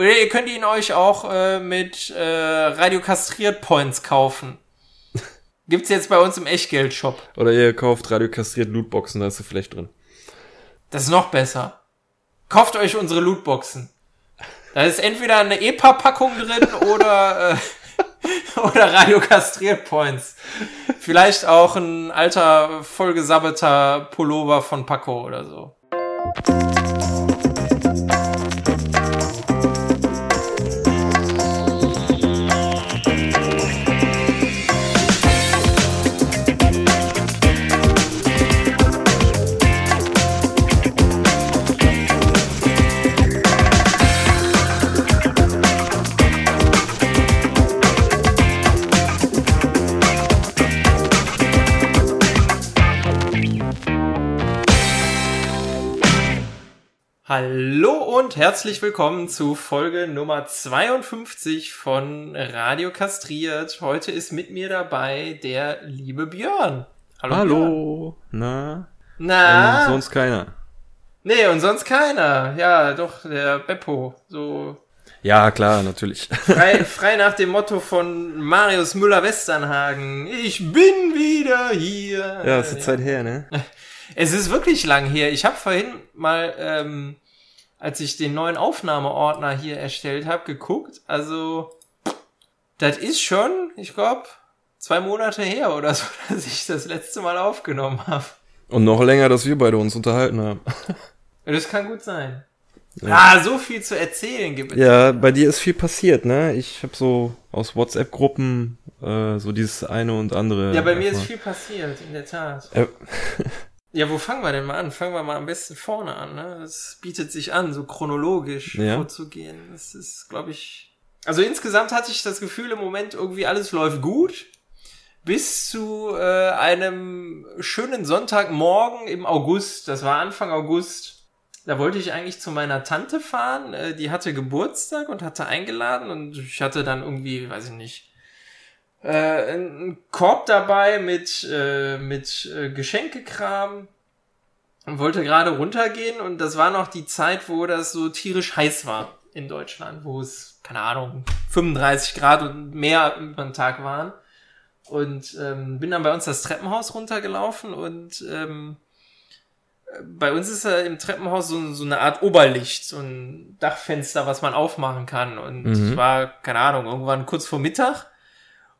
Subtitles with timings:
[0.00, 4.56] Oder ihr könnt ihn euch auch äh, mit äh, radiokastriert Points kaufen.
[5.68, 7.20] Gibt's jetzt bei uns im Echtgeld-Shop.
[7.36, 9.90] Oder ihr kauft radiokastriert Lootboxen, da ist er vielleicht drin.
[10.88, 11.82] Das ist noch besser.
[12.48, 13.90] Kauft euch unsere Lootboxen.
[14.72, 20.34] Da ist entweder eine EPA-Packung drin oder, äh, oder radiokastriert Points.
[20.98, 25.76] Vielleicht auch ein alter, vollgesabbeter Pullover von Paco oder so.
[57.42, 63.80] Hallo und herzlich willkommen zu Folge Nummer 52 von Radio Kastriert.
[63.80, 66.84] Heute ist mit mir dabei der liebe Björn.
[67.22, 67.36] Hallo.
[67.36, 68.16] Hallo.
[68.30, 68.88] Na?
[69.16, 69.84] Na?
[69.86, 70.48] Und sonst keiner.
[71.22, 72.56] Nee, und sonst keiner.
[72.58, 74.14] Ja, doch, der Beppo.
[74.28, 74.76] So.
[75.22, 76.28] Ja, klar, natürlich.
[76.44, 80.26] Frei, frei nach dem Motto von Marius Müller-Westernhagen.
[80.26, 82.42] Ich bin wieder hier.
[82.44, 83.46] Ja, ist eine Zeit her, ne?
[84.14, 85.32] Es ist wirklich lang her.
[85.32, 87.16] Ich habe vorhin mal, ähm,
[87.80, 91.00] als ich den neuen Aufnahmeordner hier erstellt habe, geguckt.
[91.06, 91.70] Also,
[92.78, 94.24] das ist schon, ich glaube,
[94.78, 98.26] zwei Monate her oder so, dass ich das letzte Mal aufgenommen habe.
[98.68, 100.60] Und noch länger, dass wir beide uns unterhalten haben.
[101.44, 102.44] Das kann gut sein.
[103.02, 103.08] Ja.
[103.10, 104.78] Ah, so viel zu erzählen gibt es.
[104.78, 106.54] Ja, bei dir ist viel passiert, ne?
[106.54, 110.74] Ich habe so aus WhatsApp-Gruppen äh, so dieses eine und andere.
[110.74, 112.68] Ja, bei mir ist viel passiert, in der Tat.
[113.92, 114.92] Ja, wo fangen wir denn mal an?
[114.92, 116.34] Fangen wir mal am besten vorne an.
[116.36, 116.58] Ne?
[116.60, 118.96] Das bietet sich an, so chronologisch ja.
[118.96, 119.70] vorzugehen.
[119.72, 120.96] Das ist, glaube ich.
[121.24, 124.46] Also insgesamt hatte ich das Gefühl, im Moment irgendwie alles läuft gut.
[125.24, 129.88] Bis zu äh, einem schönen Sonntagmorgen im August.
[129.88, 131.28] Das war Anfang August.
[131.66, 133.74] Da wollte ich eigentlich zu meiner Tante fahren.
[133.74, 136.10] Äh, die hatte Geburtstag und hatte eingeladen.
[136.10, 138.09] Und ich hatte dann irgendwie, weiß ich nicht,
[139.02, 143.88] äh, ein Korb dabei mit, äh, mit äh, Geschenkekram
[144.86, 148.86] und wollte gerade runtergehen und das war noch die Zeit, wo das so tierisch heiß
[148.86, 154.12] war in Deutschland, wo es, keine Ahnung, 35 Grad und mehr über den Tag waren.
[154.88, 158.76] Und ähm, bin dann bei uns das Treppenhaus runtergelaufen und ähm,
[160.04, 164.42] bei uns ist ja im Treppenhaus so, so, eine Art Oberlicht, so ein Dachfenster, was
[164.42, 165.38] man aufmachen kann.
[165.38, 165.96] Und mhm.
[165.96, 168.09] war, keine Ahnung, irgendwann kurz vor Mittag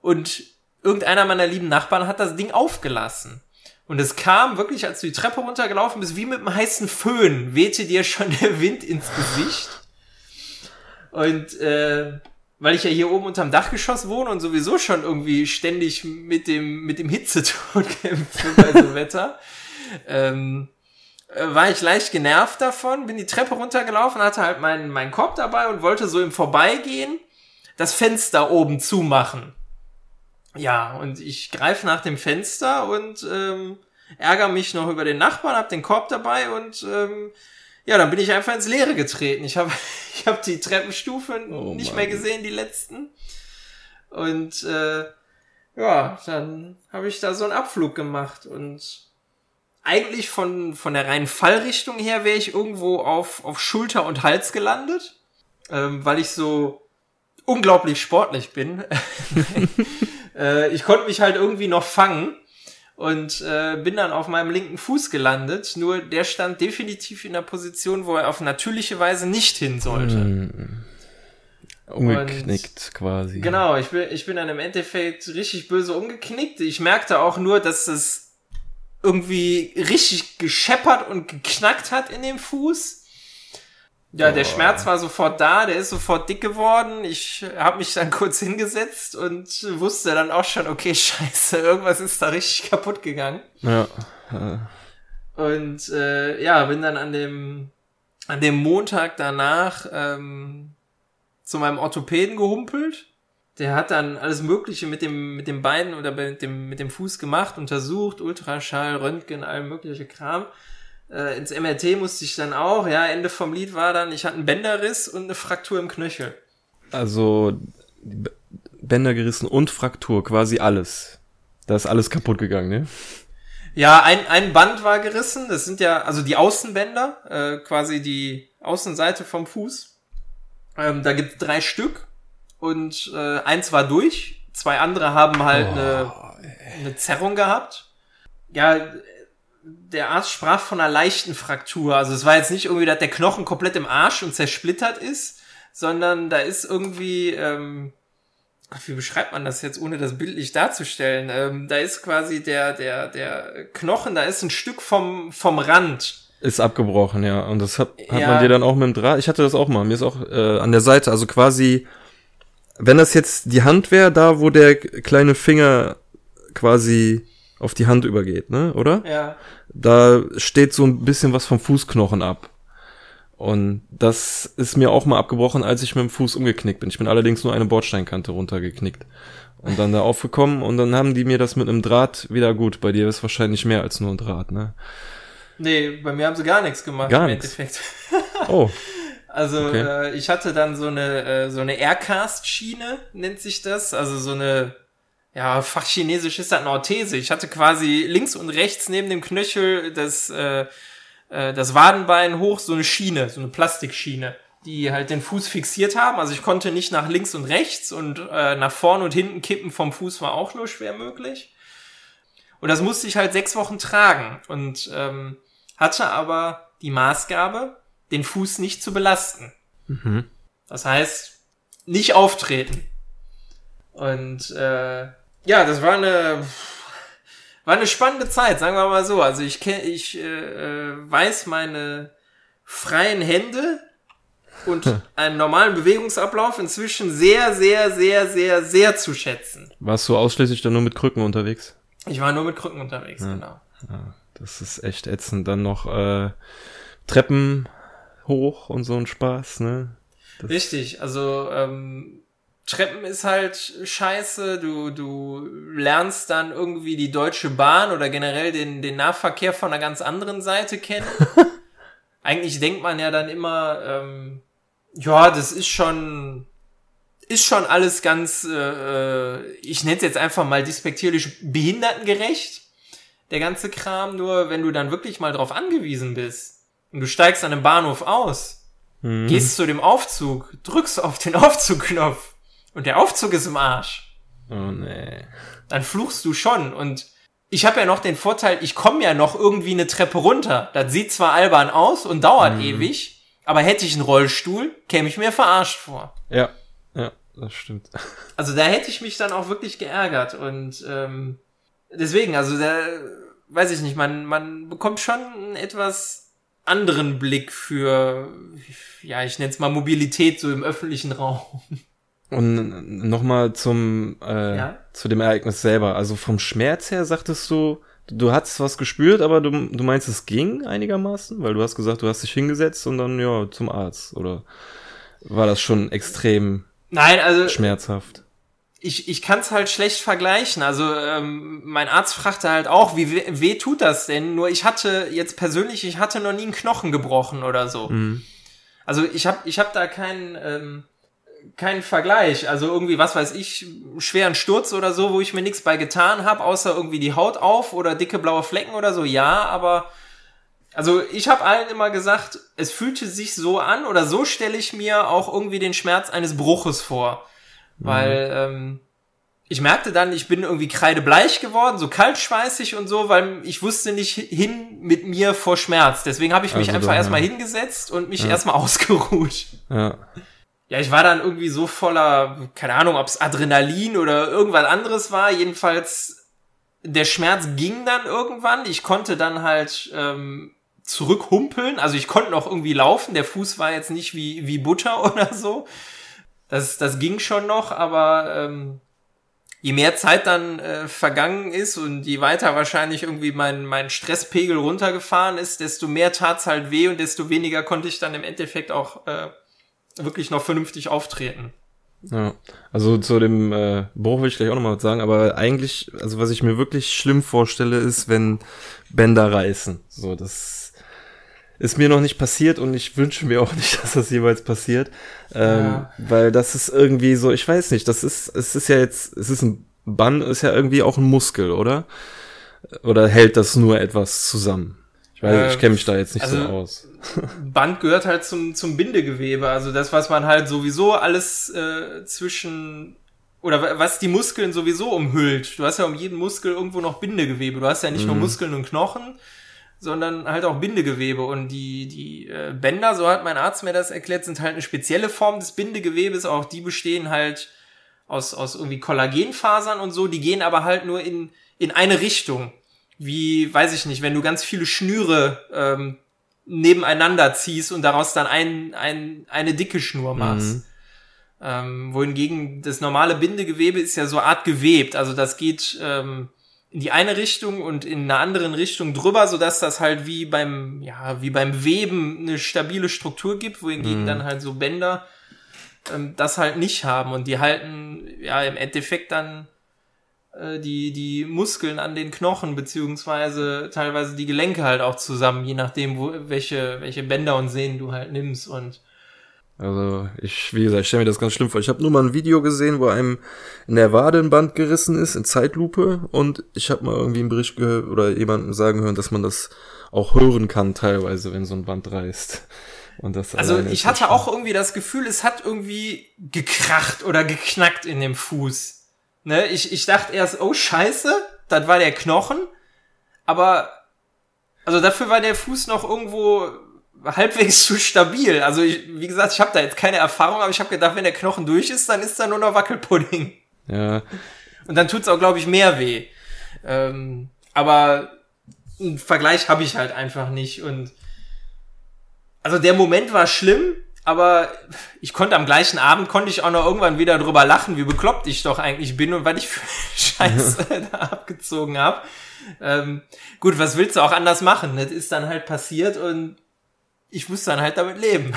[0.01, 0.43] und
[0.83, 3.43] irgendeiner meiner lieben Nachbarn hat das Ding aufgelassen.
[3.87, 7.55] Und es kam wirklich, als du die Treppe runtergelaufen bist, wie mit einem heißen Föhn,
[7.55, 9.69] wehte dir schon der Wind ins Gesicht.
[11.11, 12.21] Und äh,
[12.61, 16.83] weil ich ja hier oben unterm Dachgeschoss wohne und sowieso schon irgendwie ständig mit dem,
[16.85, 19.39] mit dem Hitzetod kämpfe bei so Wetter,
[20.07, 20.69] ähm,
[21.29, 25.37] äh, war ich leicht genervt davon, bin die Treppe runtergelaufen, hatte halt meinen, meinen Korb
[25.37, 27.19] dabei und wollte so im Vorbeigehen
[27.77, 29.55] das Fenster oben zumachen.
[30.57, 33.79] Ja, und ich greife nach dem Fenster und ähm,
[34.19, 37.31] ärgere mich noch über den Nachbarn, hab den Korb dabei und ähm,
[37.85, 39.45] ja, dann bin ich einfach ins Leere getreten.
[39.45, 39.71] Ich habe
[40.15, 43.11] ich hab die Treppenstufen oh, nicht mehr gesehen, die letzten.
[44.11, 45.05] Und äh,
[45.77, 49.09] ja, dann habe ich da so einen Abflug gemacht und
[49.83, 54.53] eigentlich von, von der reinen Fallrichtung her wäre ich irgendwo auf, auf Schulter und Hals
[54.53, 55.17] gelandet,
[55.71, 56.87] ähm, weil ich so
[57.45, 58.85] unglaublich sportlich bin.
[60.37, 62.37] äh, ich konnte mich halt irgendwie noch fangen
[62.97, 65.73] und äh, bin dann auf meinem linken Fuß gelandet.
[65.77, 70.17] Nur der stand definitiv in der Position, wo er auf natürliche Weise nicht hin sollte.
[70.17, 70.85] Mm.
[71.87, 73.41] Umgeknickt und, quasi.
[73.41, 76.61] Genau, ich bin, ich bin dann im Endeffekt richtig böse umgeknickt.
[76.61, 78.33] Ich merkte auch nur, dass es
[79.03, 83.00] irgendwie richtig gescheppert und geknackt hat in dem Fuß.
[84.13, 87.05] Ja, der Schmerz war sofort da, der ist sofort dick geworden.
[87.05, 89.49] Ich habe mich dann kurz hingesetzt und
[89.79, 93.41] wusste dann auch schon, okay, scheiße, irgendwas ist da richtig kaputt gegangen.
[93.59, 93.87] Ja.
[95.37, 97.71] Und äh, ja, bin dann an dem
[98.27, 100.75] an dem Montag danach ähm,
[101.43, 103.07] zu meinem Orthopäden gehumpelt.
[103.59, 106.91] Der hat dann alles Mögliche mit dem mit dem Bein oder mit dem mit dem
[106.91, 110.47] Fuß gemacht, untersucht, Ultraschall, Röntgen, all mögliche Kram.
[111.11, 112.87] Äh, ins MRT musste ich dann auch.
[112.87, 116.35] Ja, Ende vom Lied war dann, ich hatte einen Bänderriss und eine Fraktur im Knöchel.
[116.93, 117.59] Also
[118.81, 121.19] Bänder gerissen und Fraktur, quasi alles.
[121.67, 122.87] Da ist alles kaputt gegangen, ne?
[123.75, 125.49] Ja, ein, ein Band war gerissen.
[125.49, 129.97] Das sind ja, also die Außenbänder, äh, quasi die Außenseite vom Fuß.
[130.77, 132.07] Ähm, da gibt's drei Stück
[132.59, 136.13] und äh, eins war durch, zwei andere haben halt oh, eine,
[136.81, 137.91] eine Zerrung gehabt.
[138.53, 138.77] Ja,
[139.63, 141.97] der Arzt sprach von einer leichten Fraktur.
[141.97, 145.41] Also es war jetzt nicht irgendwie, dass der Knochen komplett im Arsch und zersplittert ist,
[145.73, 147.93] sondern da ist irgendwie, ähm,
[148.87, 151.29] wie beschreibt man das jetzt, ohne das bildlich darzustellen?
[151.31, 156.29] Ähm, da ist quasi der, der, der Knochen, da ist ein Stück vom, vom Rand.
[156.41, 157.43] Ist abgebrochen, ja.
[157.43, 158.29] Und das hat, hat ja.
[158.29, 159.19] man dir dann auch mit dem Draht.
[159.19, 159.85] Ich hatte das auch mal.
[159.85, 161.87] Mir ist auch äh, an der Seite, also quasi,
[162.79, 165.97] wenn das jetzt die Hand wäre, da wo der kleine Finger
[166.55, 167.27] quasi
[167.61, 169.03] auf die Hand übergeht, ne, oder?
[169.07, 169.37] Ja.
[169.69, 172.51] Da steht so ein bisschen was vom Fußknochen ab.
[173.37, 176.91] Und das ist mir auch mal abgebrochen, als ich mit dem Fuß umgeknickt bin.
[176.91, 179.07] Ich bin allerdings nur eine Bordsteinkante runtergeknickt.
[179.59, 182.81] Und dann da aufgekommen und dann haben die mir das mit einem Draht wieder gut.
[182.81, 184.73] Bei dir ist wahrscheinlich mehr als nur ein Draht, ne?
[185.59, 187.59] Nee, bei mir haben sie gar nichts gemacht gar im nichts.
[187.59, 187.81] Endeffekt.
[188.49, 188.71] Oh.
[189.33, 190.09] Also okay.
[190.09, 193.95] äh, ich hatte dann so eine äh, so eine Aircast-Schiene, nennt sich das.
[193.95, 194.75] Also so eine
[195.35, 197.17] ja, fachchinesisch ist das eine Orthese.
[197.17, 200.67] Ich hatte quasi links und rechts neben dem Knöchel das, äh,
[201.29, 205.95] äh, das Wadenbein hoch so eine Schiene, so eine Plastikschiene, die halt den Fuß fixiert
[205.95, 206.19] haben.
[206.19, 209.71] Also ich konnte nicht nach links und rechts und äh, nach vorn und hinten kippen
[209.71, 211.55] vom Fuß war auch nur schwer möglich.
[212.61, 215.37] Und das musste ich halt sechs Wochen tragen und ähm,
[215.77, 217.81] hatte aber die Maßgabe,
[218.11, 219.53] den Fuß nicht zu belasten.
[219.87, 220.29] Mhm.
[220.69, 221.41] Das heißt,
[221.87, 222.85] nicht auftreten.
[223.93, 225.09] Und äh,
[225.45, 226.45] ja, das war eine
[227.65, 229.23] war eine spannende Zeit, sagen wir mal so.
[229.23, 232.11] Also ich ich äh, äh weiß meine
[232.65, 233.81] freien Hände
[234.67, 239.73] und einen normalen Bewegungsablauf inzwischen sehr, sehr, sehr, sehr, sehr zu schätzen.
[239.81, 241.77] Warst du ausschließlich dann nur mit Krücken unterwegs?
[242.07, 243.35] Ich war nur mit Krücken unterwegs, ja.
[243.35, 243.61] genau.
[243.89, 245.49] Ja, das ist echt ätzend.
[245.49, 246.31] Dann noch äh,
[247.07, 247.69] Treppen
[248.27, 249.97] hoch und so ein Spaß, ne?
[250.41, 252.20] Das Richtig, also ähm,
[252.71, 254.61] Treppen ist halt scheiße.
[254.61, 255.45] Du, du
[255.75, 260.41] lernst dann irgendwie die Deutsche Bahn oder generell den, den Nahverkehr von einer ganz anderen
[260.41, 261.07] Seite kennen.
[262.23, 264.43] Eigentlich denkt man ja dann immer, ähm,
[264.95, 266.47] ja, das ist schon,
[267.29, 272.63] ist schon alles ganz, äh, äh ich nenne es jetzt einfach mal dispektierlich behindertengerecht,
[273.33, 274.15] der ganze Kram.
[274.15, 276.61] Nur wenn du dann wirklich mal drauf angewiesen bist
[276.93, 278.63] und du steigst an einem Bahnhof aus,
[279.03, 279.27] mhm.
[279.27, 282.35] gehst zu dem Aufzug, drückst auf den Aufzugknopf
[282.75, 284.17] und der Aufzug ist im Arsch.
[284.51, 285.25] Oh nee.
[285.69, 287.07] Dann fluchst du schon und
[287.51, 290.71] ich habe ja noch den Vorteil, ich komme ja noch irgendwie eine Treppe runter.
[290.73, 292.63] Das sieht zwar albern aus und dauert mhm.
[292.63, 296.15] ewig, aber hätte ich einen Rollstuhl, käme ich mir verarscht vor.
[296.29, 296.51] Ja,
[296.95, 297.91] ja, das stimmt.
[298.37, 301.39] Also da hätte ich mich dann auch wirklich geärgert und ähm,
[301.93, 302.79] deswegen, also da
[303.49, 306.31] weiß ich nicht, man man bekommt schon einen etwas
[306.65, 308.29] anderen Blick für,
[309.03, 311.61] ja, ich nenne es mal Mobilität so im öffentlichen Raum.
[312.31, 314.79] Und nochmal zum äh, ja?
[314.93, 315.97] zu dem Ereignis selber.
[315.97, 320.27] Also vom Schmerz her sagtest du, du hattest was gespürt, aber du, du meinst, es
[320.27, 324.17] ging einigermaßen, weil du hast gesagt, du hast dich hingesetzt und dann ja zum Arzt
[324.17, 324.43] oder
[325.23, 328.25] war das schon extrem Nein, also schmerzhaft?
[328.83, 330.63] Ich, ich kann es halt schlecht vergleichen.
[330.63, 334.35] Also ähm, mein Arzt fragte halt auch, wie weh, weh tut das denn?
[334.35, 337.91] Nur ich hatte jetzt persönlich, ich hatte noch nie einen Knochen gebrochen oder so.
[337.91, 338.23] Mhm.
[338.87, 340.85] Also ich habe ich hab da keinen ähm,
[341.57, 342.49] kein Vergleich.
[342.49, 343.67] Also irgendwie, was weiß ich,
[343.99, 347.37] schweren Sturz oder so, wo ich mir nichts bei getan habe, außer irgendwie die Haut
[347.37, 349.91] auf oder dicke blaue Flecken oder so, ja, aber
[350.73, 354.73] also ich habe allen immer gesagt, es fühlte sich so an oder so stelle ich
[354.73, 357.27] mir auch irgendwie den Schmerz eines Bruches vor.
[357.79, 357.87] Mhm.
[357.87, 358.81] Weil ähm,
[359.49, 363.93] ich merkte dann, ich bin irgendwie kreidebleich geworden, so kaltschweißig und so, weil ich wusste
[363.93, 366.05] nicht hin mit mir vor Schmerz.
[366.05, 367.29] Deswegen habe ich mich also einfach erstmal ja.
[367.29, 368.31] hingesetzt und mich ja.
[368.31, 369.47] erstmal ausgeruht.
[369.69, 369.99] Ja
[370.71, 375.11] ja, ich war dann irgendwie so voller, keine Ahnung, ob es Adrenalin oder irgendwas anderes
[375.11, 375.33] war.
[375.33, 376.29] Jedenfalls,
[376.85, 378.65] der Schmerz ging dann irgendwann.
[378.67, 381.81] Ich konnte dann halt ähm, zurückhumpeln.
[381.81, 383.15] Also ich konnte noch irgendwie laufen.
[383.15, 385.67] Der Fuß war jetzt nicht wie, wie Butter oder so.
[386.47, 388.81] Das, das ging schon noch, aber ähm,
[389.63, 394.57] je mehr Zeit dann äh, vergangen ist und je weiter wahrscheinlich irgendwie mein, mein Stresspegel
[394.57, 398.71] runtergefahren ist, desto mehr tat's halt weh und desto weniger konnte ich dann im Endeffekt
[398.71, 399.31] auch äh,
[400.05, 401.53] wirklich noch vernünftig auftreten.
[402.03, 402.35] Ja,
[402.73, 406.19] also zu dem äh, Bruch will ich gleich auch nochmal was sagen, aber eigentlich, also
[406.19, 408.39] was ich mir wirklich schlimm vorstelle, ist, wenn
[408.89, 409.81] Bänder reißen.
[409.89, 410.73] So, das
[411.59, 414.91] ist mir noch nicht passiert und ich wünsche mir auch nicht, dass das jeweils passiert.
[415.35, 415.93] Ähm, ja.
[415.99, 419.29] Weil das ist irgendwie so, ich weiß nicht, das ist, es ist ja jetzt, es
[419.29, 421.85] ist ein Band, ist ja irgendwie auch ein Muskel, oder?
[422.83, 424.79] Oder hält das nur etwas zusammen?
[425.21, 426.89] Ich weiß, äh, ich kenne mich da jetzt nicht also, so aus.
[427.45, 429.51] Band gehört halt zum, zum Bindegewebe.
[429.51, 432.97] Also das, was man halt sowieso alles äh, zwischen
[433.43, 435.59] oder was die Muskeln sowieso umhüllt.
[435.59, 437.61] Du hast ja um jeden Muskel irgendwo noch Bindegewebe.
[437.61, 438.09] Du hast ja nicht mhm.
[438.09, 439.19] nur Muskeln und Knochen,
[439.79, 441.23] sondern halt auch Bindegewebe.
[441.23, 444.63] Und die, die äh, Bänder, so hat mein Arzt mir das erklärt, sind halt eine
[444.63, 446.25] spezielle Form des Bindegewebes.
[446.25, 447.51] Auch die bestehen halt
[448.07, 450.07] aus, aus irgendwie Kollagenfasern und so.
[450.07, 452.53] Die gehen aber halt nur in, in eine Richtung.
[453.03, 455.97] Wie, weiß ich nicht, wenn du ganz viele Schnüre ähm,
[456.45, 460.57] nebeneinander ziehst und daraus dann ein, ein, eine dicke Schnur machst.
[460.57, 460.63] Mhm.
[461.43, 464.97] Ähm, wohingegen das normale Bindegewebe ist ja so art gewebt.
[464.97, 466.29] Also das geht ähm,
[466.69, 470.27] in die eine Richtung und in einer anderen Richtung drüber, so dass das halt wie
[470.27, 474.07] beim, ja, wie beim Weben eine stabile Struktur gibt, wohingegen mhm.
[474.07, 475.07] dann halt so Bänder
[475.91, 479.49] ähm, das halt nicht haben und die halten ja im Endeffekt dann
[480.61, 485.99] die, die Muskeln an den Knochen, beziehungsweise teilweise die Gelenke halt auch zusammen, je nachdem,
[485.99, 488.81] wo, welche, welche Bänder und Sehnen du halt nimmst und
[489.61, 491.61] also ich, wie gesagt, ich stelle mir das ganz schlimm vor.
[491.61, 493.19] Ich habe nur mal ein Video gesehen, wo einem
[493.67, 496.09] in der Wade ein Band gerissen ist, in Zeitlupe.
[496.13, 499.51] Und ich habe mal irgendwie einen Bericht gehört oder jemanden sagen hören, dass man das
[499.93, 502.49] auch hören kann teilweise, wenn so ein Band reißt.
[502.99, 507.85] Und das also ich hatte auch irgendwie das Gefühl, es hat irgendwie gekracht oder geknackt
[507.85, 508.80] in dem Fuß.
[509.25, 509.47] Ne?
[509.47, 511.13] Ich, ich dachte erst, oh scheiße,
[511.49, 512.39] das war der Knochen.
[513.27, 513.71] Aber
[514.65, 516.51] also dafür war der Fuß noch irgendwo
[517.05, 518.43] halbwegs zu stabil.
[518.43, 521.05] Also ich, wie gesagt, ich habe da jetzt keine Erfahrung, aber ich habe gedacht, wenn
[521.05, 523.33] der Knochen durch ist, dann ist da nur noch Wackelpudding.
[523.69, 524.03] Ja.
[524.67, 526.07] Und dann tut's auch, glaube ich, mehr weh.
[526.65, 528.13] Ähm, aber
[528.79, 530.63] einen Vergleich habe ich halt einfach nicht.
[530.63, 530.93] Und
[532.43, 534.49] also der Moment war schlimm, aber
[535.01, 538.27] ich konnte am gleichen Abend konnte ich auch noch irgendwann wieder drüber lachen, wie bekloppt
[538.27, 539.61] ich doch eigentlich bin und was ich für
[539.97, 542.03] Scheiße da abgezogen habe.
[542.61, 543.03] Ähm,
[543.39, 544.77] gut, was willst du auch anders machen?
[544.77, 546.37] Das ist dann halt passiert und
[547.11, 548.35] ich muss dann halt damit leben.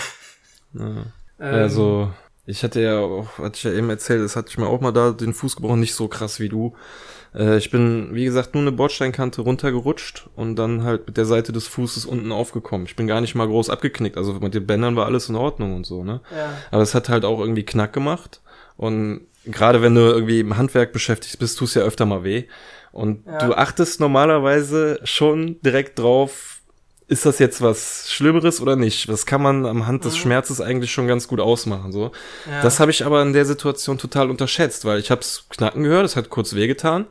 [0.74, 1.06] Ja.
[1.40, 2.14] Ähm, also,
[2.46, 4.92] ich hatte ja auch, hatte ich ja eben erzählt, das hatte ich mir auch mal
[4.92, 6.76] da den Fuß gebrochen, nicht so krass wie du.
[7.36, 11.52] Äh, ich bin, wie gesagt, nur eine Bordsteinkante runtergerutscht und dann halt mit der Seite
[11.52, 12.86] des Fußes unten aufgekommen.
[12.86, 15.76] Ich bin gar nicht mal groß abgeknickt, also mit den Bändern war alles in Ordnung
[15.76, 16.22] und so, ne?
[16.36, 16.50] Ja.
[16.72, 18.42] Aber es hat halt auch irgendwie Knack gemacht
[18.78, 22.46] und gerade wenn du irgendwie im Handwerk beschäftigt bist, tust ja öfter mal weh.
[22.92, 23.40] Und ja.
[23.40, 26.53] du achtest normalerweise schon direkt drauf,
[27.14, 29.08] ist das jetzt was Schlimmeres oder nicht?
[29.08, 30.20] Das kann man am Hand des mhm.
[30.20, 31.92] Schmerzes eigentlich schon ganz gut ausmachen.
[31.92, 32.12] So,
[32.50, 32.62] ja.
[32.62, 36.06] das habe ich aber in der Situation total unterschätzt, weil ich habe es knacken gehört,
[36.06, 37.06] es hat kurz wehgetan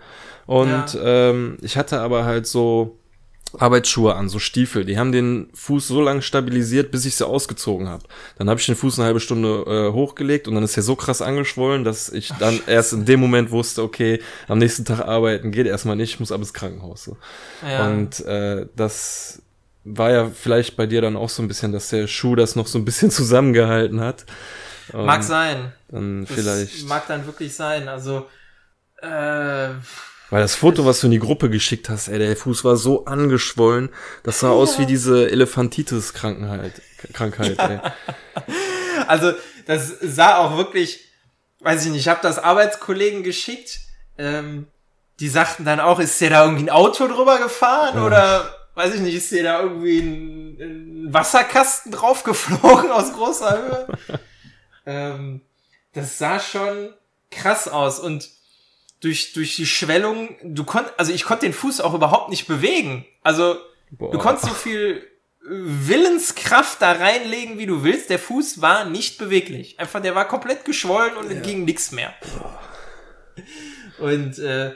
[0.46, 1.30] und ja.
[1.30, 2.98] ähm, ich hatte aber halt so
[3.58, 4.84] Arbeitsschuhe an, so Stiefel.
[4.84, 8.02] Die haben den Fuß so lange stabilisiert, bis ich sie ausgezogen habe.
[8.38, 10.96] Dann habe ich den Fuß eine halbe Stunde äh, hochgelegt und dann ist er so
[10.96, 15.00] krass angeschwollen, dass ich dann Ach, erst in dem Moment wusste, okay, am nächsten Tag
[15.00, 17.04] arbeiten geht erstmal nicht, ich muss ab ins Krankenhaus.
[17.04, 17.16] So.
[17.64, 17.86] Ja.
[17.88, 19.42] Und äh, das
[19.84, 22.66] war ja vielleicht bei dir dann auch so ein bisschen, dass der Schuh das noch
[22.66, 24.24] so ein bisschen zusammengehalten hat.
[24.92, 25.72] Mag um, sein.
[25.88, 26.86] Dann das vielleicht.
[26.86, 27.88] Mag dann wirklich sein.
[27.88, 28.26] Also,
[29.00, 29.68] äh,
[30.30, 33.04] weil das Foto, was du in die Gruppe geschickt hast, ey, der Fuß war so
[33.04, 33.90] angeschwollen,
[34.22, 34.52] das sah ja.
[34.54, 36.80] aus wie diese Elefantitis-Krankheit,
[37.12, 37.80] Krankheit, ey.
[39.08, 39.32] Also,
[39.66, 41.00] das sah auch wirklich,
[41.60, 43.80] weiß ich nicht, ich habe das Arbeitskollegen geschickt,
[44.16, 44.68] ähm,
[45.20, 48.06] die sagten dann auch, ist der da irgendwie ein Auto drüber gefahren ja.
[48.06, 54.20] oder weiß ich nicht, ist dir da irgendwie ein, ein Wasserkasten draufgeflogen aus großer Höhe?
[54.86, 55.40] ähm,
[55.92, 56.92] das sah schon
[57.30, 58.28] krass aus und
[59.00, 63.04] durch, durch die Schwellung, du konntest, also ich konnte den Fuß auch überhaupt nicht bewegen.
[63.22, 63.56] Also,
[63.90, 64.12] Boah.
[64.12, 65.04] du konntest so viel
[65.44, 68.10] Willenskraft da reinlegen, wie du willst.
[68.10, 69.80] Der Fuß war nicht beweglich.
[69.80, 71.40] Einfach, der war komplett geschwollen und ja.
[71.40, 72.14] ging nichts mehr.
[73.98, 74.72] Und äh,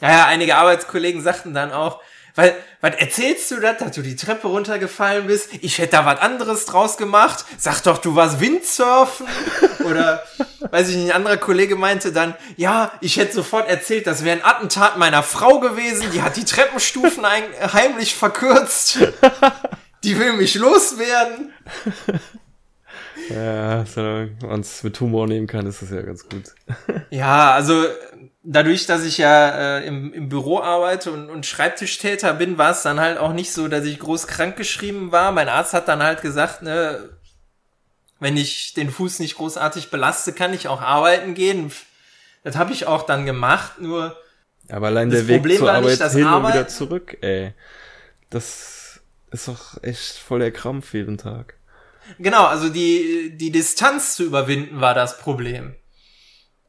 [0.00, 2.00] ja, einige Arbeitskollegen sagten dann auch,
[2.38, 5.50] weil, was erzählst du das, dass du die Treppe runtergefallen bist?
[5.60, 7.44] Ich hätte da was anderes draus gemacht.
[7.58, 9.26] Sag doch, du warst Windsurfen.
[9.84, 10.22] Oder,
[10.70, 14.36] weiß ich nicht, ein anderer Kollege meinte dann, ja, ich hätte sofort erzählt, das wäre
[14.36, 16.12] ein Attentat meiner Frau gewesen.
[16.12, 17.42] Die hat die Treppenstufen ein,
[17.72, 18.98] heimlich verkürzt.
[20.04, 21.52] Die will mich loswerden.
[23.30, 26.44] Ja, solange man es mit Humor nehmen kann, ist das ja ganz gut.
[27.10, 27.84] Ja, also
[28.42, 32.82] dadurch, dass ich ja äh, im, im Büro arbeite und, und Schreibtischtäter bin, war es
[32.82, 35.32] dann halt auch nicht so, dass ich groß krank geschrieben war.
[35.32, 37.10] Mein Arzt hat dann halt gesagt, ne,
[38.20, 41.72] wenn ich den Fuß nicht großartig belaste, kann ich auch arbeiten gehen.
[42.44, 44.16] Das habe ich auch dann gemacht, nur
[44.70, 47.54] aber allein der Weg Problem zur Arbeit hin und wieder zurück, ey.
[48.30, 51.54] Das ist doch echt voll der Krampf jeden Tag.
[52.18, 55.74] Genau, also die, die Distanz zu überwinden war das Problem.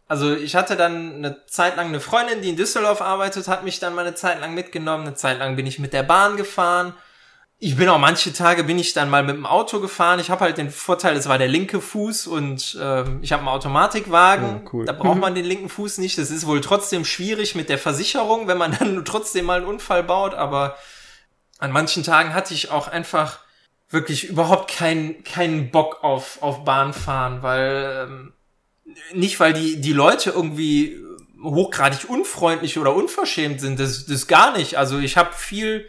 [0.10, 3.80] Also ich hatte dann eine Zeit lang eine Freundin, die in Düsseldorf arbeitet, hat mich
[3.80, 5.06] dann mal eine Zeit lang mitgenommen.
[5.06, 6.96] Eine Zeit lang bin ich mit der Bahn gefahren.
[7.60, 10.20] ich bin auch manche Tage bin ich dann mal mit dem Auto gefahren.
[10.20, 13.50] Ich habe halt den Vorteil, es war der linke Fuß und ähm, ich habe einen
[13.50, 14.48] Automatikwagen.
[14.48, 14.86] Ja, cool.
[14.86, 16.18] Da braucht man den linken Fuß nicht.
[16.18, 20.01] Das ist wohl trotzdem schwierig mit der Versicherung, wenn man dann trotzdem mal einen Unfall
[20.01, 20.34] baut.
[20.34, 20.75] Aber
[21.60, 23.42] an manchen Tagen hatte ich auch einfach
[23.89, 28.34] wirklich überhaupt keinen keinen Bock auf auf Bahnfahren, weil ähm,
[29.13, 30.98] nicht weil die die Leute irgendwie
[31.43, 33.79] hochgradig unfreundlich oder unverschämt sind.
[33.79, 34.77] Das das gar nicht.
[34.77, 35.86] Also ich habe viel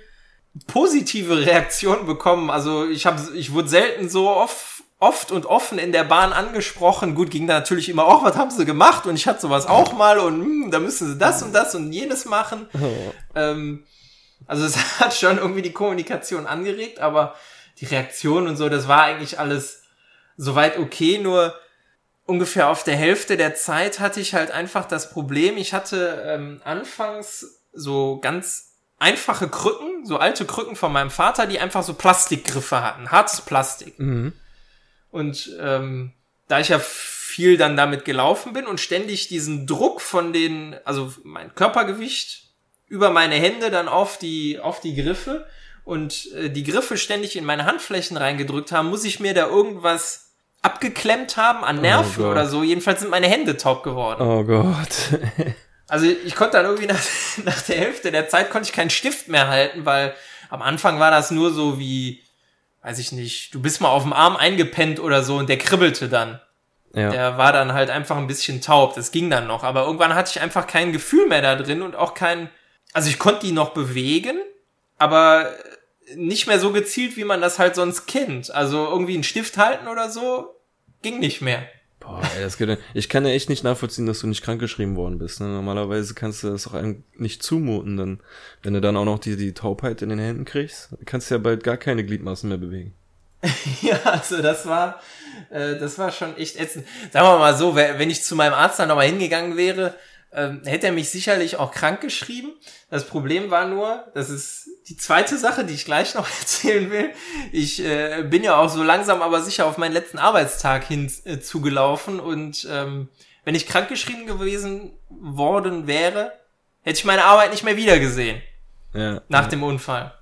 [0.67, 2.51] positive Reaktionen bekommen.
[2.51, 7.15] Also ich habe, ich wurde selten so oft, oft und offen in der Bahn angesprochen.
[7.15, 9.07] Gut, ging da natürlich immer auch, was haben sie gemacht?
[9.07, 11.93] Und ich hatte sowas auch mal und hm, da müssen sie das und das und
[11.93, 12.69] jenes machen.
[12.75, 13.13] Oh.
[13.35, 13.85] Ähm,
[14.47, 17.35] also es hat schon irgendwie die Kommunikation angeregt, aber
[17.79, 19.83] die Reaktion und so, das war eigentlich alles
[20.37, 21.55] soweit okay, nur
[22.31, 26.61] ungefähr auf der Hälfte der Zeit hatte ich halt einfach das Problem, ich hatte ähm,
[26.65, 32.83] anfangs so ganz einfache Krücken, so alte Krücken von meinem Vater, die einfach so Plastikgriffe
[32.83, 33.99] hatten, hartes Plastik.
[33.99, 34.33] Mhm.
[35.11, 36.13] Und ähm,
[36.47, 41.13] da ich ja viel dann damit gelaufen bin und ständig diesen Druck von den, also
[41.25, 42.53] mein Körpergewicht
[42.87, 45.49] über meine Hände dann auf die, auf die Griffe
[45.85, 50.30] und äh, die Griffe ständig in meine Handflächen reingedrückt haben, muss ich mir da irgendwas
[50.63, 52.63] abgeklemmt haben an oh Nerven oh oder so.
[52.63, 54.23] Jedenfalls sind meine Hände taub geworden.
[54.23, 55.21] Oh Gott.
[55.91, 57.01] Also ich konnte dann irgendwie nach,
[57.45, 60.15] nach der Hälfte der Zeit konnte ich keinen Stift mehr halten, weil
[60.49, 62.23] am Anfang war das nur so wie,
[62.83, 66.09] weiß ich nicht, du bist mal auf dem Arm eingepennt oder so und der kribbelte
[66.09, 66.41] dann.
[66.95, 67.11] Ja.
[67.11, 69.65] Der war dann halt einfach ein bisschen taub, das ging dann noch.
[69.65, 72.51] Aber irgendwann hatte ich einfach kein Gefühl mehr da drin und auch kein,
[72.93, 74.39] also ich konnte die noch bewegen,
[74.97, 75.51] aber
[76.17, 78.53] nicht mehr so gezielt, wie man das halt sonst kennt.
[78.53, 80.55] Also irgendwie einen Stift halten oder so,
[81.03, 81.67] ging nicht mehr.
[82.01, 85.19] Boah, ey, das geht, ich kann ja echt nicht nachvollziehen, dass du nicht krankgeschrieben worden
[85.19, 85.41] bist.
[85.41, 85.49] Ne?
[85.49, 88.21] Normalerweise kannst du das auch einem nicht zumuten, dann,
[88.63, 91.39] wenn du dann auch noch die, die Taubheit in den Händen kriegst, kannst du ja
[91.39, 92.95] bald gar keine Gliedmaßen mehr bewegen.
[93.83, 95.01] ja, also das war,
[95.51, 96.87] äh, das war schon echt ätzend.
[97.13, 99.95] Sagen wir mal so, wenn ich zu meinem Arzt dann nochmal hingegangen wäre,
[100.33, 102.53] ähm, hätte er mich sicherlich auch krank geschrieben.
[102.89, 107.11] Das Problem war nur, das ist die zweite Sache, die ich gleich noch erzählen will.
[107.53, 111.41] Ich äh, bin ja auch so langsam aber sicher auf meinen letzten Arbeitstag hin äh,
[111.41, 113.09] zugelaufen und ähm,
[113.45, 116.33] wenn ich krankgeschrieben gewesen worden wäre,
[116.83, 118.41] hätte ich meine Arbeit nicht mehr wiedergesehen.
[118.93, 119.49] Ja, nach ja.
[119.49, 120.15] dem Unfall.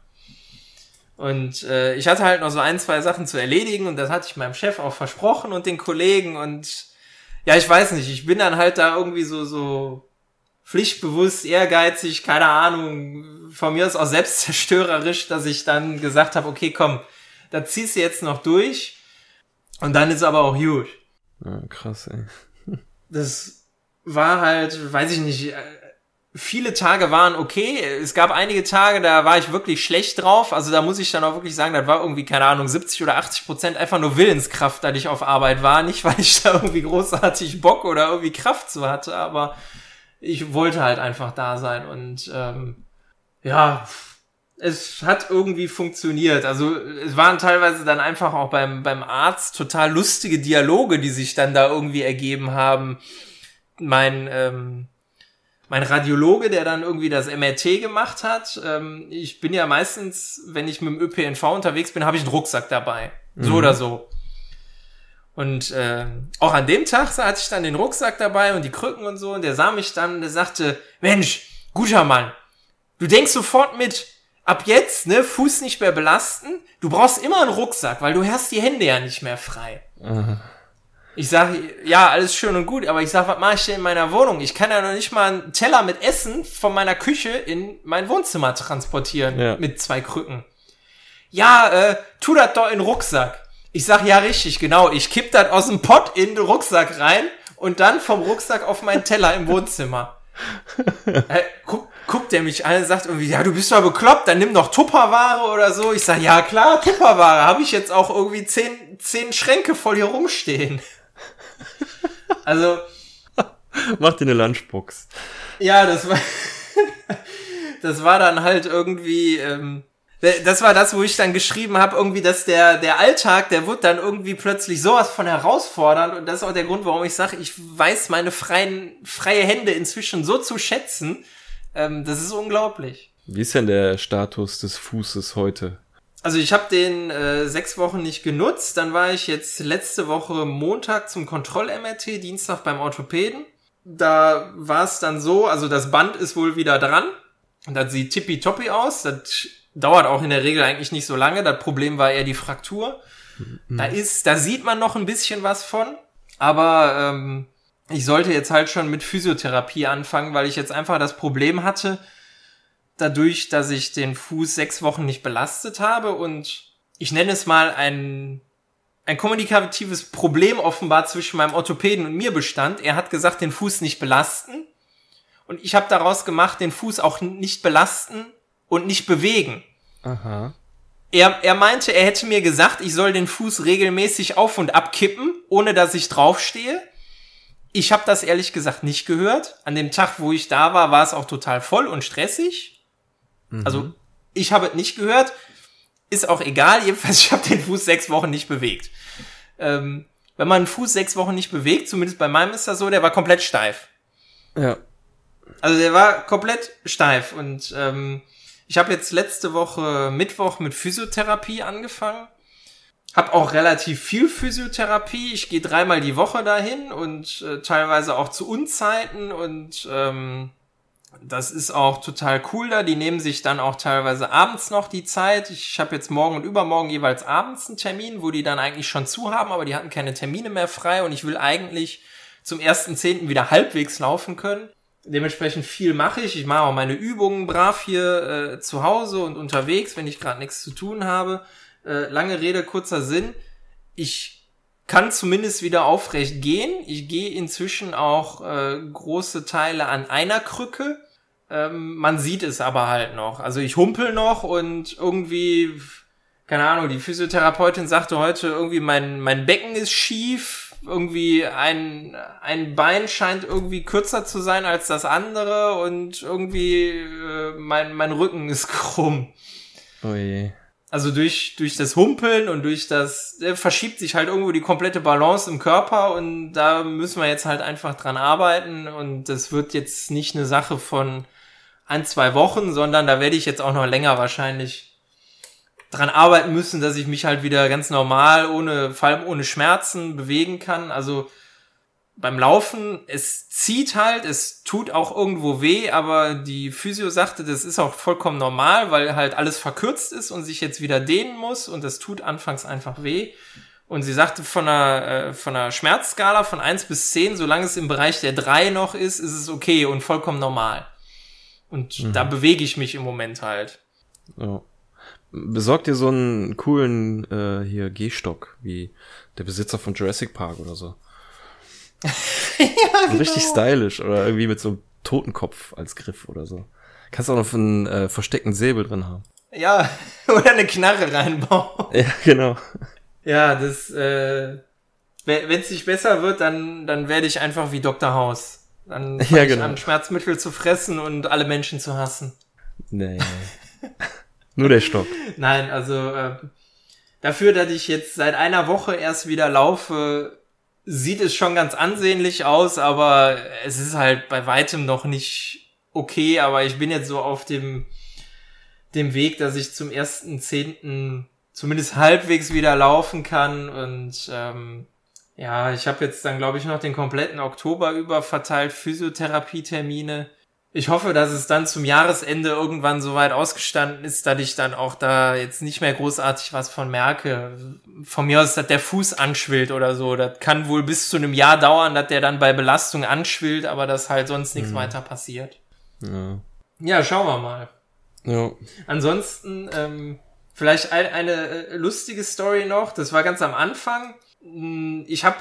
[1.16, 4.28] Und äh, ich hatte halt noch so ein, zwei Sachen zu erledigen und das hatte
[4.28, 6.86] ich meinem Chef auch versprochen und den Kollegen und
[7.44, 10.07] ja, ich weiß nicht, ich bin dann halt da irgendwie so, so
[10.68, 16.72] pflichtbewusst, ehrgeizig, keine Ahnung, von mir aus auch selbstzerstörerisch, dass ich dann gesagt habe, okay,
[16.72, 17.00] komm,
[17.50, 18.98] da ziehst du jetzt noch durch
[19.80, 20.86] und dann ist aber auch gut.
[21.42, 22.76] Ja, krass, ey.
[23.08, 23.64] Das
[24.04, 25.54] war halt, weiß ich nicht,
[26.34, 27.78] viele Tage waren okay.
[28.02, 30.52] Es gab einige Tage, da war ich wirklich schlecht drauf.
[30.52, 33.16] Also da muss ich dann auch wirklich sagen, das war irgendwie, keine Ahnung, 70 oder
[33.16, 35.82] 80 Prozent einfach nur Willenskraft, dass ich auf Arbeit war.
[35.82, 39.56] Nicht, weil ich da irgendwie großartig Bock oder irgendwie Kraft zu hatte, aber
[40.20, 41.86] ich wollte halt einfach da sein.
[41.86, 42.84] Und ähm,
[43.42, 43.88] ja,
[44.56, 46.44] es hat irgendwie funktioniert.
[46.44, 51.34] Also es waren teilweise dann einfach auch beim, beim Arzt total lustige Dialoge, die sich
[51.34, 52.98] dann da irgendwie ergeben haben.
[53.78, 54.88] Mein ähm,
[55.68, 58.60] mein Radiologe, der dann irgendwie das MRT gemacht hat.
[58.64, 62.32] Ähm, ich bin ja meistens, wenn ich mit dem ÖPNV unterwegs bin, habe ich einen
[62.32, 63.12] Rucksack dabei.
[63.36, 63.56] So mhm.
[63.56, 64.08] oder so.
[65.38, 66.04] Und äh,
[66.40, 69.34] auch an dem Tag hatte ich dann den Rucksack dabei und die Krücken und so.
[69.34, 72.32] Und der sah mich dann und der sagte, Mensch, guter Mann,
[72.98, 74.08] du denkst sofort mit,
[74.42, 76.58] ab jetzt, ne, Fuß nicht mehr belasten.
[76.80, 79.80] Du brauchst immer einen Rucksack, weil du hast die Hände ja nicht mehr frei.
[80.00, 80.40] Mhm.
[81.14, 83.82] Ich sage, ja, alles schön und gut, aber ich sage, was mache ich denn in
[83.82, 84.40] meiner Wohnung?
[84.40, 88.08] Ich kann ja noch nicht mal einen Teller mit Essen von meiner Küche in mein
[88.08, 89.56] Wohnzimmer transportieren ja.
[89.56, 90.44] mit zwei Krücken.
[91.30, 93.47] Ja, äh, tu das doch in den Rucksack.
[93.78, 94.90] Ich sag, ja, richtig, genau.
[94.90, 98.82] Ich kipp das aus dem Pott in den Rucksack rein und dann vom Rucksack auf
[98.82, 100.16] meinen Teller im Wohnzimmer.
[101.06, 104.40] äh, guck, guckt er mich an und sagt irgendwie, ja, du bist doch bekloppt, dann
[104.40, 105.92] nimm doch Tupperware oder so.
[105.92, 107.42] Ich sag, ja, klar, Tupperware.
[107.44, 110.82] Habe ich jetzt auch irgendwie zehn, zehn Schränke voll hier rumstehen.
[112.44, 112.78] Also.
[114.00, 115.06] Mach dir eine Lunchbox.
[115.60, 116.18] Ja, das war.
[117.82, 119.36] das war dann halt irgendwie.
[119.36, 119.84] Ähm,
[120.20, 123.84] das war das, wo ich dann geschrieben habe, irgendwie, dass der, der Alltag, der wird
[123.84, 126.16] dann irgendwie plötzlich sowas von herausfordernd.
[126.16, 129.72] Und das ist auch der Grund, warum ich sage, ich weiß meine freien, freie Hände
[129.72, 131.24] inzwischen so zu schätzen.
[131.74, 133.12] Ähm, das ist unglaublich.
[133.26, 135.78] Wie ist denn der Status des Fußes heute?
[136.22, 138.76] Also ich habe den äh, sechs Wochen nicht genutzt.
[138.76, 143.44] Dann war ich jetzt letzte Woche Montag zum Kontroll-MRT, Dienstag beim Orthopäden.
[143.84, 147.04] Da war es dann so, also das Band ist wohl wieder dran.
[147.66, 149.02] Das sieht tippitoppi aus.
[149.02, 149.46] Das
[149.78, 151.42] dauert auch in der Regel eigentlich nicht so lange.
[151.42, 153.00] Das Problem war eher die Fraktur.
[153.38, 153.78] Mhm.
[153.78, 155.86] Da ist, da sieht man noch ein bisschen was von,
[156.38, 157.46] aber ähm,
[157.90, 161.98] ich sollte jetzt halt schon mit Physiotherapie anfangen, weil ich jetzt einfach das Problem hatte,
[162.96, 166.64] dadurch, dass ich den Fuß sechs Wochen nicht belastet habe und
[166.98, 168.40] ich nenne es mal ein,
[169.06, 172.80] ein kommunikatives Problem offenbar zwischen meinem Orthopäden und mir bestand.
[172.82, 174.66] Er hat gesagt, den Fuß nicht belasten.
[175.46, 178.26] Und ich habe daraus gemacht, den Fuß auch nicht belasten
[178.68, 179.64] und nicht bewegen.
[180.02, 180.54] Aha.
[181.10, 185.34] Er, er meinte, er hätte mir gesagt, ich soll den Fuß regelmäßig auf und abkippen,
[185.48, 186.82] ohne dass ich draufstehe.
[187.72, 189.56] Ich habe das ehrlich gesagt nicht gehört.
[189.64, 192.84] An dem Tag, wo ich da war, war es auch total voll und stressig.
[193.50, 193.62] Mhm.
[193.64, 193.94] Also
[194.34, 195.32] ich habe es nicht gehört.
[196.10, 196.84] Ist auch egal.
[196.84, 198.90] Jedenfalls, ich habe den Fuß sechs Wochen nicht bewegt.
[199.58, 200.06] Ähm,
[200.36, 203.02] wenn man einen Fuß sechs Wochen nicht bewegt, zumindest bei meinem ist das so, der
[203.02, 203.88] war komplett steif.
[204.56, 204.76] Ja.
[205.60, 208.22] Also der war komplett steif und ähm,
[208.68, 212.28] ich habe jetzt letzte Woche Mittwoch mit Physiotherapie angefangen.
[213.14, 215.32] Hab auch relativ viel Physiotherapie.
[215.32, 220.50] Ich gehe dreimal die Woche dahin und äh, teilweise auch zu Unzeiten und ähm,
[221.22, 222.82] das ist auch total cool da.
[222.82, 225.48] Die nehmen sich dann auch teilweise abends noch die Zeit.
[225.48, 229.06] Ich habe jetzt morgen und übermorgen jeweils abends einen Termin, wo die dann eigentlich schon
[229.06, 232.02] zu haben, aber die hatten keine Termine mehr frei und ich will eigentlich
[232.42, 234.68] zum ersten Zehnten wieder halbwegs laufen können.
[235.10, 236.36] Dementsprechend viel mache ich.
[236.36, 238.22] Ich mache auch meine Übungen brav hier
[238.54, 241.42] äh, zu Hause und unterwegs, wenn ich gerade nichts zu tun habe.
[241.84, 243.34] Äh, lange Rede, kurzer Sinn.
[243.94, 244.46] Ich
[244.86, 246.72] kann zumindest wieder aufrecht gehen.
[246.86, 250.98] Ich gehe inzwischen auch äh, große Teile an einer Krücke.
[251.50, 253.40] Ähm, man sieht es aber halt noch.
[253.40, 255.80] Also ich humpel noch und irgendwie,
[256.46, 260.67] keine Ahnung, die Physiotherapeutin sagte heute irgendwie, mein, mein Becken ist schief.
[260.86, 267.54] Irgendwie ein, ein Bein scheint irgendwie kürzer zu sein als das andere und irgendwie äh,
[267.58, 269.32] mein, mein Rücken ist krumm.
[270.02, 270.52] Je
[270.90, 275.00] also durch, durch das Humpeln und durch das, äh, verschiebt sich halt irgendwo die komplette
[275.00, 279.74] Balance im Körper und da müssen wir jetzt halt einfach dran arbeiten und das wird
[279.74, 281.26] jetzt nicht eine Sache von
[281.84, 284.97] ein, zwei Wochen, sondern da werde ich jetzt auch noch länger wahrscheinlich
[285.90, 290.16] dran arbeiten müssen, dass ich mich halt wieder ganz normal, ohne, vor allem ohne Schmerzen
[290.16, 290.90] bewegen kann.
[290.90, 291.30] Also
[292.16, 297.64] beim Laufen, es zieht halt, es tut auch irgendwo weh, aber die Physio sagte, das
[297.64, 301.68] ist auch vollkommen normal, weil halt alles verkürzt ist und sich jetzt wieder dehnen muss
[301.68, 303.32] und das tut anfangs einfach weh.
[303.86, 307.76] Und sie sagte von einer, äh, von einer Schmerzskala von eins bis zehn, solange es
[307.76, 310.86] im Bereich der drei noch ist, ist es okay und vollkommen normal.
[311.70, 312.12] Und mhm.
[312.12, 313.78] da bewege ich mich im Moment halt.
[314.36, 314.60] Ja.
[315.30, 318.90] Besorgt dir so einen coolen äh, hier Gehstock, wie
[319.36, 320.94] der Besitzer von Jurassic Park oder so.
[322.58, 322.66] ja,
[323.06, 323.18] genau.
[323.18, 326.64] Richtig stylisch oder irgendwie mit so einem Totenkopf als Griff oder so.
[327.10, 329.22] Kannst auch noch einen äh, versteckten Säbel drin haben.
[329.52, 329.88] Ja,
[330.28, 331.86] oder eine Knarre reinbauen.
[331.92, 332.56] Ja, genau.
[333.24, 334.58] Ja, das, äh,
[335.24, 338.14] wenn es nicht besser wird, dann, dann werde ich einfach wie Dr.
[338.14, 338.60] House.
[338.86, 339.56] Dann fange ja, genau.
[339.56, 342.32] ich an, Schmerzmittel zu fressen und alle Menschen zu hassen.
[342.90, 343.18] Nee.
[344.58, 345.06] Nur der Stock.
[345.36, 346.34] Nein, also äh,
[347.20, 350.36] dafür, dass ich jetzt seit einer Woche erst wieder laufe,
[350.84, 356.40] sieht es schon ganz ansehnlich aus, aber es ist halt bei weitem noch nicht okay,
[356.40, 357.86] aber ich bin jetzt so auf dem,
[358.96, 363.68] dem Weg, dass ich zum ersten Zehnten zumindest halbwegs wieder laufen kann.
[363.68, 364.88] Und ähm,
[365.36, 370.28] ja, ich habe jetzt dann glaube ich noch den kompletten Oktober über verteilt Physiotherapie-Termine
[370.72, 374.74] ich hoffe, dass es dann zum Jahresende irgendwann so weit ausgestanden ist, dass ich dann
[374.74, 377.56] auch da jetzt nicht mehr großartig was von merke.
[378.04, 380.14] Von mir aus, dass der Fuß anschwillt oder so.
[380.14, 383.86] Das kann wohl bis zu einem Jahr dauern, dass der dann bei Belastung anschwillt, aber
[383.86, 384.76] dass halt sonst nichts mhm.
[384.76, 385.58] weiter passiert.
[386.02, 386.38] Ja.
[386.80, 387.68] ja, schauen wir mal.
[388.24, 388.50] Ja.
[388.86, 390.18] Ansonsten, ähm,
[390.52, 392.92] vielleicht ein, eine äh, lustige Story noch.
[392.92, 394.14] Das war ganz am Anfang.
[394.42, 395.38] Hm, ich habe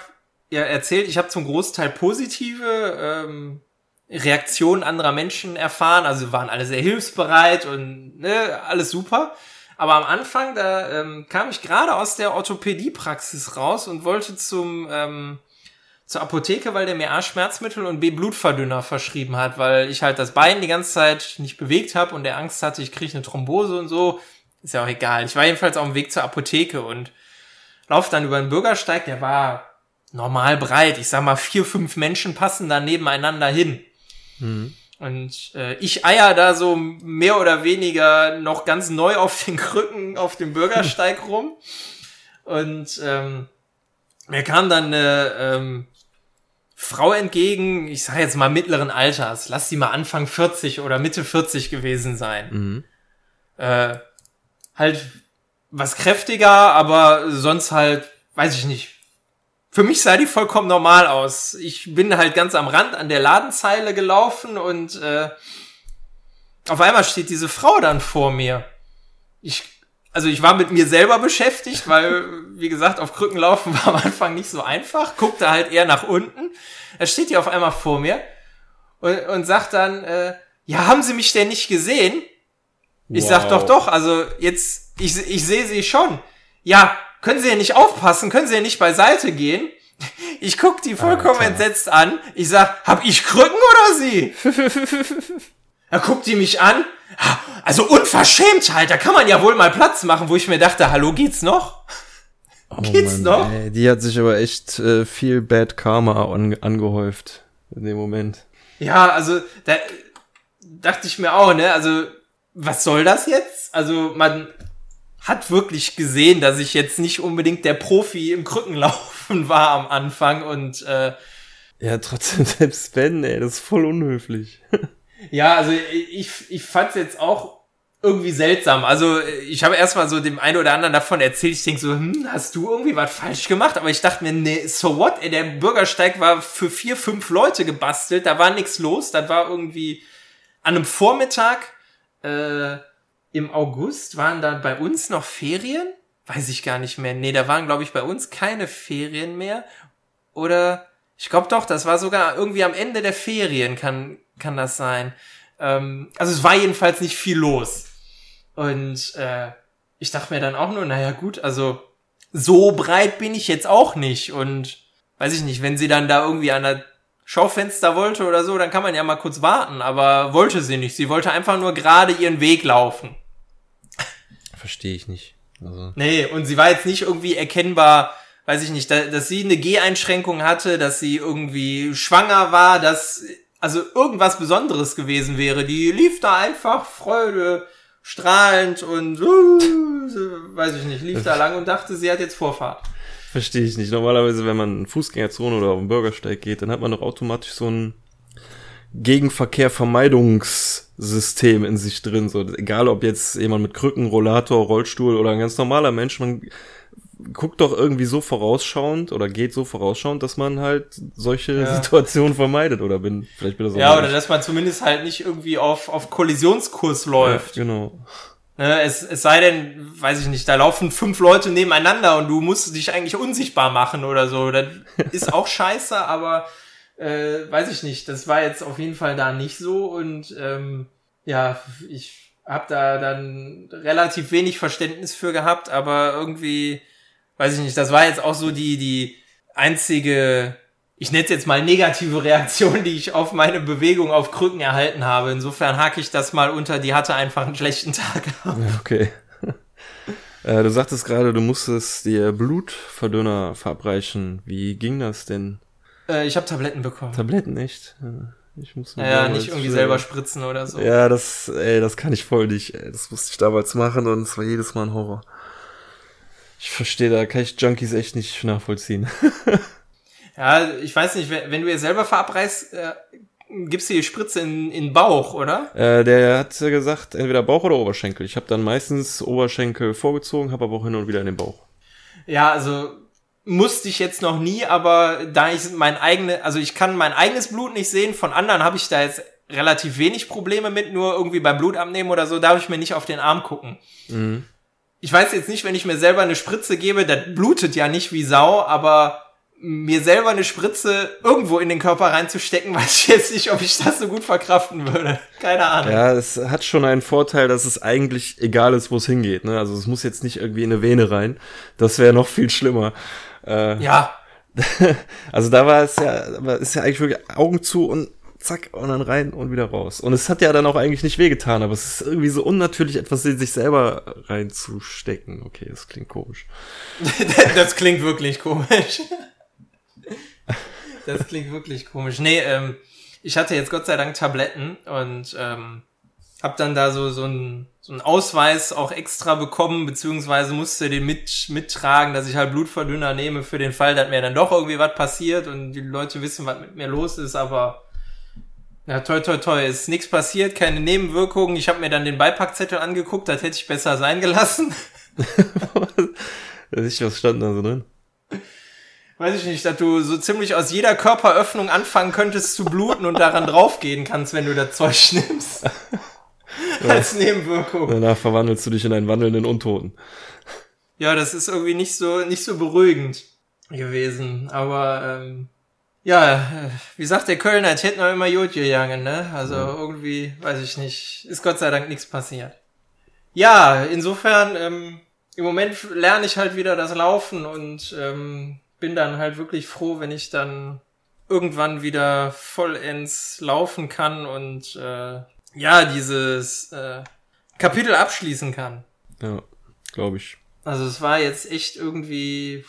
[0.50, 3.62] ja erzählt, ich habe zum Großteil positive ähm,
[4.10, 6.06] Reaktionen anderer Menschen erfahren.
[6.06, 9.36] Also waren alle sehr hilfsbereit und ne, alles super.
[9.78, 14.88] Aber am Anfang, da ähm, kam ich gerade aus der Orthopädiepraxis raus und wollte zum
[14.92, 15.40] ähm,
[16.08, 20.18] zur Apotheke, weil der mir A Schmerzmittel und B Blutverdünner verschrieben hat, weil ich halt
[20.18, 23.24] das Bein die ganze Zeit nicht bewegt habe und der Angst hatte, ich kriege eine
[23.24, 24.22] Thrombose und so.
[24.64, 25.26] Ist ja auch egal.
[25.26, 27.12] Ich war jedenfalls auf dem Weg zur Apotheke und
[27.90, 29.70] lauf dann über den Bürgersteig, der war
[30.14, 30.98] normal breit.
[30.98, 33.84] Ich sag mal, vier, fünf Menschen passen da nebeneinander hin.
[34.40, 34.74] Mhm.
[35.00, 40.18] Und äh, ich eier da so mehr oder weniger noch ganz neu auf den Krücken
[40.18, 41.56] auf dem Bürgersteig rum.
[42.44, 43.48] Und ähm,
[44.28, 45.88] mir kam dann eine ähm,
[46.76, 51.24] Frau entgegen, ich sage jetzt mal mittleren Alters, lass sie mal Anfang 40 oder Mitte
[51.24, 52.50] 40 gewesen sein.
[52.52, 52.84] Mhm.
[53.58, 53.98] Äh,
[54.76, 55.06] halt
[55.72, 58.97] was kräftiger, aber sonst halt, weiß ich nicht.
[59.78, 61.54] Für mich sah die vollkommen normal aus.
[61.54, 65.30] Ich bin halt ganz am Rand an der Ladenzeile gelaufen und äh,
[66.68, 68.66] auf einmal steht diese Frau dann vor mir.
[69.44, 69.66] Ich,
[70.14, 73.96] also ich war mit mir selber beschäftigt, weil, wie gesagt, auf Krücken laufen war am
[73.98, 75.16] Anfang nicht so einfach.
[75.16, 76.50] Guckte halt eher nach unten.
[76.98, 78.20] Da steht die auf einmal vor mir
[79.00, 80.34] und, und sagt dann, äh,
[80.66, 82.24] ja, haben Sie mich denn nicht gesehen?
[83.10, 83.30] Ich wow.
[83.30, 86.18] sag doch doch, also jetzt, ich, ich sehe sie schon.
[86.64, 89.70] Ja, können Sie ja nicht aufpassen, können Sie ja nicht beiseite gehen.
[90.40, 91.52] Ich guck die vollkommen Alter.
[91.52, 92.20] entsetzt an.
[92.36, 94.34] Ich sag, hab ich Krücken oder Sie?
[95.92, 96.86] da guckt die mich an.
[97.66, 100.90] Also unverschämt halt, da kann man ja wohl mal Platz machen, wo ich mir dachte,
[100.90, 101.84] hallo, geht's noch?
[102.70, 103.52] Oh geht's Mann, noch?
[103.52, 107.44] Ey, die hat sich aber echt äh, viel Bad Karma an, angehäuft
[107.76, 108.46] in dem Moment.
[108.80, 109.76] Ja, also da
[110.62, 112.04] dachte ich mir auch, ne, also
[112.54, 113.76] was soll das jetzt?
[113.76, 114.48] Also man
[115.28, 120.44] hat wirklich gesehen, dass ich jetzt nicht unbedingt der Profi im Krückenlaufen war am Anfang
[120.44, 121.14] und äh,
[121.80, 124.62] ja, trotzdem selbst Ben, ey, das ist voll unhöflich.
[125.32, 127.58] ja, also ich, ich fand's jetzt auch
[128.02, 128.86] irgendwie seltsam.
[128.86, 131.54] Also ich habe erstmal so dem einen oder anderen davon erzählt.
[131.54, 133.78] Ich denk so, hm, hast du irgendwie was falsch gemacht?
[133.78, 135.16] Aber ich dachte mir, nee, so what?
[135.22, 138.26] Ey, der Bürgersteig war für vier, fünf Leute gebastelt.
[138.26, 139.12] Da war nichts los.
[139.12, 140.04] Das war irgendwie
[140.62, 141.74] an einem Vormittag
[142.22, 142.78] äh,
[143.32, 145.88] im August waren da bei uns noch Ferien?
[146.26, 147.14] Weiß ich gar nicht mehr.
[147.14, 149.64] Nee, da waren, glaube ich, bei uns keine Ferien mehr.
[150.34, 150.88] Oder
[151.18, 155.14] ich glaube doch, das war sogar irgendwie am Ende der Ferien, kann, kann das sein.
[155.60, 157.86] Ähm, also es war jedenfalls nicht viel los.
[158.56, 159.52] Und äh,
[160.00, 161.82] ich dachte mir dann auch nur, naja gut, also
[162.32, 164.32] so breit bin ich jetzt auch nicht.
[164.32, 164.80] Und
[165.18, 166.86] weiß ich nicht, wenn sie dann da irgendwie an der
[167.30, 170.96] Schaufenster wollte oder so, dann kann man ja mal kurz warten, aber wollte sie nicht.
[170.96, 173.18] Sie wollte einfach nur gerade ihren Weg laufen.
[174.56, 175.36] Verstehe ich nicht.
[175.62, 175.92] Also.
[175.98, 180.42] Nee, und sie war jetzt nicht irgendwie erkennbar, weiß ich nicht, dass sie eine Geh-Einschränkung
[180.42, 183.26] hatte, dass sie irgendwie schwanger war, dass
[183.60, 185.66] also irgendwas Besonderes gewesen wäre.
[185.66, 187.68] Die lief da einfach Freude
[188.02, 189.60] strahlend und uh,
[190.56, 192.84] weiß ich nicht, lief da lang und dachte, sie hat jetzt Vorfahrt.
[193.38, 193.92] Verstehe ich nicht.
[193.92, 197.52] Normalerweise, wenn man in Fußgängerzone oder auf den Bürgersteig geht, dann hat man doch automatisch
[197.52, 197.94] so ein
[198.96, 202.30] Gegenverkehrvermeidungssystem in sich drin.
[202.30, 206.42] So, egal ob jetzt jemand mit Krücken, Rollator, Rollstuhl oder ein ganz normaler Mensch, man
[207.32, 211.76] guckt doch irgendwie so vorausschauend oder geht so vorausschauend, dass man halt solche ja.
[211.76, 215.20] Situationen vermeidet oder bin vielleicht bin das auch Ja, oder dass man zumindest halt nicht
[215.20, 217.56] irgendwie auf auf Kollisionskurs läuft.
[217.56, 218.00] Ja, genau.
[218.58, 222.42] Ne, es, es sei denn, weiß ich nicht, da laufen fünf Leute nebeneinander und du
[222.42, 224.50] musst dich eigentlich unsichtbar machen oder so.
[224.50, 224.68] Das
[225.12, 226.48] ist auch scheiße, aber
[226.98, 228.10] äh, weiß ich nicht.
[228.10, 230.88] Das war jetzt auf jeden Fall da nicht so und ähm,
[231.26, 236.82] ja, ich habe da dann relativ wenig Verständnis für gehabt, aber irgendwie,
[237.38, 239.18] weiß ich nicht, das war jetzt auch so die, die
[239.54, 240.56] einzige
[241.00, 245.06] ich nenne es jetzt mal negative Reaktion, die ich auf meine Bewegung auf Krücken erhalten
[245.06, 245.32] habe.
[245.32, 248.24] Insofern hake ich das mal unter, die hatte einfach einen schlechten Tag.
[248.80, 249.12] okay.
[250.44, 254.42] äh, du sagtest gerade, du musstest dir Blutverdünner verabreichen.
[254.46, 255.60] Wie ging das denn?
[256.10, 257.14] Äh, ich habe Tabletten bekommen.
[257.14, 257.96] Tabletten, echt?
[258.56, 260.80] Ich muss ja, nicht irgendwie selber spritzen oder so.
[260.80, 262.74] Ja, das, ey, das kann ich voll nicht.
[262.74, 262.92] Ey.
[262.92, 265.22] Das musste ich damals machen und es war jedes Mal ein Horror.
[266.60, 269.08] Ich verstehe, da kann ich Junkies echt nicht nachvollziehen.
[270.38, 272.92] Ja, ich weiß nicht, wenn, du ihr selber verabreißt, äh,
[273.50, 275.76] gibst du die Spritze in, in Bauch, oder?
[275.76, 278.26] Äh, der hat gesagt, entweder Bauch oder Oberschenkel.
[278.26, 281.66] Ich habe dann meistens Oberschenkel vorgezogen, habe aber auch hin und wieder in den Bauch.
[282.28, 282.92] Ja, also
[283.46, 287.48] musste ich jetzt noch nie, aber da ich mein eigene, also ich kann mein eigenes
[287.48, 291.40] Blut nicht sehen, von anderen habe ich da jetzt relativ wenig Probleme mit, nur irgendwie
[291.40, 293.78] beim Blutabnehmen oder so darf ich mir nicht auf den Arm gucken.
[294.10, 294.44] Mhm.
[295.00, 298.12] Ich weiß jetzt nicht, wenn ich mir selber eine Spritze gebe, das blutet ja nicht
[298.12, 299.27] wie Sau, aber
[299.60, 303.78] mir selber eine Spritze irgendwo in den Körper reinzustecken, weiß ich jetzt nicht, ob ich
[303.78, 305.20] das so gut verkraften würde.
[305.40, 305.92] Keine Ahnung.
[305.92, 309.44] Ja, es hat schon einen Vorteil, dass es eigentlich egal ist, wo es hingeht.
[309.44, 309.58] Ne?
[309.58, 311.40] Also es muss jetzt nicht irgendwie in eine Vene rein.
[311.78, 312.94] Das wäre noch viel schlimmer.
[313.46, 314.14] Äh, ja.
[315.32, 318.90] also da war es ja, aber ist ja eigentlich wirklich Augen zu und zack, und
[318.90, 320.00] dann rein und wieder raus.
[320.00, 322.96] Und es hat ja dann auch eigentlich nicht wehgetan, aber es ist irgendwie so unnatürlich,
[322.96, 325.44] etwas in sich selber reinzustecken.
[325.44, 326.46] Okay, das klingt komisch.
[327.56, 329.02] das klingt wirklich komisch.
[331.08, 332.20] Das klingt wirklich komisch.
[332.20, 332.76] Nee, ähm,
[333.24, 335.84] ich hatte jetzt Gott sei Dank Tabletten und ähm,
[336.44, 341.06] hab dann da so, so ein so einen Ausweis auch extra bekommen, beziehungsweise musste den
[341.06, 344.78] mit, mittragen, dass ich halt Blutverdünner nehme für den Fall, dass mir dann doch irgendwie
[344.78, 347.86] was passiert und die Leute wissen, was mit mir los ist, aber
[348.88, 351.56] Ja, toi, toi, toi, ist nichts passiert, keine Nebenwirkungen.
[351.56, 354.74] Ich habe mir dann den Beipackzettel angeguckt, das hätte ich besser sein gelassen.
[356.72, 357.86] was stand da so drin?
[359.18, 363.20] Weiß ich nicht, dass du so ziemlich aus jeder Körperöffnung anfangen könntest zu bluten und
[363.20, 365.66] daran draufgehen kannst, wenn du das Zeug nimmst.
[366.88, 367.90] Als Nebenwirkung.
[367.90, 369.94] Danach verwandelst du dich in einen wandelnden Untoten.
[370.98, 373.24] Ja, das ist irgendwie nicht so, nicht so beruhigend
[373.70, 374.50] gewesen.
[374.52, 375.50] Aber ähm,
[376.04, 379.30] ja, wie sagt der Kölner, ich hätte noch immer Jod gegangen, ne?
[379.36, 379.76] Also ja.
[379.76, 382.54] irgendwie, weiß ich nicht, ist Gott sei Dank nichts passiert.
[383.34, 385.02] Ja, insofern, ähm,
[385.36, 390.00] im Moment lerne ich halt wieder das Laufen und ähm, bin dann halt wirklich froh,
[390.00, 390.82] wenn ich dann
[391.30, 395.22] irgendwann wieder vollends laufen kann und äh,
[395.54, 397.04] ja, dieses äh,
[397.58, 398.84] Kapitel abschließen kann.
[399.22, 399.42] Ja,
[399.94, 400.38] glaube ich.
[400.64, 402.64] Also es war jetzt echt irgendwie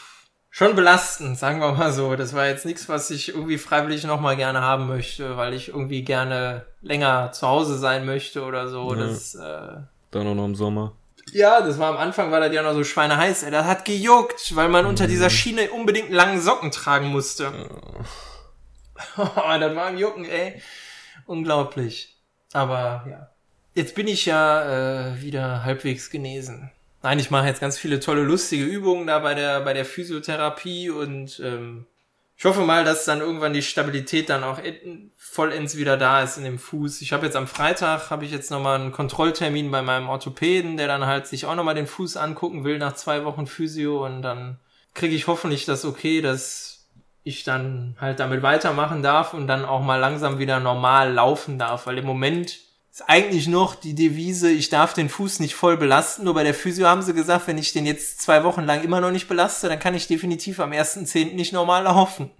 [0.51, 2.17] schon belastend, sagen wir mal so.
[2.17, 6.03] Das war jetzt nichts, was ich irgendwie freiwillig nochmal gerne haben möchte, weil ich irgendwie
[6.03, 8.95] gerne länger zu Hause sein möchte oder so.
[8.95, 9.01] Ja.
[9.01, 10.95] Das, äh, Dann auch noch im Sommer.
[11.33, 13.51] Ja, das war am Anfang, war das ja noch so schweineheiß, ey.
[13.51, 15.31] Das hat gejuckt, weil man unter dieser mhm.
[15.31, 17.53] Schiene unbedingt langen Socken tragen musste.
[19.17, 19.25] Oh,
[19.61, 20.61] das war ein Jucken, ey.
[21.25, 22.17] Unglaublich.
[22.53, 23.31] Aber ja.
[23.75, 26.73] Jetzt bin ich ja äh, wieder halbwegs genesen.
[27.05, 30.91] Nein, ich mache jetzt ganz viele tolle, lustige Übungen da bei der, bei der Physiotherapie
[30.91, 31.87] und ähm,
[32.39, 34.61] ich hoffe mal, dass dann irgendwann die Stabilität dann auch
[35.17, 37.03] vollends wieder da ist in dem Fuß.
[37.03, 40.87] Ich habe jetzt am Freitag habe ich jetzt nochmal einen Kontrolltermin bei meinem Orthopäden, der
[40.87, 44.61] dann halt sich auch nochmal den Fuß angucken will nach zwei Wochen Physio und dann
[44.95, 46.89] kriege ich hoffentlich das okay, dass
[47.25, 51.89] ich dann halt damit weitermachen darf und dann auch mal langsam wieder normal laufen darf,
[51.89, 52.61] weil im Moment
[52.99, 56.25] ist eigentlich noch die Devise, ich darf den Fuß nicht voll belasten.
[56.25, 59.01] Nur bei der Physio haben sie gesagt, wenn ich den jetzt zwei Wochen lang immer
[59.01, 61.35] noch nicht belaste, dann kann ich definitiv am 1.10.
[61.35, 62.33] nicht normal laufen.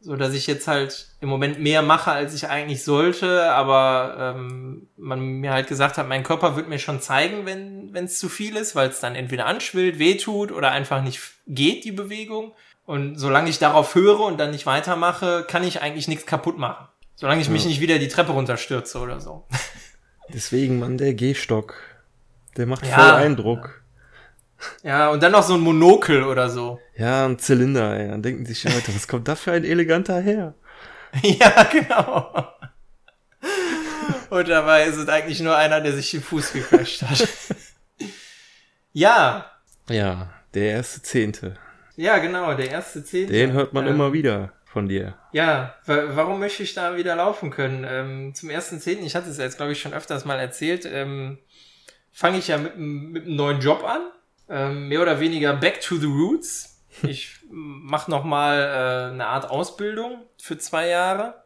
[0.00, 4.86] So dass ich jetzt halt im Moment mehr mache, als ich eigentlich sollte, aber ähm,
[4.96, 8.54] man mir halt gesagt hat, mein Körper wird mir schon zeigen, wenn es zu viel
[8.54, 12.52] ist, weil es dann entweder anschwillt, wehtut oder einfach nicht geht, die Bewegung.
[12.84, 16.86] Und solange ich darauf höre und dann nicht weitermache, kann ich eigentlich nichts kaputt machen.
[17.16, 19.48] Solange ich mich nicht wieder die Treppe runterstürze oder so.
[20.32, 21.74] Deswegen, Mann, der Gehstock.
[22.56, 22.94] Der macht ja.
[22.94, 23.82] voll Eindruck.
[24.82, 26.80] Ja, und dann noch so ein Monokel oder so.
[26.96, 28.08] Ja, ein Zylinder, ey.
[28.08, 30.54] Dann denken sich die Leute, was kommt da für ein eleganter her?
[31.22, 32.48] ja, genau.
[34.30, 37.28] Und dabei ist es eigentlich nur einer, der sich den Fuß gequetscht hat.
[38.92, 39.46] ja.
[39.88, 41.56] Ja, der erste Zehnte.
[41.96, 43.32] Ja, genau, der erste Zehnte.
[43.32, 45.14] Den hört man ähm, immer wieder von dir.
[45.32, 47.84] Ja, warum möchte ich da wieder laufen können?
[47.84, 51.38] Ähm, zum ersten Zehnten, ich hatte es jetzt, glaube ich, schon öfters mal erzählt, ähm,
[52.12, 54.02] fange ich ja mit, mit einem neuen Job an.
[54.48, 56.76] Ähm, mehr oder weniger back to the roots.
[57.02, 61.44] Ich mache nochmal äh, eine Art Ausbildung für zwei Jahre.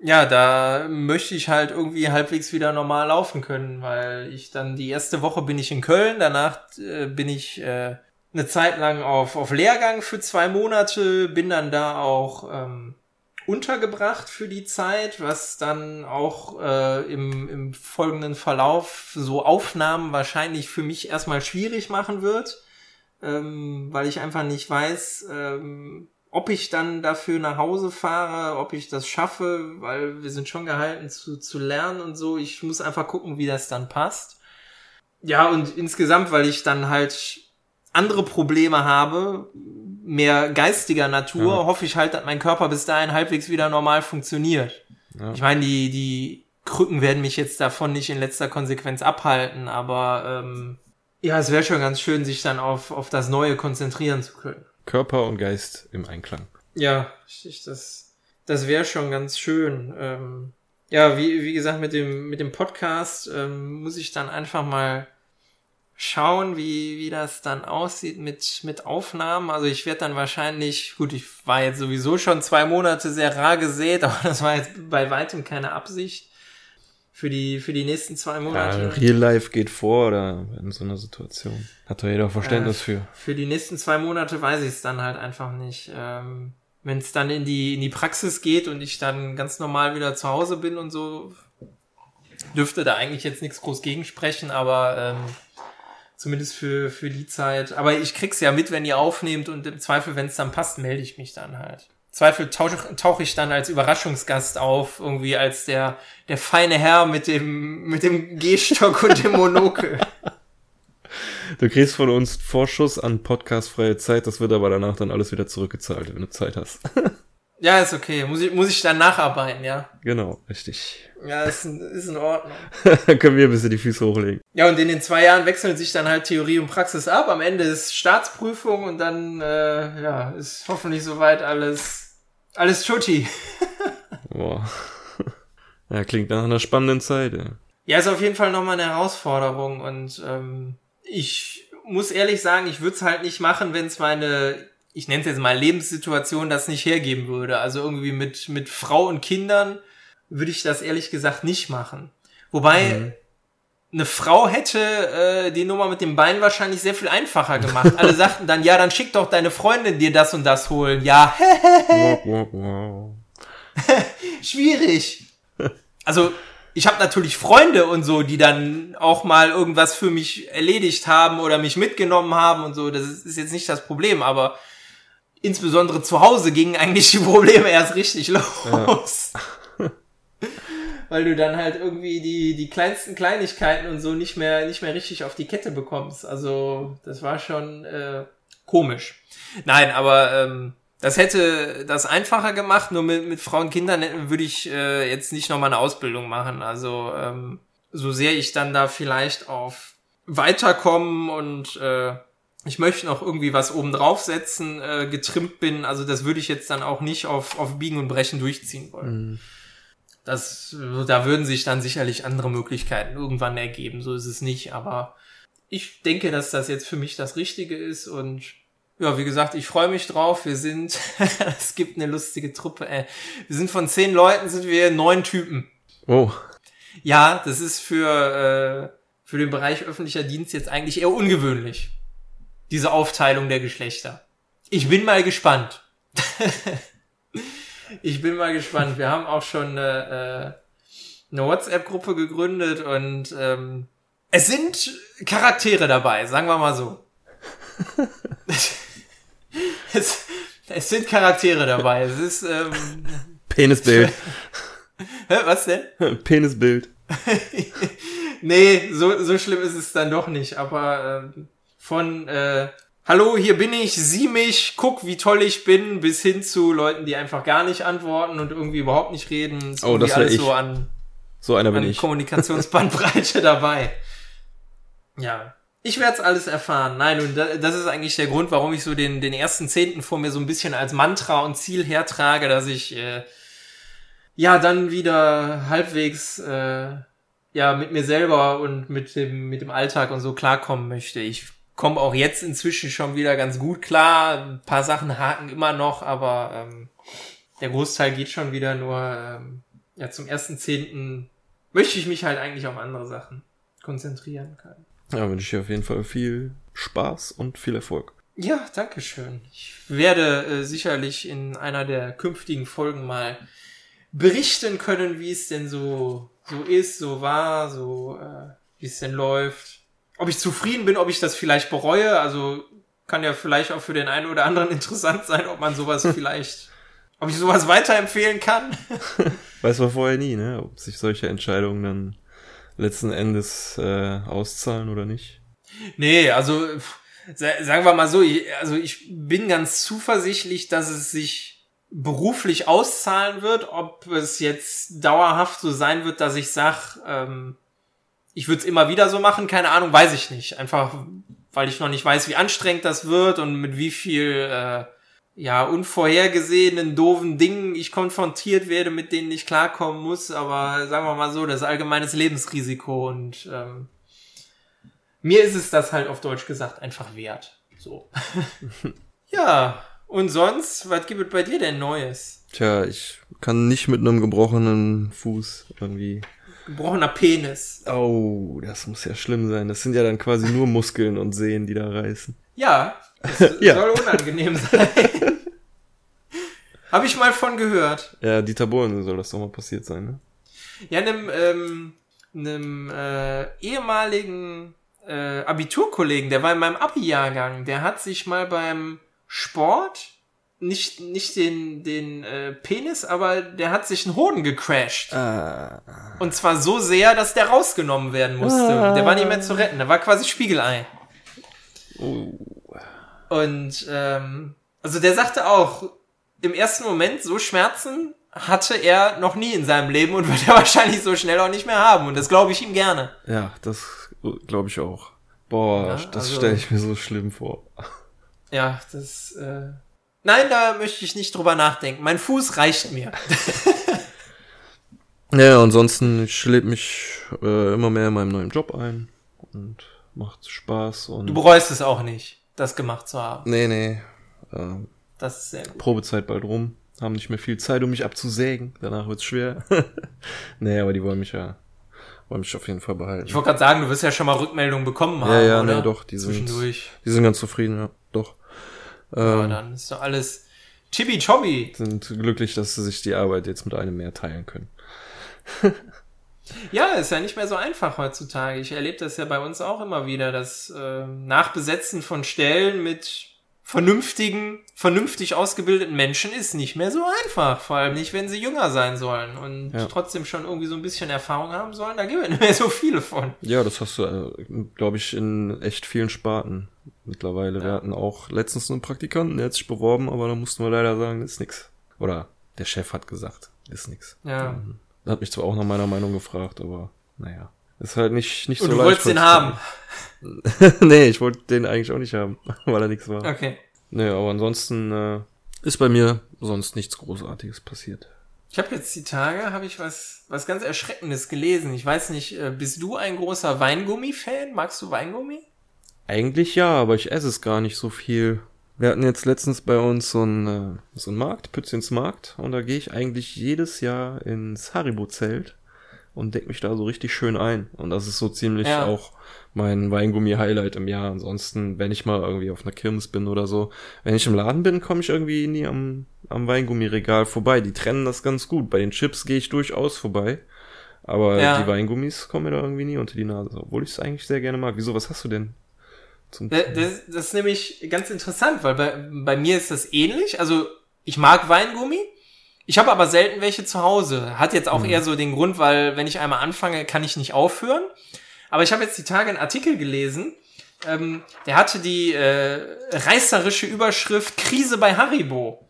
[0.00, 4.88] Ja, da möchte ich halt irgendwie halbwegs wieder normal laufen können, weil ich dann die
[4.90, 7.96] erste Woche bin ich in Köln, danach äh, bin ich äh,
[8.32, 12.94] eine Zeit lang auf, auf Lehrgang für zwei Monate, bin dann da auch ähm,
[13.46, 20.68] untergebracht für die Zeit, was dann auch äh, im, im folgenden Verlauf so Aufnahmen wahrscheinlich
[20.68, 22.62] für mich erstmal schwierig machen wird,
[23.22, 28.74] ähm, weil ich einfach nicht weiß, ähm, ob ich dann dafür nach Hause fahre, ob
[28.74, 32.36] ich das schaffe, weil wir sind schon gehalten zu, zu lernen und so.
[32.36, 34.40] Ich muss einfach gucken, wie das dann passt.
[35.22, 37.47] Ja, und insgesamt, weil ich dann halt
[37.92, 39.50] andere Probleme habe,
[40.04, 41.64] mehr geistiger Natur, ja.
[41.64, 44.84] hoffe ich halt, dass mein Körper bis dahin halbwegs wieder normal funktioniert.
[45.18, 45.32] Ja.
[45.32, 50.42] Ich meine, die, die Krücken werden mich jetzt davon nicht in letzter Konsequenz abhalten, aber
[50.44, 50.78] ähm,
[51.20, 54.64] ja, es wäre schon ganz schön, sich dann auf, auf das Neue konzentrieren zu können.
[54.86, 56.46] Körper und Geist im Einklang.
[56.74, 58.14] Ja, richtig, das,
[58.46, 59.94] das wäre schon ganz schön.
[59.98, 60.52] Ähm,
[60.90, 65.06] ja, wie, wie gesagt, mit dem, mit dem Podcast ähm, muss ich dann einfach mal
[66.00, 69.50] schauen, wie, wie das dann aussieht mit, mit Aufnahmen.
[69.50, 73.56] Also ich werde dann wahrscheinlich, gut, ich war jetzt sowieso schon zwei Monate sehr rar
[73.56, 76.30] gesät, aber das war jetzt bei weitem keine Absicht
[77.12, 78.80] für die, für die nächsten zwei Monate.
[78.80, 81.68] Ja, Real Life geht vor oder in so einer Situation.
[81.86, 83.08] Hat doch jeder Verständnis äh, für.
[83.12, 85.90] Für die nächsten zwei Monate weiß ich es dann halt einfach nicht.
[85.92, 86.52] Ähm,
[86.84, 90.14] Wenn es dann in die, in die Praxis geht und ich dann ganz normal wieder
[90.14, 91.34] zu Hause bin und so,
[92.56, 95.34] dürfte da eigentlich jetzt nichts groß gegensprechen, aber ähm,
[96.18, 97.72] Zumindest für, für die Zeit.
[97.72, 100.78] Aber ich krieg's ja mit, wenn ihr aufnehmt und im Zweifel, wenn es dann passt,
[100.78, 101.86] melde ich mich dann halt.
[102.10, 105.96] Zweifel tauche tauch ich dann als Überraschungsgast auf, irgendwie als der,
[106.26, 110.00] der feine Herr mit dem, mit dem Gehstock und dem Monokel.
[111.58, 115.46] Du kriegst von uns Vorschuss an podcastfreie Zeit, das wird aber danach dann alles wieder
[115.46, 116.80] zurückgezahlt, wenn du Zeit hast.
[117.60, 118.24] Ja, ist okay.
[118.24, 119.88] Muss ich, muss ich dann nacharbeiten, ja?
[120.02, 121.10] Genau, richtig.
[121.26, 122.56] Ja, ist, in, ist in Ordnung.
[123.06, 124.40] dann können wir ein bisschen die Füße hochlegen.
[124.52, 127.28] Ja, und in den zwei Jahren wechseln sich dann halt Theorie und Praxis ab.
[127.28, 132.20] Am Ende ist Staatsprüfung und dann, äh, ja, ist hoffentlich soweit alles,
[132.54, 133.26] alles Chutti.
[134.30, 134.68] Boah.
[135.90, 137.52] Ja, klingt nach einer spannenden Zeit, ja.
[137.86, 142.82] Ja, ist auf jeden Fall nochmal eine Herausforderung und ähm, ich muss ehrlich sagen, ich
[142.82, 146.68] würde es halt nicht machen, wenn es meine, ich nenne es jetzt mal Lebenssituation, das
[146.68, 147.58] nicht hergeben würde.
[147.58, 149.78] Also irgendwie mit, mit Frau und Kindern
[150.28, 152.10] würde ich das ehrlich gesagt nicht machen.
[152.50, 153.12] Wobei mhm.
[153.92, 157.92] eine Frau hätte äh, die Nummer mit dem Bein wahrscheinlich sehr viel einfacher gemacht.
[157.96, 161.04] Alle sagten dann, ja, dann schick doch deine Freundin dir das und das holen.
[161.04, 161.34] Ja,
[164.42, 165.26] schwierig.
[166.04, 166.32] Also
[166.74, 171.40] ich habe natürlich Freunde und so, die dann auch mal irgendwas für mich erledigt haben
[171.40, 172.90] oder mich mitgenommen haben und so.
[172.90, 174.58] Das ist jetzt nicht das Problem, aber
[175.42, 179.32] insbesondere zu Hause gingen eigentlich die Probleme erst richtig los.
[179.78, 179.90] Ja.
[181.08, 184.94] Weil du dann halt irgendwie die, die kleinsten Kleinigkeiten und so nicht mehr, nicht mehr
[184.94, 186.26] richtig auf die Kette bekommst.
[186.26, 188.24] Also, das war schon äh,
[188.66, 189.22] komisch.
[189.64, 194.42] Nein, aber ähm, das hätte das einfacher gemacht, nur mit, mit Frauen und Kindern würde
[194.42, 196.62] ich äh, jetzt nicht nochmal eine Ausbildung machen.
[196.62, 197.60] Also ähm,
[197.92, 199.94] so sehr ich dann da vielleicht auf
[200.26, 202.16] Weiterkommen und äh,
[202.64, 206.70] ich möchte noch irgendwie was oben draufsetzen, äh, getrimmt bin, also das würde ich jetzt
[206.70, 209.30] dann auch nicht auf, auf Biegen und Brechen durchziehen wollen.
[209.30, 209.38] Mhm.
[210.24, 215.16] Das, da würden sich dann sicherlich andere Möglichkeiten irgendwann ergeben, so ist es nicht, aber
[215.70, 218.42] ich denke, dass das jetzt für mich das Richtige ist und
[218.98, 220.44] ja, wie gesagt, ich freue mich drauf.
[220.44, 220.98] Wir sind,
[221.58, 222.88] es gibt eine lustige Truppe.
[222.88, 223.04] Ey.
[223.46, 225.70] Wir sind von zehn Leuten sind wir neun Typen.
[226.08, 226.32] Oh.
[227.04, 228.98] Ja, das ist für äh,
[229.28, 231.90] für den Bereich öffentlicher Dienst jetzt eigentlich eher ungewöhnlich.
[232.70, 234.26] Diese Aufteilung der Geschlechter.
[234.70, 235.82] Ich bin mal gespannt.
[238.02, 238.98] ich bin mal gespannt.
[238.98, 240.58] Wir haben auch schon eine,
[241.30, 243.88] äh, eine WhatsApp-Gruppe gegründet und ähm,
[244.30, 244.90] es sind
[245.24, 247.04] Charaktere dabei, sagen wir mal so.
[249.94, 250.26] es,
[250.68, 252.02] es sind Charaktere dabei.
[252.02, 252.72] Es ist ähm,
[253.48, 254.12] Penisbild.
[255.28, 255.86] Was denn?
[256.24, 256.90] Penisbild.
[258.42, 260.58] nee, so, so schlimm ist es dann doch nicht.
[260.58, 261.48] Aber ähm,
[261.88, 262.68] von äh,
[263.06, 267.06] Hallo, hier bin ich, sieh mich, guck, wie toll ich bin, bis hin zu Leuten,
[267.06, 269.72] die einfach gar nicht antworten und irgendwie überhaupt nicht reden.
[269.72, 270.36] Ist oh, das wäre ich.
[270.36, 270.90] So an,
[271.40, 271.96] so einer bin an ich.
[271.96, 273.90] Kommunikationsbandbreite dabei.
[275.16, 275.54] Ja.
[275.82, 276.98] Ich werde es alles erfahren.
[276.98, 280.18] Nein, und das ist eigentlich der Grund, warum ich so den, den ersten Zehnten vor
[280.18, 283.22] mir so ein bisschen als Mantra und Ziel hertrage, dass ich äh,
[284.36, 286.96] ja dann wieder halbwegs äh,
[287.54, 291.20] ja mit mir selber und mit dem, mit dem Alltag und so klarkommen möchte.
[291.20, 291.46] Ich
[291.78, 294.44] komme auch jetzt inzwischen schon wieder ganz gut klar.
[294.44, 296.88] Ein paar Sachen haken immer noch, aber ähm,
[297.60, 299.62] der Großteil geht schon wieder nur ähm,
[299.94, 301.30] ja zum ersten Zehnten
[301.72, 303.42] möchte ich mich halt eigentlich auf andere Sachen
[303.82, 304.84] konzentrieren können.
[305.12, 308.12] Ja, wünsche ich dir auf jeden Fall viel Spaß und viel Erfolg.
[308.34, 309.40] Ja, danke schön.
[309.52, 313.38] Ich werde äh, sicherlich in einer der künftigen Folgen mal
[314.10, 318.48] berichten können, wie es denn so, so ist, so war, so, äh,
[318.80, 319.77] wie es denn läuft.
[320.18, 322.64] Ob ich zufrieden bin, ob ich das vielleicht bereue, also
[323.06, 326.70] kann ja vielleicht auch für den einen oder anderen interessant sein, ob man sowas vielleicht,
[327.20, 328.76] ob ich sowas weiterempfehlen kann.
[329.62, 330.60] Weiß man vorher nie, ne?
[330.62, 332.16] Ob sich solche Entscheidungen dann
[332.76, 335.40] letzten Endes äh, auszahlen oder nicht?
[335.96, 336.66] Nee, also
[337.34, 343.42] sagen wir mal so, ich, also ich bin ganz zuversichtlich, dass es sich beruflich auszahlen
[343.42, 343.68] wird.
[343.70, 347.56] Ob es jetzt dauerhaft so sein wird, dass ich sag, ähm,
[348.38, 350.60] ich würde es immer wieder so machen, keine Ahnung, weiß ich nicht.
[350.60, 350.94] Einfach,
[351.52, 354.84] weil ich noch nicht weiß, wie anstrengend das wird und mit wie viel äh,
[355.34, 361.16] ja, unvorhergesehenen, doofen Dingen ich konfrontiert werde, mit denen ich klarkommen muss, aber sagen wir
[361.16, 363.88] mal so, das ist allgemeines Lebensrisiko und ähm,
[365.20, 367.60] mir ist es das halt auf Deutsch gesagt einfach wert.
[367.76, 368.08] So.
[369.32, 372.44] ja, und sonst, was gibt es bei dir denn Neues?
[372.52, 376.20] Tja, ich kann nicht mit einem gebrochenen Fuß irgendwie.
[376.68, 377.82] Gebrochener Penis.
[377.86, 379.68] Oh, das muss ja schlimm sein.
[379.68, 382.36] Das sind ja dann quasi nur Muskeln und Sehnen, die da reißen.
[382.56, 383.74] Ja, das ja.
[383.74, 384.88] soll unangenehm sein.
[386.92, 388.18] Habe ich mal von gehört.
[388.20, 390.20] Ja, Dieter Bohlen soll das doch mal passiert sein, ne?
[390.90, 391.92] Ja, einem, ähm,
[392.34, 394.74] einem äh, ehemaligen
[395.06, 400.17] äh, Abiturkollegen, der war in meinem Abi-Jahrgang, der hat sich mal beim Sport
[400.60, 405.12] nicht nicht den den äh, Penis, aber der hat sich einen Hoden gecrashed.
[405.12, 405.82] Ah.
[406.18, 408.62] Und zwar so sehr, dass der rausgenommen werden musste.
[408.62, 408.94] Ah.
[408.94, 409.78] Der war nicht mehr zu retten.
[409.78, 410.86] Der war quasi Spiegelei.
[411.98, 412.32] Oh.
[413.28, 415.90] Und ähm, also der sagte auch,
[416.40, 420.54] im ersten Moment so Schmerzen hatte er noch nie in seinem Leben und wird er
[420.54, 422.08] wahrscheinlich so schnell auch nicht mehr haben.
[422.08, 423.10] Und das glaube ich ihm gerne.
[423.26, 424.10] Ja, das
[424.46, 425.12] glaube ich auch.
[425.48, 427.62] Boah, ja, das also, stelle ich mir so schlimm vor.
[428.50, 429.32] Ja, das.
[429.32, 429.72] Äh
[430.28, 432.02] Nein, da möchte ich nicht drüber nachdenken.
[432.02, 433.12] Mein Fuß reicht mir.
[435.32, 439.08] ja, ansonsten, ich lebe mich äh, immer mehr in meinem neuen Job ein
[439.54, 441.08] und macht Spaß.
[441.08, 443.50] Und du bereust es auch nicht, das gemacht zu haben.
[443.50, 444.02] Nee, nee.
[444.52, 445.78] Ähm, das ist sehr gut.
[445.78, 446.76] Probezeit bald rum.
[447.00, 448.74] Haben nicht mehr viel Zeit, um mich abzusägen.
[448.82, 449.64] Danach wird's schwer.
[450.60, 451.56] nee, aber die wollen mich ja
[452.28, 453.26] wollen mich auf jeden Fall behalten.
[453.26, 455.76] Ich wollte gerade sagen, du wirst ja schon mal Rückmeldungen bekommen haben, Ja, ja, oder?
[455.76, 456.04] nee, doch.
[456.04, 457.90] Die sind, die sind ganz zufrieden, ja.
[458.12, 458.34] Doch.
[459.14, 460.46] Ja, ähm, dann ist doch alles
[460.92, 461.72] chibi chobby.
[461.76, 464.68] Sind glücklich, dass sie sich die Arbeit jetzt mit einem mehr teilen können.
[466.72, 468.60] ja, ist ja nicht mehr so einfach heutzutage.
[468.60, 473.28] Ich erlebe das ja bei uns auch immer wieder, das äh, Nachbesetzen von Stellen mit
[473.68, 477.60] vernünftigen, vernünftig ausgebildeten Menschen ist nicht mehr so einfach.
[477.60, 479.84] Vor allem nicht, wenn sie jünger sein sollen und ja.
[479.84, 481.98] trotzdem schon irgendwie so ein bisschen Erfahrung haben sollen.
[481.98, 483.34] Da gibt es nicht mehr so viele von.
[483.42, 486.68] Ja, das hast du, äh, glaube ich, in echt vielen Sparten
[487.04, 487.58] mittlerweile.
[487.58, 487.64] Ja.
[487.66, 490.96] Wir hatten auch letztens einen Praktikanten, der hat sich beworben, aber da mussten wir leider
[490.96, 491.68] sagen, ist nix.
[491.98, 494.16] Oder der Chef hat gesagt, ist nix.
[494.24, 494.52] Ja.
[494.52, 494.78] Mhm.
[495.04, 496.88] Hat mich zwar auch nach meiner Meinung gefragt, aber
[497.18, 497.50] naja.
[497.80, 499.04] Ist halt nicht, nicht Und so du leicht.
[499.04, 499.58] Du wolltest den haben?
[500.80, 503.24] nee, ich wollte den eigentlich auch nicht haben, weil er nichts war.
[503.24, 503.56] Okay.
[503.90, 505.20] Nee, aber ansonsten äh,
[505.62, 508.08] ist bei mir sonst nichts Großartiges passiert.
[508.50, 511.74] Ich habe jetzt die Tage, habe ich was, was ganz Erschreckendes gelesen.
[511.74, 514.54] Ich weiß nicht, äh, bist du ein großer Weingummi-Fan?
[514.54, 515.40] Magst du Weingummi?
[516.06, 518.40] Eigentlich ja, aber ich esse es gar nicht so viel.
[518.78, 522.52] Wir hatten jetzt letztens bei uns so einen, äh, so einen Markt, Pützchens Markt, und
[522.52, 525.57] da gehe ich eigentlich jedes Jahr ins Haribo-Zelt
[526.18, 527.68] und deck mich da so richtig schön ein.
[527.76, 528.84] Und das ist so ziemlich ja.
[528.84, 529.12] auch
[529.54, 531.12] mein Weingummi-Highlight im Jahr.
[531.12, 533.70] Ansonsten, wenn ich mal irgendwie auf einer Kirmes bin oder so,
[534.02, 537.60] wenn ich im Laden bin, komme ich irgendwie nie am, am Weingummi-Regal vorbei.
[537.60, 538.68] Die trennen das ganz gut.
[538.68, 540.40] Bei den Chips gehe ich durchaus vorbei.
[541.04, 541.62] Aber ja.
[541.62, 544.40] die Weingummis kommen mir da irgendwie nie unter die Nase, obwohl ich es eigentlich sehr
[544.40, 544.74] gerne mag.
[544.76, 545.54] Wieso, was hast du denn?
[546.32, 550.40] Zum das, das, das ist nämlich ganz interessant, weil bei, bei mir ist das ähnlich.
[550.40, 550.66] Also
[551.04, 552.00] ich mag Weingummi,
[552.68, 554.38] ich habe aber selten welche zu Hause.
[554.38, 554.90] Hat jetzt auch mhm.
[554.90, 557.82] eher so den Grund, weil wenn ich einmal anfange, kann ich nicht aufhören.
[558.50, 560.34] Aber ich habe jetzt die Tage einen Artikel gelesen,
[560.86, 562.60] ähm, der hatte die äh,
[562.90, 565.66] reißerische Überschrift Krise bei Haribo.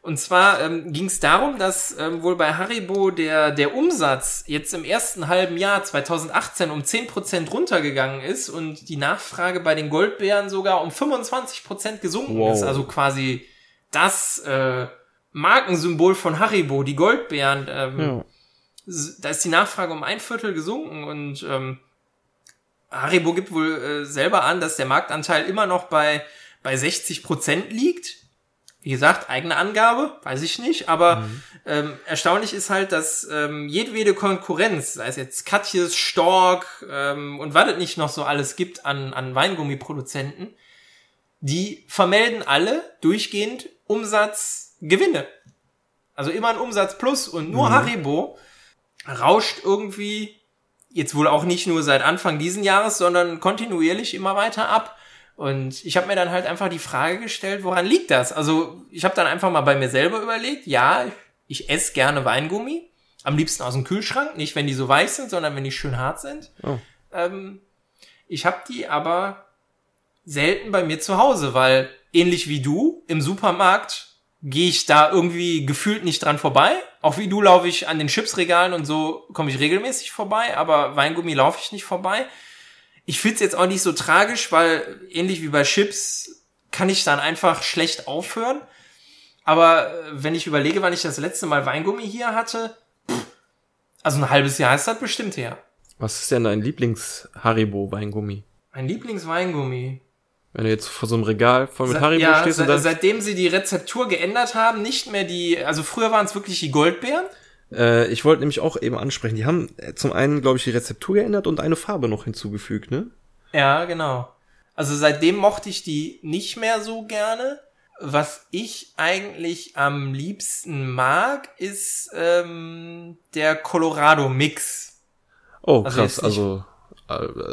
[0.00, 4.72] Und zwar ähm, ging es darum, dass ähm, wohl bei Haribo der, der Umsatz jetzt
[4.74, 10.48] im ersten halben Jahr 2018 um 10% runtergegangen ist und die Nachfrage bei den Goldbären
[10.48, 12.54] sogar um 25% gesunken wow.
[12.54, 12.62] ist.
[12.62, 13.44] Also quasi
[13.90, 14.86] das äh,
[15.32, 18.24] Markensymbol von Haribo, die Goldbeeren, ähm, ja.
[19.20, 21.78] da ist die Nachfrage um ein Viertel gesunken und ähm,
[22.90, 26.24] Haribo gibt wohl äh, selber an, dass der Marktanteil immer noch bei,
[26.62, 28.16] bei 60 Prozent liegt.
[28.82, 31.42] Wie gesagt, eigene Angabe, weiß ich nicht, aber mhm.
[31.66, 37.54] ähm, erstaunlich ist halt, dass ähm, jedwede Konkurrenz, sei es jetzt Katjes, Stork ähm, und
[37.54, 40.52] was es nicht noch so alles gibt an, an Weingummiproduzenten,
[41.40, 45.26] die vermelden alle durchgehend Umsatz Gewinne.
[46.14, 47.72] Also immer ein Umsatz plus und nur mhm.
[47.72, 48.38] Haribo
[49.08, 50.40] rauscht irgendwie
[50.90, 54.96] jetzt wohl auch nicht nur seit Anfang diesen Jahres, sondern kontinuierlich immer weiter ab.
[55.36, 58.32] Und ich habe mir dann halt einfach die Frage gestellt, woran liegt das?
[58.32, 61.06] Also ich habe dann einfach mal bei mir selber überlegt, ja,
[61.46, 62.90] ich esse gerne Weingummi,
[63.24, 65.96] am liebsten aus dem Kühlschrank, nicht wenn die so weich sind, sondern wenn die schön
[65.96, 66.50] hart sind.
[66.62, 66.78] Oh.
[67.12, 67.62] Ähm,
[68.28, 69.46] ich habe die aber
[70.24, 74.11] selten bei mir zu Hause, weil ähnlich wie du im Supermarkt
[74.42, 76.72] gehe ich da irgendwie gefühlt nicht dran vorbei.
[77.00, 80.96] Auch wie du laufe ich an den Chipsregalen und so komme ich regelmäßig vorbei, aber
[80.96, 82.26] Weingummi laufe ich nicht vorbei.
[83.04, 87.04] Ich finde es jetzt auch nicht so tragisch, weil ähnlich wie bei Chips kann ich
[87.04, 88.60] dann einfach schlecht aufhören.
[89.44, 92.76] Aber äh, wenn ich überlege, wann ich das letzte Mal Weingummi hier hatte,
[93.10, 93.26] pff,
[94.02, 95.58] also ein halbes Jahr ist das bestimmt her.
[95.98, 98.44] Was ist denn dein Lieblings-Haribo-Weingummi?
[98.74, 100.00] Mein Lieblings-Weingummi?
[100.52, 102.80] Wenn du jetzt vor so einem Regal voll mit Haribo ja, stehst und dann...
[102.80, 105.64] seitdem sie die Rezeptur geändert haben, nicht mehr die...
[105.64, 107.24] Also früher waren es wirklich die Goldbeeren.
[107.72, 109.36] Äh, ich wollte nämlich auch eben ansprechen.
[109.36, 112.90] Die haben äh, zum einen, glaube ich, die Rezeptur geändert und eine Farbe noch hinzugefügt,
[112.90, 113.06] ne?
[113.52, 114.28] Ja, genau.
[114.74, 117.60] Also seitdem mochte ich die nicht mehr so gerne.
[118.00, 125.00] Was ich eigentlich am liebsten mag, ist ähm, der Colorado Mix.
[125.62, 126.18] Oh, also krass.
[126.18, 126.64] Also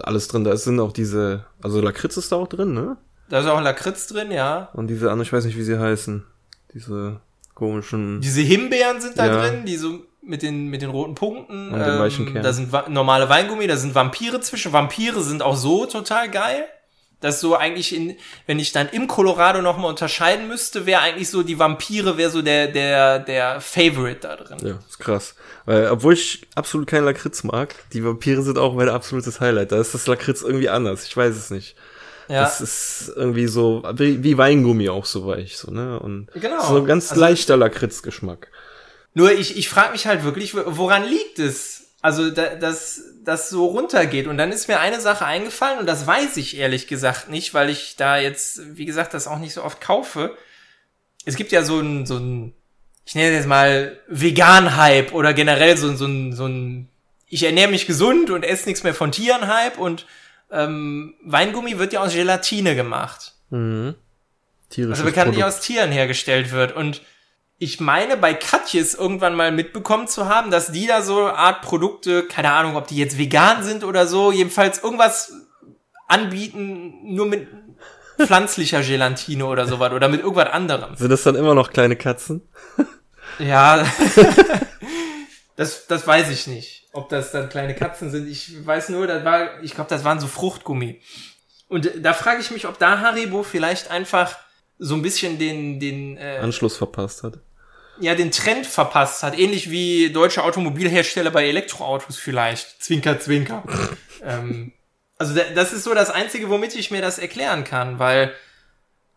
[0.04, 0.44] alles drin.
[0.44, 2.98] Da sind auch diese, also Lakritz ist da auch drin, ne?
[3.30, 4.70] Da ist auch Lakritz drin, ja.
[4.74, 6.26] Und diese anderen, ich weiß nicht, wie sie heißen.
[6.74, 7.22] Diese
[7.54, 8.22] komischen.
[8.22, 9.38] Diese Himbeeren sind da ja.
[9.40, 11.72] drin, die so mit den, mit den roten Punkten.
[11.74, 14.74] Und ähm, Da sind normale Weingummi, da sind Vampire zwischen.
[14.74, 16.66] Vampire sind auch so total geil.
[17.22, 18.16] Das so eigentlich in,
[18.46, 22.42] wenn ich dann im Colorado nochmal unterscheiden müsste, wäre eigentlich so die Vampire, wäre so
[22.42, 24.58] der, der, der Favorite da drin.
[24.64, 25.36] Ja, ist krass.
[25.66, 29.74] Weil, obwohl ich absolut keinen Lakritz mag, die Vampire sind auch mein absolutes Highlight.
[29.74, 31.06] Da ist das Lakritz irgendwie anders.
[31.06, 31.76] Ich weiß es nicht.
[32.30, 32.44] Ja.
[32.44, 36.00] Das ist irgendwie so, wie, wie Weingummi auch so weich, so, ne?
[36.00, 36.64] Und genau.
[36.64, 38.50] so ein ganz also, leichter Lakritzgeschmack.
[39.16, 41.79] Nur ich, ich frage mich halt wirklich, woran liegt es?
[42.02, 44.28] Also, da, dass das so runtergeht.
[44.28, 47.70] Und dann ist mir eine Sache eingefallen, und das weiß ich ehrlich gesagt nicht, weil
[47.70, 50.38] ich da jetzt, wie gesagt, das auch nicht so oft kaufe.
[51.26, 52.54] Es gibt ja so ein, so ein,
[53.06, 56.90] ich nenne es jetzt mal Vegan-Hype oder generell so, so ein, so ein,
[57.28, 60.06] ich ernähre mich gesund und esse nichts mehr von Tieren-Hype und
[60.52, 63.34] ähm, Weingummi wird ja aus Gelatine gemacht.
[63.50, 63.96] Mhm.
[64.70, 65.58] Tierisches also bekanntlich Produkt.
[65.58, 66.76] aus Tieren hergestellt wird.
[66.76, 67.02] Und
[67.62, 72.24] ich meine, bei Katjes irgendwann mal mitbekommen zu haben, dass die da so Art Produkte,
[72.24, 75.34] keine Ahnung, ob die jetzt vegan sind oder so, jedenfalls irgendwas
[76.08, 77.50] anbieten, nur mit
[78.18, 80.96] pflanzlicher Gelatine oder sowas oder mit irgendwas anderem.
[80.96, 82.48] Sind das dann immer noch kleine Katzen?
[83.40, 83.86] Ja,
[85.58, 88.30] das, das weiß ich nicht, ob das dann kleine Katzen sind.
[88.30, 91.02] Ich weiß nur, das war, ich glaube, das waren so Fruchtgummi.
[91.68, 94.38] Und da frage ich mich, ob da Haribo vielleicht einfach
[94.78, 97.40] so ein bisschen den, den äh, Anschluss verpasst hat
[98.00, 102.82] ja den Trend verpasst hat, ähnlich wie deutsche Automobilhersteller bei Elektroautos vielleicht.
[102.82, 103.64] Zwinker, zwinker.
[104.24, 104.74] ähm,
[105.18, 108.34] also das ist so das Einzige, womit ich mir das erklären kann, weil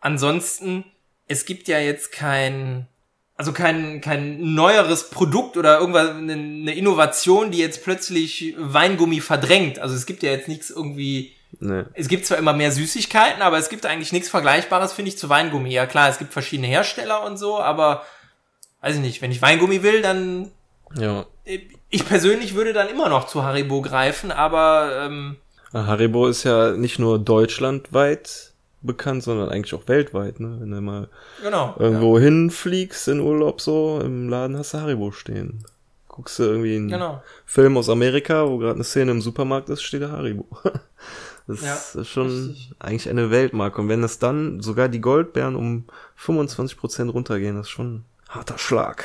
[0.01, 0.83] ansonsten,
[1.27, 2.87] es gibt ja jetzt kein,
[3.35, 9.79] also kein, kein neueres Produkt oder irgendwas, eine, Innovation, die jetzt plötzlich Weingummi verdrängt.
[9.79, 11.83] Also es gibt ja jetzt nichts irgendwie, Nee.
[11.93, 15.29] Es gibt zwar immer mehr Süßigkeiten, aber es gibt eigentlich nichts Vergleichbares, finde ich, zu
[15.29, 15.71] Weingummi.
[15.71, 18.03] Ja klar, es gibt verschiedene Hersteller und so, aber
[18.83, 20.51] weiß ich nicht, wenn ich Weingummi will, dann.
[20.95, 21.25] Ja.
[21.89, 25.05] Ich persönlich würde dann immer noch zu Haribo greifen, aber.
[25.05, 25.37] Ähm,
[25.73, 30.57] Haribo ist ja nicht nur deutschlandweit bekannt, sondern eigentlich auch weltweit, ne?
[30.59, 31.07] Wenn du mal
[31.41, 32.25] genau, irgendwo ja.
[32.25, 35.63] hinfliegst in Urlaub so, im Laden hast du Haribo stehen.
[36.09, 37.23] Guckst du irgendwie einen genau.
[37.45, 40.45] Film aus Amerika, wo gerade eine Szene im Supermarkt ist, steht da Haribo.
[41.45, 42.71] Das ja, ist schon richtig.
[42.79, 43.81] eigentlich eine Weltmarke.
[43.81, 45.83] Und wenn das dann sogar die Goldbeeren um
[46.17, 49.03] 25% runtergehen, das ist schon Harter Schlag.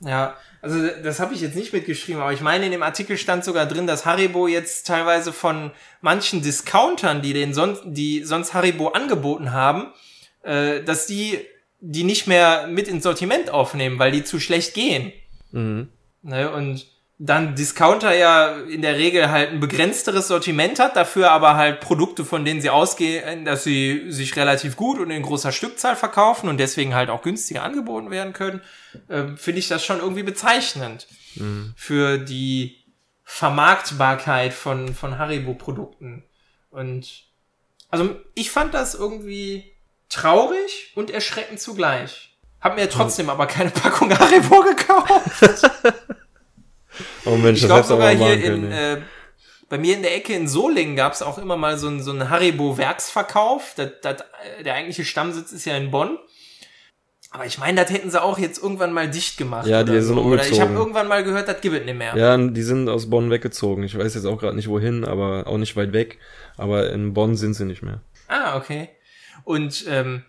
[0.00, 3.44] Ja, also das habe ich jetzt nicht mitgeschrieben, aber ich meine, in dem Artikel stand
[3.44, 5.70] sogar drin, dass Haribo jetzt teilweise von
[6.00, 9.92] manchen Discountern, die den sonst, die sonst Haribo angeboten haben,
[10.42, 11.38] äh, dass die
[11.80, 15.12] die nicht mehr mit ins Sortiment aufnehmen, weil die zu schlecht gehen.
[15.52, 15.88] Mhm.
[16.22, 16.86] Ne, und
[17.20, 22.24] dann Discounter ja in der Regel halt ein begrenzteres Sortiment hat, dafür aber halt Produkte,
[22.24, 26.58] von denen sie ausgehen, dass sie sich relativ gut und in großer Stückzahl verkaufen und
[26.58, 28.60] deswegen halt auch günstiger angeboten werden können,
[29.08, 31.74] äh, finde ich das schon irgendwie bezeichnend mhm.
[31.76, 32.84] für die
[33.24, 36.22] Vermarktbarkeit von, von Haribo-Produkten.
[36.70, 37.24] Und
[37.90, 39.72] also ich fand das irgendwie
[40.08, 42.38] traurig und erschreckend zugleich.
[42.60, 43.30] Hab mir trotzdem mhm.
[43.30, 45.68] aber keine Packung Haribo gekauft.
[47.24, 49.00] Oh Mensch, ich glaube sogar hier in, äh,
[49.68, 52.18] bei mir in der Ecke in Solingen gab es auch immer mal so einen so
[52.18, 53.74] Haribo-Werksverkauf.
[53.76, 54.16] Das, das,
[54.64, 56.18] der eigentliche Stammsitz ist ja in Bonn.
[57.30, 59.66] Aber ich meine, das hätten sie auch jetzt irgendwann mal dicht gemacht.
[59.66, 60.20] Ja, die sind so.
[60.22, 60.32] umgezogen.
[60.32, 62.16] Oder ich habe irgendwann mal gehört, das gibt es nicht mehr.
[62.16, 63.82] Ja, die sind aus Bonn weggezogen.
[63.82, 66.18] Ich weiß jetzt auch gerade nicht wohin, aber auch nicht weit weg.
[66.56, 68.00] Aber in Bonn sind sie nicht mehr.
[68.28, 68.88] Ah, okay.
[69.44, 70.24] Und ähm,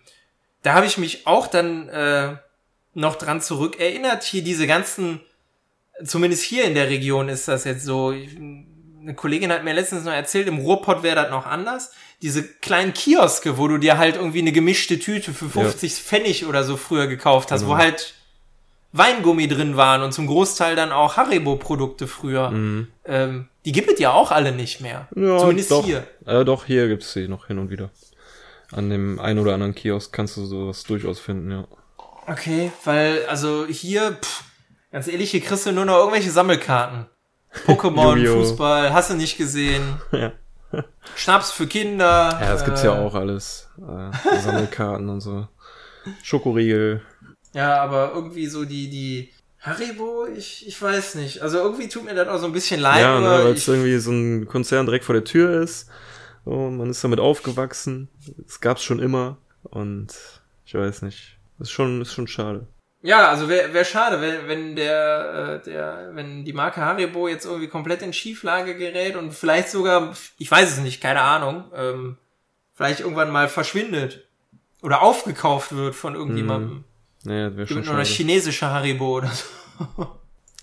[0.62, 2.36] da habe ich mich auch dann äh,
[2.92, 5.20] noch dran zurückerinnert, hier diese ganzen
[6.04, 8.10] zumindest hier in der Region ist das jetzt so.
[8.10, 11.90] Eine Kollegin hat mir letztens noch erzählt, im Ruhrpott wäre das noch anders.
[12.20, 15.98] Diese kleinen Kioske, wo du dir halt irgendwie eine gemischte Tüte für 50 ja.
[15.98, 17.72] Pfennig oder so früher gekauft hast, genau.
[17.72, 18.14] wo halt
[18.92, 22.50] Weingummi drin waren und zum Großteil dann auch Haribo-Produkte früher.
[22.50, 22.88] Mhm.
[23.06, 25.08] Ähm, die gibt es ja auch alle nicht mehr.
[25.14, 25.84] Ja, Zumindest doch.
[25.84, 26.06] hier.
[26.26, 27.90] Äh, doch, hier gibt's sie noch hin und wieder.
[28.72, 31.64] An dem einen oder anderen Kiosk kannst du sowas durchaus finden, ja.
[32.26, 34.44] Okay, weil, also hier, pff,
[34.92, 37.06] Ganz ehrlich, hier kriegst du nur noch irgendwelche Sammelkarten.
[37.66, 39.82] Pokémon, Fußball, hast du nicht gesehen.
[40.12, 40.84] Ja.
[41.16, 42.38] Schnaps für Kinder.
[42.40, 43.68] Ja, das gibt's äh, ja auch alles.
[43.76, 45.48] Äh, Sammelkarten und so.
[46.22, 47.02] Schokoriegel.
[47.52, 51.42] Ja, aber irgendwie so die, die Haribo, ich, ich weiß nicht.
[51.42, 53.00] Also irgendwie tut mir das auch so ein bisschen leid.
[53.00, 55.88] Ja, ne, weil es irgendwie so ein Konzern direkt vor der Tür ist.
[56.44, 58.08] So, man ist damit aufgewachsen.
[58.46, 59.38] Es gab's schon immer.
[59.64, 60.14] Und
[60.64, 61.36] ich weiß nicht.
[61.58, 62.68] Ist schon, ist schon schade.
[63.02, 67.46] Ja, also wäre wär schade, wenn, wenn der, äh, der, wenn die Marke Haribo jetzt
[67.46, 72.18] irgendwie komplett in Schieflage gerät und vielleicht sogar, ich weiß es nicht, keine Ahnung, ähm,
[72.74, 74.28] vielleicht irgendwann mal verschwindet
[74.82, 76.84] oder aufgekauft wird von irgendjemandem.
[77.24, 77.30] Hm.
[77.32, 80.06] Ja, das wäre schon Oder chinesische Haribo oder so.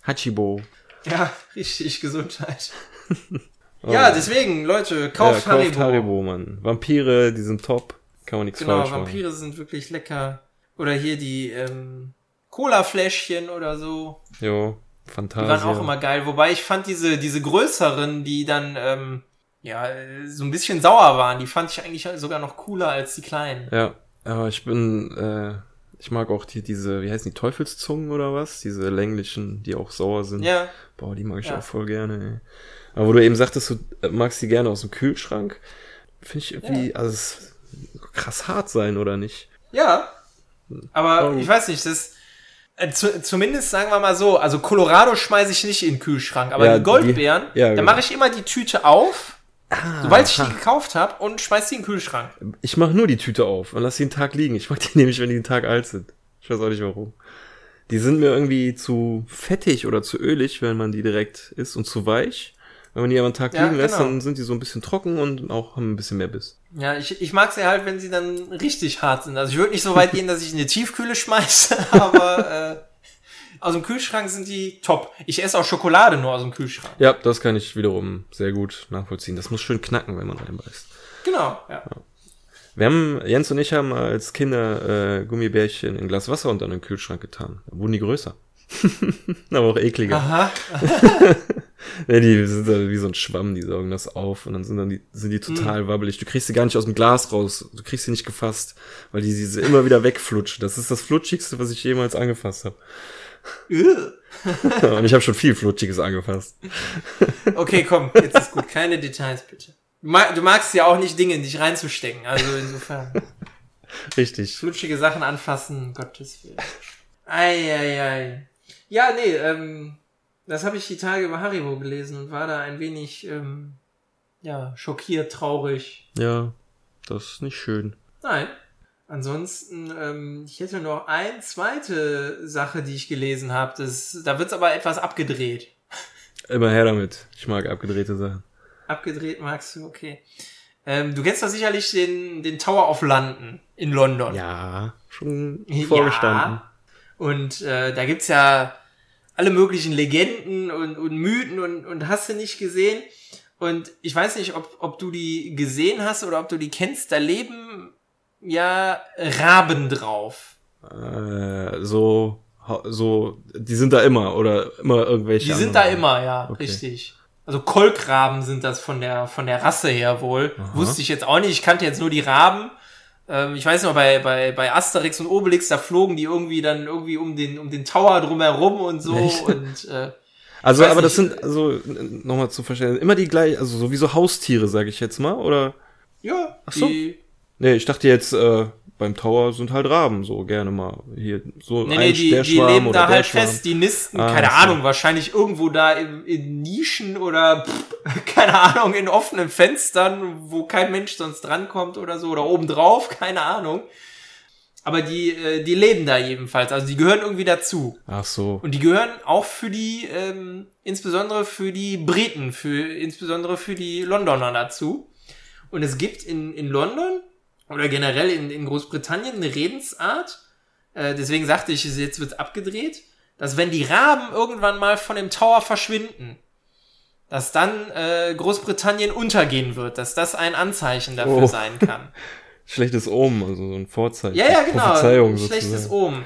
[0.04, 0.62] Hachibo.
[1.06, 2.72] Ja, richtig, Gesundheit.
[3.84, 3.92] Oh.
[3.92, 5.70] Ja, deswegen, Leute, kauft ja, Haribo.
[5.70, 6.58] Kauft Haribo, Mann.
[6.64, 7.94] Vampire, die sind top.
[8.26, 9.06] Kann man nichts genau, falsch machen.
[9.06, 10.42] Genau, Vampire sind wirklich lecker.
[10.78, 12.16] Oder hier die ähm,
[12.58, 14.20] Cola-Fläschchen oder so.
[14.42, 15.60] Jo, fantastisch.
[15.60, 16.26] Die waren auch immer geil.
[16.26, 19.22] Wobei ich fand diese, diese größeren, die dann ähm,
[19.62, 19.88] ja
[20.26, 23.68] so ein bisschen sauer waren, die fand ich eigentlich sogar noch cooler als die kleinen.
[23.72, 23.94] Ja,
[24.24, 25.54] aber ich bin, äh,
[26.00, 28.60] ich mag auch die, diese, wie heißen die, Teufelszungen oder was?
[28.62, 30.42] Diese länglichen, die auch sauer sind.
[30.42, 30.68] Ja.
[30.98, 31.60] Boah, die mag ich ja.
[31.60, 32.50] auch voll gerne, ey.
[32.96, 35.60] Aber wo du eben sagtest, du magst die gerne aus dem Kühlschrank,
[36.24, 36.96] finde ich irgendwie, ja.
[36.96, 37.56] also es
[38.14, 39.48] krass hart sein, oder nicht?
[39.72, 40.10] Ja.
[40.92, 41.38] Aber oh.
[41.38, 42.17] ich weiß nicht, das äh,
[42.92, 46.66] zu, zumindest sagen wir mal so, also Colorado schmeiße ich nicht in den Kühlschrank, aber
[46.66, 47.92] ja, die Goldbeeren, die, ja, da genau.
[47.92, 49.38] mache ich immer die Tüte auf
[49.70, 52.30] Ah, Sobald ich die gekauft habe und schmeiß die in den Kühlschrank.
[52.62, 54.56] Ich mache nur die Tüte auf und lass sie einen Tag liegen.
[54.56, 56.14] Ich mag die nämlich, wenn die einen Tag alt sind.
[56.42, 57.14] Ich weiß auch nicht warum.
[57.92, 61.86] Die sind mir irgendwie zu fettig oder zu ölig, wenn man die direkt isst und
[61.86, 62.54] zu weich.
[62.98, 64.10] Wenn man die aber einen Tag ja, liegen lässt, genau.
[64.10, 66.60] dann sind die so ein bisschen trocken und auch haben ein bisschen mehr Biss.
[66.76, 69.38] Ja, ich, ich mag sie halt, wenn sie dann richtig hart sind.
[69.38, 73.60] Also ich würde nicht so weit gehen, dass ich in die Tiefkühle schmeiße, aber äh,
[73.60, 75.14] aus dem Kühlschrank sind die top.
[75.28, 76.92] Ich esse auch Schokolade nur aus dem Kühlschrank.
[76.98, 79.36] Ja, das kann ich wiederum sehr gut nachvollziehen.
[79.36, 80.88] Das muss schön knacken, wenn man reinbeißt.
[81.24, 81.84] Genau, ja.
[81.88, 81.98] ja.
[82.74, 86.68] Wir haben, Jens und ich haben als Kinder äh, Gummibärchen in ein Glas Wasser unter
[86.68, 87.62] den Kühlschrank getan.
[87.68, 88.34] Da wurden die größer.
[89.52, 90.18] Aber auch ekliger.
[90.18, 90.52] Aha.
[92.08, 94.90] ja, die sind wie so ein Schwamm, die saugen das auf und dann sind dann
[94.90, 95.88] die, sind die total mm.
[95.88, 96.18] wabbelig.
[96.18, 97.70] Du kriegst sie gar nicht aus dem Glas raus.
[97.74, 98.76] Du kriegst sie nicht gefasst,
[99.12, 100.62] weil die sie immer wieder wegflutschen.
[100.62, 102.76] Das ist das flutschigste, was ich jemals angefasst habe.
[103.70, 106.58] Und ich habe schon viel Flutschiges angefasst.
[107.56, 108.68] Okay, komm, jetzt ist gut.
[108.68, 109.74] Keine Details bitte.
[110.02, 113.12] Du magst ja auch nicht Dinge in dich reinzustecken, also insofern.
[114.16, 114.58] Richtig.
[114.58, 116.58] Flutschige Sachen anfassen, Gottes Willen.
[117.26, 118.48] Eieiei.
[118.90, 119.98] Ja, nee, ähm,
[120.46, 123.74] das habe ich die Tage über Haribo gelesen und war da ein wenig, ähm,
[124.42, 126.10] ja, schockiert, traurig.
[126.18, 126.54] Ja,
[127.08, 127.96] das ist nicht schön.
[128.24, 128.48] Nein,
[129.10, 133.74] Ansonsten, ähm, ich hätte noch eine zweite Sache, die ich gelesen habe.
[133.78, 135.70] Das, da wird's aber etwas abgedreht.
[136.50, 137.26] Immer her damit.
[137.38, 138.44] Ich mag abgedrehte Sachen.
[138.88, 140.20] Abgedreht magst du, okay.
[140.86, 144.36] Ähm, du kennst doch sicherlich den, den Tower of London in London.
[144.36, 146.56] Ja, schon vorgestanden.
[146.56, 146.67] Ja.
[147.18, 148.76] Und äh, da gibt's ja
[149.36, 153.04] alle möglichen Legenden und, und Mythen und, und hast du nicht gesehen.
[153.60, 157.12] Und ich weiß nicht, ob, ob du die gesehen hast oder ob du die kennst.
[157.12, 157.94] Da leben
[158.42, 160.58] ja Raben drauf.
[160.84, 162.44] Äh, so,
[162.84, 165.48] so, die sind da immer oder immer irgendwelche.
[165.48, 166.64] Die sind da immer, ja, okay.
[166.64, 167.16] richtig.
[167.46, 170.54] Also Kolkraben sind das von der von der Rasse her wohl.
[170.58, 170.72] Aha.
[170.74, 171.52] Wusste ich jetzt auch nicht.
[171.52, 172.70] Ich kannte jetzt nur die Raben.
[173.30, 176.88] Ähm, ich weiß noch bei bei bei Asterix und Obelix da flogen die irgendwie dann
[176.88, 179.44] irgendwie um den um den Tower drumherum und so Echt?
[179.44, 180.12] und äh,
[180.64, 181.80] also aber nicht, das sind also
[182.24, 185.74] nochmal zu verstehen immer die gleich also sowieso Haustiere sage ich jetzt mal oder
[186.22, 186.88] ja Ach so.
[186.88, 187.20] die
[187.60, 188.66] Nee, ich dachte jetzt, äh,
[188.98, 192.92] beim Tower sind halt Raben so gerne mal hier so nee, nee, die, die leben
[192.92, 197.66] da halt fest, die nisten, ah, keine Ahnung, wahrscheinlich irgendwo da in, in Nischen oder
[197.66, 203.10] pff, keine Ahnung, in offenen Fenstern, wo kein Mensch sonst drankommt oder so oder obendrauf,
[203.20, 203.84] keine Ahnung.
[204.84, 208.00] Aber die, äh, die leben da jedenfalls, also die gehören irgendwie dazu.
[208.08, 208.62] Ach so.
[208.64, 214.04] Und die gehören auch für die, ähm, insbesondere für die Briten, für insbesondere für die
[214.04, 215.10] Londoner dazu.
[215.72, 217.22] Und es gibt in, in London
[217.70, 220.40] oder generell in, in Großbritannien eine Redensart,
[220.94, 223.04] äh, deswegen sagte ich, jetzt wird's abgedreht,
[223.38, 226.38] dass wenn die Raben irgendwann mal von dem Tower verschwinden,
[227.30, 231.48] dass dann äh, Großbritannien untergehen wird, dass das ein Anzeichen dafür oh.
[231.48, 232.08] sein kann.
[232.66, 234.36] Schlechtes Omen, also so ein Vorzeichen.
[234.36, 234.94] Ja, ja, genau.
[234.94, 236.26] Ein schlechtes Omen.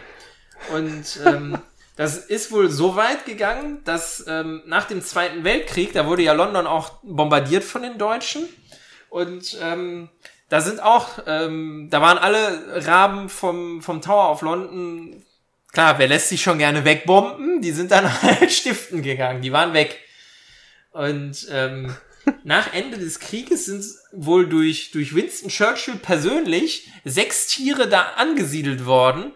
[0.74, 1.58] Und ähm,
[1.96, 6.34] das ist wohl so weit gegangen, dass ähm, nach dem Zweiten Weltkrieg, da wurde ja
[6.34, 8.48] London auch bombardiert von den Deutschen.
[9.10, 10.10] Und ähm,
[10.52, 15.24] da sind auch, ähm, da waren alle Raben vom, vom Tower of London,
[15.72, 17.62] klar, wer lässt sich schon gerne wegbomben?
[17.62, 19.98] Die sind dann halt stiften gegangen, die waren weg.
[20.92, 21.96] Und ähm,
[22.44, 28.86] nach Ende des Krieges sind wohl durch, durch Winston Churchill persönlich sechs Tiere da angesiedelt
[28.86, 29.32] worden.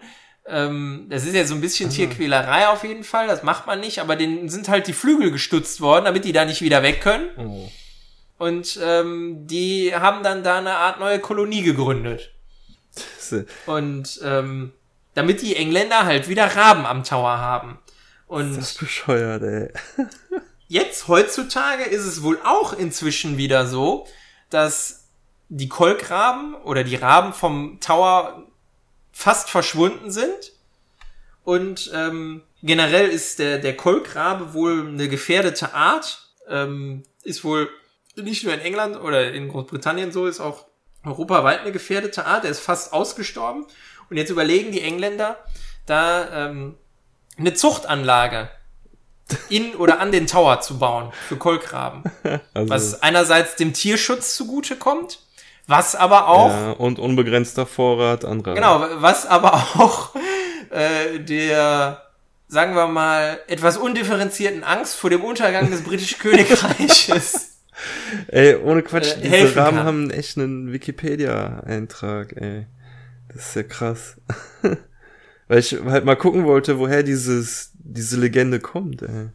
[0.45, 1.95] Ähm, das ist ja so ein bisschen Aha.
[1.95, 5.79] Tierquälerei auf jeden Fall, das macht man nicht, aber denen sind halt die Flügel gestutzt
[5.79, 7.29] worden, damit die da nicht wieder weg können.
[7.37, 7.71] Oh.
[8.37, 12.33] Und ähm, die haben dann da eine Art neue Kolonie gegründet.
[13.65, 14.73] Und ähm,
[15.13, 17.79] damit die Engländer halt wieder Raben am Tower haben.
[18.27, 19.71] Und das ist bescheuert, ey.
[20.67, 24.07] jetzt, heutzutage, ist es wohl auch inzwischen wieder so,
[24.49, 25.07] dass
[25.49, 28.43] die Kolkraben oder die Raben vom Tower
[29.11, 30.53] fast verschwunden sind.
[31.43, 36.29] Und ähm, generell ist der, der Kolkrabe wohl eine gefährdete Art.
[36.49, 37.69] Ähm, ist wohl
[38.15, 40.65] nicht nur in England oder in Großbritannien so, ist auch
[41.03, 42.45] europaweit eine gefährdete Art.
[42.45, 43.65] Er ist fast ausgestorben.
[44.09, 45.37] Und jetzt überlegen die Engländer,
[45.85, 46.75] da ähm,
[47.37, 48.49] eine Zuchtanlage
[49.49, 52.03] in oder an den Tower zu bauen für Kolkraben.
[52.53, 55.19] Also, was einerseits dem Tierschutz zugute kommt,
[55.67, 56.49] was aber auch.
[56.49, 58.55] Ja, und unbegrenzter Vorrat anderer.
[58.55, 60.15] Genau, was aber auch
[60.69, 62.03] äh, der,
[62.47, 67.54] sagen wir mal, etwas undifferenzierten Angst vor dem Untergang des britischen Königreiches.
[68.27, 69.85] Ey, ohne Quatsch, äh, diese Rahmen kann.
[69.85, 72.67] haben echt einen Wikipedia-Eintrag, ey.
[73.29, 74.17] Das ist ja krass.
[75.47, 79.29] Weil ich halt mal gucken wollte, woher dieses, diese Legende kommt, ey.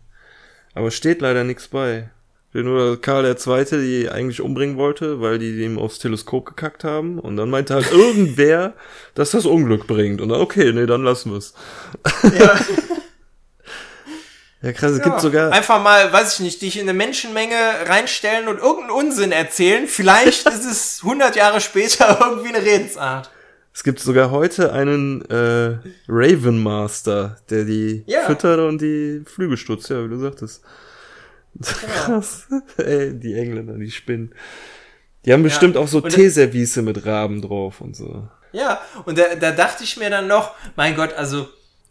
[0.75, 2.11] Aber steht leider nichts bei.
[2.53, 7.21] Nur Karl der Zweite, die eigentlich umbringen wollte, weil die ihm aufs Teleskop gekackt haben.
[7.21, 8.75] Und dann meinte halt irgendwer,
[9.15, 10.21] dass das Unglück bringt.
[10.21, 11.55] Und dann, okay, nee, dann lassen wir's.
[12.39, 12.59] Ja.
[14.63, 15.53] ja, krass, es ja, gibt sogar.
[15.53, 17.57] Einfach mal, weiß ich nicht, dich in eine Menschenmenge
[17.87, 19.87] reinstellen und irgendeinen Unsinn erzählen.
[19.87, 23.31] Vielleicht ist es 100 Jahre später irgendwie eine Redensart.
[23.73, 28.23] Es gibt sogar heute einen äh, Raven Master, der die ja.
[28.23, 30.63] füttert und die Flügel stutzt, ja, wie du sagtest.
[31.63, 32.47] Krass.
[32.77, 34.35] Ey, die Engländer, die spinnen.
[35.25, 35.81] Die haben bestimmt ja.
[35.81, 38.29] auch so Teeservice mit Raben drauf und so.
[38.53, 41.49] Ja, und da, da dachte ich mir dann noch, mein Gott, also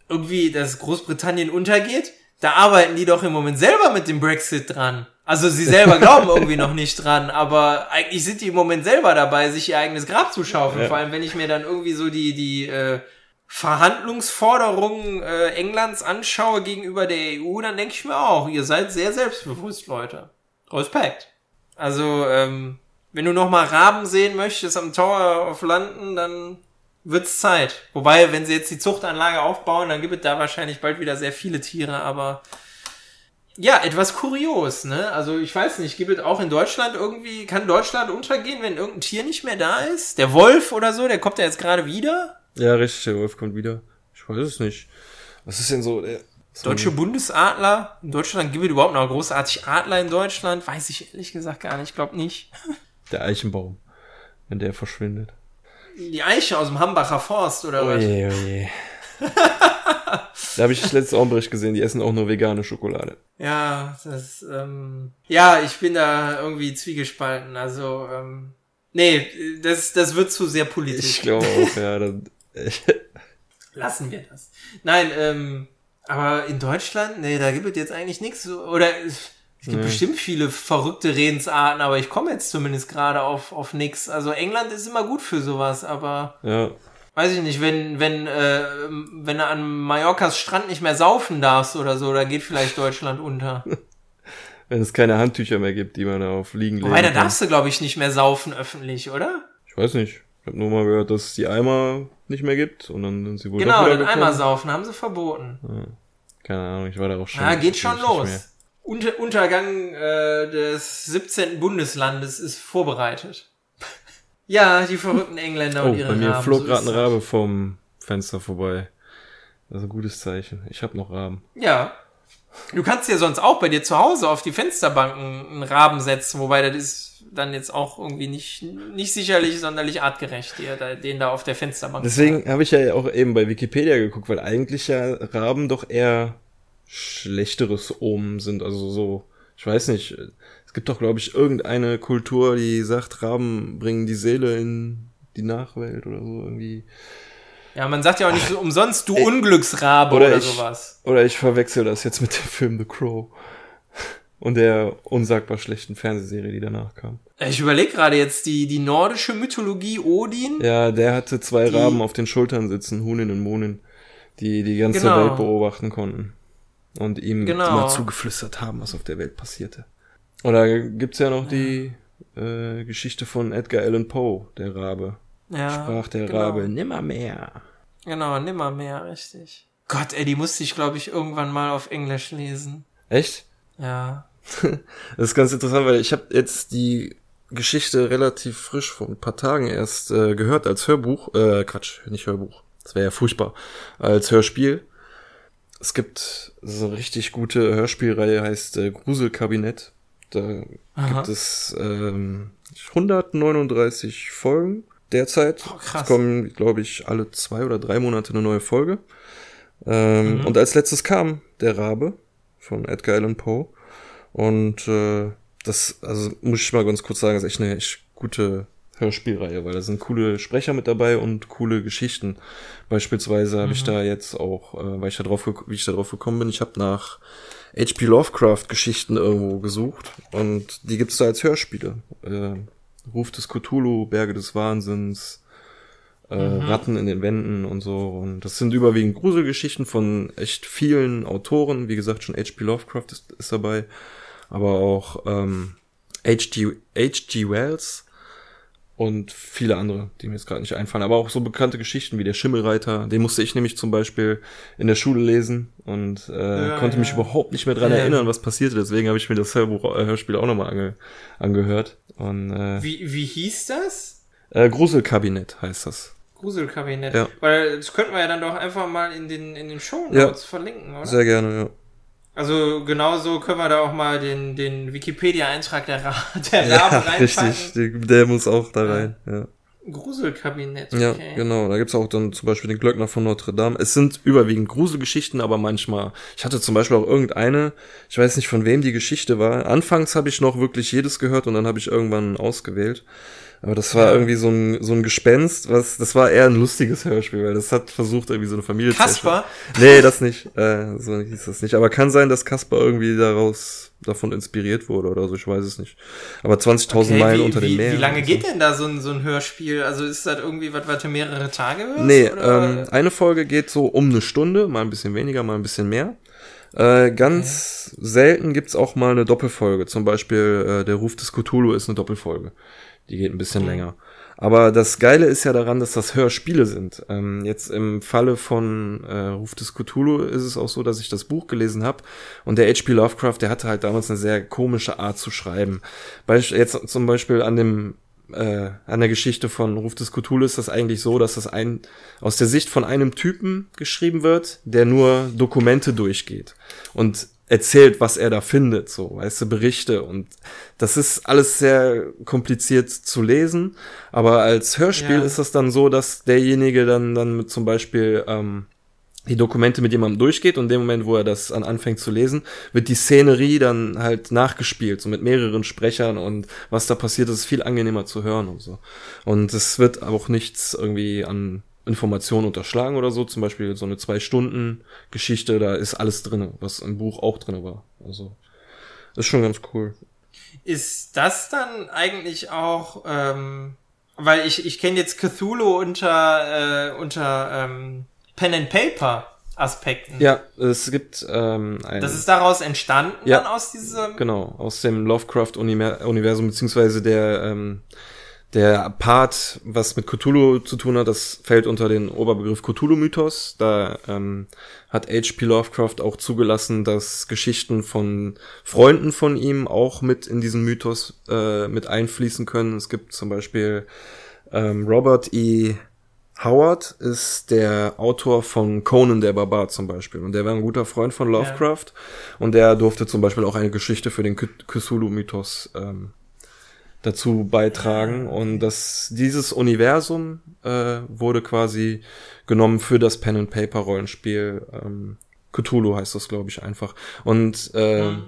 [0.08, 5.06] irgendwie, dass Großbritannien untergeht, da arbeiten die doch im Moment selber mit dem Brexit dran.
[5.24, 9.14] Also sie selber glauben irgendwie noch nicht dran, aber eigentlich sind die im Moment selber
[9.14, 10.82] dabei, sich ihr eigenes Grab zu schaufeln.
[10.82, 10.88] Ja.
[10.88, 13.00] Vor allem, wenn ich mir dann irgendwie so die, die äh,
[13.46, 19.12] Verhandlungsforderungen äh, Englands anschaue gegenüber der EU, dann denke ich mir auch, ihr seid sehr
[19.12, 20.30] selbstbewusst, Leute.
[20.72, 21.28] Respekt.
[21.76, 22.78] Also, ähm,
[23.12, 26.58] wenn du noch mal Raben sehen möchtest am Tower of London, dann
[27.04, 27.82] wird's Zeit.
[27.92, 31.32] Wobei, wenn sie jetzt die Zuchtanlage aufbauen, dann gibt es da wahrscheinlich bald wieder sehr
[31.32, 32.42] viele Tiere, aber
[33.56, 35.10] ja, etwas kurios, ne?
[35.12, 39.00] Also ich weiß nicht, gibt es auch in Deutschland irgendwie, kann Deutschland untergehen, wenn irgendein
[39.00, 40.18] Tier nicht mehr da ist?
[40.18, 42.40] Der Wolf oder so, der kommt ja jetzt gerade wieder.
[42.54, 43.82] Ja, richtig, der Wolf kommt wieder.
[44.14, 44.88] Ich weiß es nicht.
[45.44, 46.20] Was ist denn so der.
[46.62, 47.98] Deutsche Bundesadler?
[48.02, 50.66] In Deutschland gibt es überhaupt noch großartig Adler in Deutschland?
[50.66, 51.90] Weiß ich ehrlich gesagt gar nicht.
[51.90, 52.50] Ich glaube nicht.
[53.12, 53.78] Der Eichenbaum.
[54.48, 55.32] Wenn der verschwindet.
[55.98, 58.04] Die Eiche aus dem Hambacher Forst, oder was?
[58.04, 58.68] Oje, oje.
[60.56, 63.16] da habe ich das letzte Bericht gesehen, die essen auch nur vegane Schokolade.
[63.38, 67.56] Ja, das, ähm, ja, ich bin da irgendwie zwiegespalten.
[67.56, 68.54] Also, ähm,
[68.92, 69.26] nee,
[69.62, 71.04] das, das wird zu sehr politisch.
[71.04, 71.98] Ich glaube auch, ja.
[71.98, 72.24] Dann,
[73.74, 74.50] Lassen wir das.
[74.82, 75.68] Nein, ähm,
[76.04, 78.48] aber in Deutschland, nee, da gibt es jetzt eigentlich nichts.
[78.48, 78.88] Oder
[79.60, 79.84] es gibt nee.
[79.84, 84.08] bestimmt viele verrückte Redensarten, aber ich komme jetzt zumindest gerade auf, auf nix.
[84.08, 86.38] Also England ist immer gut für sowas, aber.
[86.42, 86.70] Ja.
[87.14, 88.64] Weiß ich nicht, wenn, wenn, äh,
[89.12, 93.20] wenn du an Mallorcas Strand nicht mehr saufen darfst oder so, dann geht vielleicht Deutschland
[93.20, 93.64] unter.
[94.70, 97.46] wenn es keine Handtücher mehr gibt, die man auf liegen legen Wobei, da darfst du,
[97.46, 99.44] glaube ich, nicht mehr saufen öffentlich, oder?
[99.66, 100.22] Ich weiß nicht.
[100.40, 103.40] Ich habe nur mal gehört, dass es die Eimer nicht mehr gibt und dann sind
[103.40, 105.58] sie wohl Genau, den Eimer saufen haben sie verboten.
[105.68, 105.84] Ja.
[106.44, 107.42] Keine Ahnung, ich war da auch schon.
[107.42, 108.49] Ja, geht schon los.
[108.90, 111.60] Unter Untergang äh, des 17.
[111.60, 113.48] Bundeslandes ist vorbereitet.
[114.48, 116.08] ja, die verrückten Engländer oh, und ihre.
[116.08, 118.88] Bei mir Raben, flog so gerade ein Rabe vom Fenster vorbei.
[119.68, 120.66] Das ist ein gutes Zeichen.
[120.70, 121.44] Ich habe noch Raben.
[121.54, 121.92] Ja.
[122.74, 126.40] Du kannst ja sonst auch bei dir zu Hause auf die Fensterbanken einen Raben setzen,
[126.40, 131.28] wobei das ist dann jetzt auch irgendwie nicht, nicht sicherlich sonderlich artgerecht, ihr, den da
[131.30, 132.02] auf der Fensterbank.
[132.02, 136.34] Deswegen habe ich ja auch eben bei Wikipedia geguckt, weil eigentlich ja Raben doch eher
[136.92, 138.64] schlechteres Omen sind.
[138.64, 139.24] Also so,
[139.56, 140.18] ich weiß nicht,
[140.66, 145.42] es gibt doch, glaube ich, irgendeine Kultur, die sagt, Raben bringen die Seele in die
[145.42, 146.82] Nachwelt oder so irgendwie.
[147.76, 151.00] Ja, man sagt ja auch nicht so umsonst, du Ey, Unglücksrabe oder, oder ich, sowas.
[151.04, 153.28] Oder ich verwechsel das jetzt mit dem Film The Crow
[154.40, 157.20] und der unsagbar schlechten Fernsehserie, die danach kam.
[157.38, 160.58] Ich überlege gerade jetzt die, die nordische Mythologie Odin.
[160.60, 161.76] Ja, der hatte zwei die...
[161.76, 163.78] Raben auf den Schultern sitzen, Hunin und Monin,
[164.40, 165.26] die die ganze genau.
[165.26, 166.32] Welt beobachten konnten
[166.98, 167.68] und ihm genau.
[167.68, 169.84] immer zugeflüstert haben, was auf der Welt passierte.
[170.42, 171.92] Oder gibt's ja noch die
[172.36, 175.16] äh, Geschichte von Edgar Allan Poe, der Rabe.
[175.50, 176.38] Ja, Sprach der genau.
[176.38, 177.52] Rabe nimmermehr.
[178.04, 179.68] Genau, nimmermehr, richtig.
[179.88, 182.84] Gott, ey, die musste ich, glaube ich, irgendwann mal auf Englisch lesen.
[183.08, 183.44] Echt?
[183.78, 184.28] Ja.
[184.62, 184.78] das
[185.16, 187.16] ist ganz interessant, weil ich habe jetzt die
[187.50, 191.34] Geschichte relativ frisch vor ein paar Tagen erst äh, gehört als Hörbuch.
[191.34, 192.62] Äh, Quatsch, nicht Hörbuch.
[192.84, 193.54] Das wäre ja furchtbar.
[193.98, 194.86] Als Hörspiel.
[195.80, 199.92] Es gibt so eine richtig gute Hörspielreihe, heißt äh, Gruselkabinett.
[200.30, 200.62] Da
[200.94, 201.08] Aha.
[201.08, 202.50] gibt es ähm,
[202.90, 205.64] 139 Folgen derzeit.
[205.66, 206.02] Oh, krass.
[206.02, 208.98] Es kommen, glaube ich, alle zwei oder drei Monate eine neue Folge.
[209.86, 210.46] Ähm, mhm.
[210.46, 212.12] Und als letztes kam der Rabe
[212.58, 213.66] von Edgar Allan Poe.
[214.32, 215.30] Und äh,
[215.64, 218.66] das, also muss ich mal ganz kurz sagen, ist echt eine echt gute
[219.00, 222.36] Hörspielreihe, weil da sind coole Sprecher mit dabei und coole Geschichten.
[222.88, 223.60] Beispielsweise mhm.
[223.62, 226.38] habe ich da jetzt auch, äh, weil ich da drauf, wie ich da drauf gekommen
[226.38, 227.18] bin, ich habe nach
[227.76, 228.04] H.P.
[228.04, 231.96] Lovecraft Geschichten irgendwo gesucht und die gibt's da als Hörspiele.
[232.22, 232.54] Äh,
[233.12, 235.42] Ruf des Cthulhu, Berge des Wahnsinns,
[236.30, 236.60] äh, mhm.
[236.60, 238.08] Ratten in den Wänden und so.
[238.08, 241.88] Und das sind überwiegend Gruselgeschichten von echt vielen Autoren.
[241.88, 242.64] Wie gesagt, schon H.P.
[242.64, 243.84] Lovecraft ist, ist dabei,
[244.48, 245.76] aber auch ähm,
[246.26, 246.76] H.G.
[246.96, 247.48] H.G.
[247.48, 248.04] Wells
[249.00, 251.02] und viele andere, die mir jetzt gerade nicht einfallen.
[251.02, 254.42] Aber auch so bekannte Geschichten wie der Schimmelreiter, den musste ich nämlich zum Beispiel
[254.76, 257.00] in der Schule lesen und äh, ja, konnte ja.
[257.00, 257.96] mich überhaupt nicht mehr dran ja.
[257.96, 258.76] erinnern, was passierte.
[258.76, 260.96] Deswegen habe ich mir das Hörbuch, äh, Hörspiel auch nochmal ange,
[261.38, 261.96] angehört.
[262.16, 264.26] Und, äh, wie, wie hieß das?
[264.50, 266.14] Äh, Gruselkabinett heißt das.
[266.34, 267.14] Gruselkabinett.
[267.14, 267.26] Ja.
[267.40, 270.44] Weil das könnten wir ja dann doch einfach mal in den, in den Show Notes
[270.44, 271.06] verlinken, oder?
[271.06, 271.70] Sehr gerne, ja.
[272.40, 276.14] Also genauso können wir da auch mal den, den Wikipedia-Eintrag der, Ra
[276.52, 277.48] der ja, reinpacken.
[277.48, 279.46] Richtig, der muss auch da rein, ja.
[279.92, 280.94] Gruselkabinett.
[280.94, 281.02] Okay.
[281.02, 281.68] Ja, genau.
[281.68, 283.76] Da gibt's auch dann zum Beispiel den Glöckner von Notre Dame.
[283.78, 286.12] Es sind überwiegend Gruselgeschichten, aber manchmal.
[286.34, 287.74] Ich hatte zum Beispiel auch irgendeine,
[288.08, 289.66] ich weiß nicht von wem die Geschichte war.
[289.66, 293.04] Anfangs habe ich noch wirklich jedes gehört und dann habe ich irgendwann ausgewählt.
[293.62, 297.04] Aber das war irgendwie so ein, so ein Gespenst, was, das war eher ein lustiges
[297.04, 299.44] Hörspiel, weil das hat versucht, irgendwie so eine Familie Kasper?
[299.74, 300.46] zu Nee, das nicht.
[300.56, 301.74] Äh, so hieß das nicht.
[301.74, 305.78] Aber kann sein, dass Kasper irgendwie daraus, davon inspiriert wurde oder so, ich weiß es
[305.78, 305.98] nicht.
[306.42, 307.92] Aber 20.000 okay, Meilen wie, unter dem Meer.
[307.92, 309.82] Wie lange geht denn da so ein, so ein Hörspiel?
[309.82, 312.04] Also ist das irgendwie, was, was mehrere Tage hörst?
[312.04, 315.62] Nee, ähm, eine Folge geht so um eine Stunde, mal ein bisschen weniger, mal ein
[315.62, 316.16] bisschen mehr.
[316.72, 318.06] Äh, ganz okay.
[318.06, 319.86] selten gibt's auch mal eine Doppelfolge.
[319.86, 322.52] Zum Beispiel äh, der Ruf des Cthulhu ist eine Doppelfolge.
[323.08, 323.68] Die geht ein bisschen mhm.
[323.68, 323.94] länger.
[324.42, 327.04] Aber das Geile ist ja daran, dass das Hörspiele sind.
[327.10, 331.10] Ähm, jetzt im Falle von äh, Ruf des Cthulhu ist es auch so, dass ich
[331.10, 332.02] das Buch gelesen habe
[332.46, 332.92] und der H.P.
[332.92, 335.82] Lovecraft, der hatte halt damals eine sehr komische Art zu schreiben.
[336.26, 337.94] Beisp jetzt zum Beispiel an dem
[338.32, 341.80] äh, an der Geschichte von Ruf des Cthulhu ist das eigentlich so, dass das ein
[342.22, 346.54] aus der Sicht von einem Typen geschrieben wird, der nur Dokumente durchgeht.
[346.94, 350.28] Und erzählt, was er da findet, so, weißt du, Berichte und
[350.78, 353.76] das ist alles sehr kompliziert zu lesen,
[354.12, 355.22] aber als Hörspiel ja.
[355.24, 358.66] ist das dann so, dass derjenige dann, dann mit zum Beispiel, ähm,
[359.28, 362.10] die Dokumente mit jemandem durchgeht und in dem Moment, wo er das an anfängt zu
[362.10, 362.42] lesen,
[362.72, 367.44] wird die Szenerie dann halt nachgespielt, so mit mehreren Sprechern und was da passiert, ist
[367.44, 368.78] viel angenehmer zu hören und so.
[369.24, 373.24] Und es wird auch nichts irgendwie an Informationen unterschlagen oder so.
[373.24, 377.84] Zum Beispiel so eine Zwei-Stunden-Geschichte, da ist alles drin, was im Buch auch drin war.
[378.04, 378.32] Also,
[379.16, 379.94] ist schon ganz cool.
[380.64, 383.76] Ist das dann eigentlich auch, ähm,
[384.16, 388.04] weil ich, ich kenne jetzt Cthulhu unter, äh, unter ähm,
[388.36, 389.26] Pen and Paper
[389.60, 390.20] Aspekten.
[390.20, 394.16] Ja, es gibt ähm, ein, Das ist daraus entstanden ja, dann aus diesem.
[394.16, 397.82] Genau, aus dem Lovecraft-Universum, beziehungsweise der ähm,
[398.52, 403.54] der Part, was mit Cthulhu zu tun hat, das fällt unter den Oberbegriff Cthulhu-Mythos.
[403.58, 404.48] Da ähm,
[404.88, 405.44] hat H.P.
[405.44, 408.34] Lovecraft auch zugelassen, dass Geschichten von
[408.64, 412.76] Freunden von ihm auch mit in diesen Mythos äh, mit einfließen können.
[412.76, 413.86] Es gibt zum Beispiel
[414.50, 415.76] ähm, Robert E.
[416.42, 420.22] Howard ist der Autor von Conan der Barbar zum Beispiel.
[420.22, 421.86] Und der war ein guter Freund von Lovecraft.
[421.86, 422.36] Ja.
[422.38, 426.14] Und der durfte zum Beispiel auch eine Geschichte für den Cthulhu-Mythos ähm,
[427.02, 428.26] dazu beitragen.
[428.26, 432.02] Und das, dieses Universum äh, wurde quasi
[432.46, 434.66] genommen für das Pen and Paper Rollenspiel.
[434.72, 435.16] Ähm,
[435.52, 436.94] Cthulhu heißt das, glaube ich, einfach.
[437.24, 438.22] Und äh, mhm.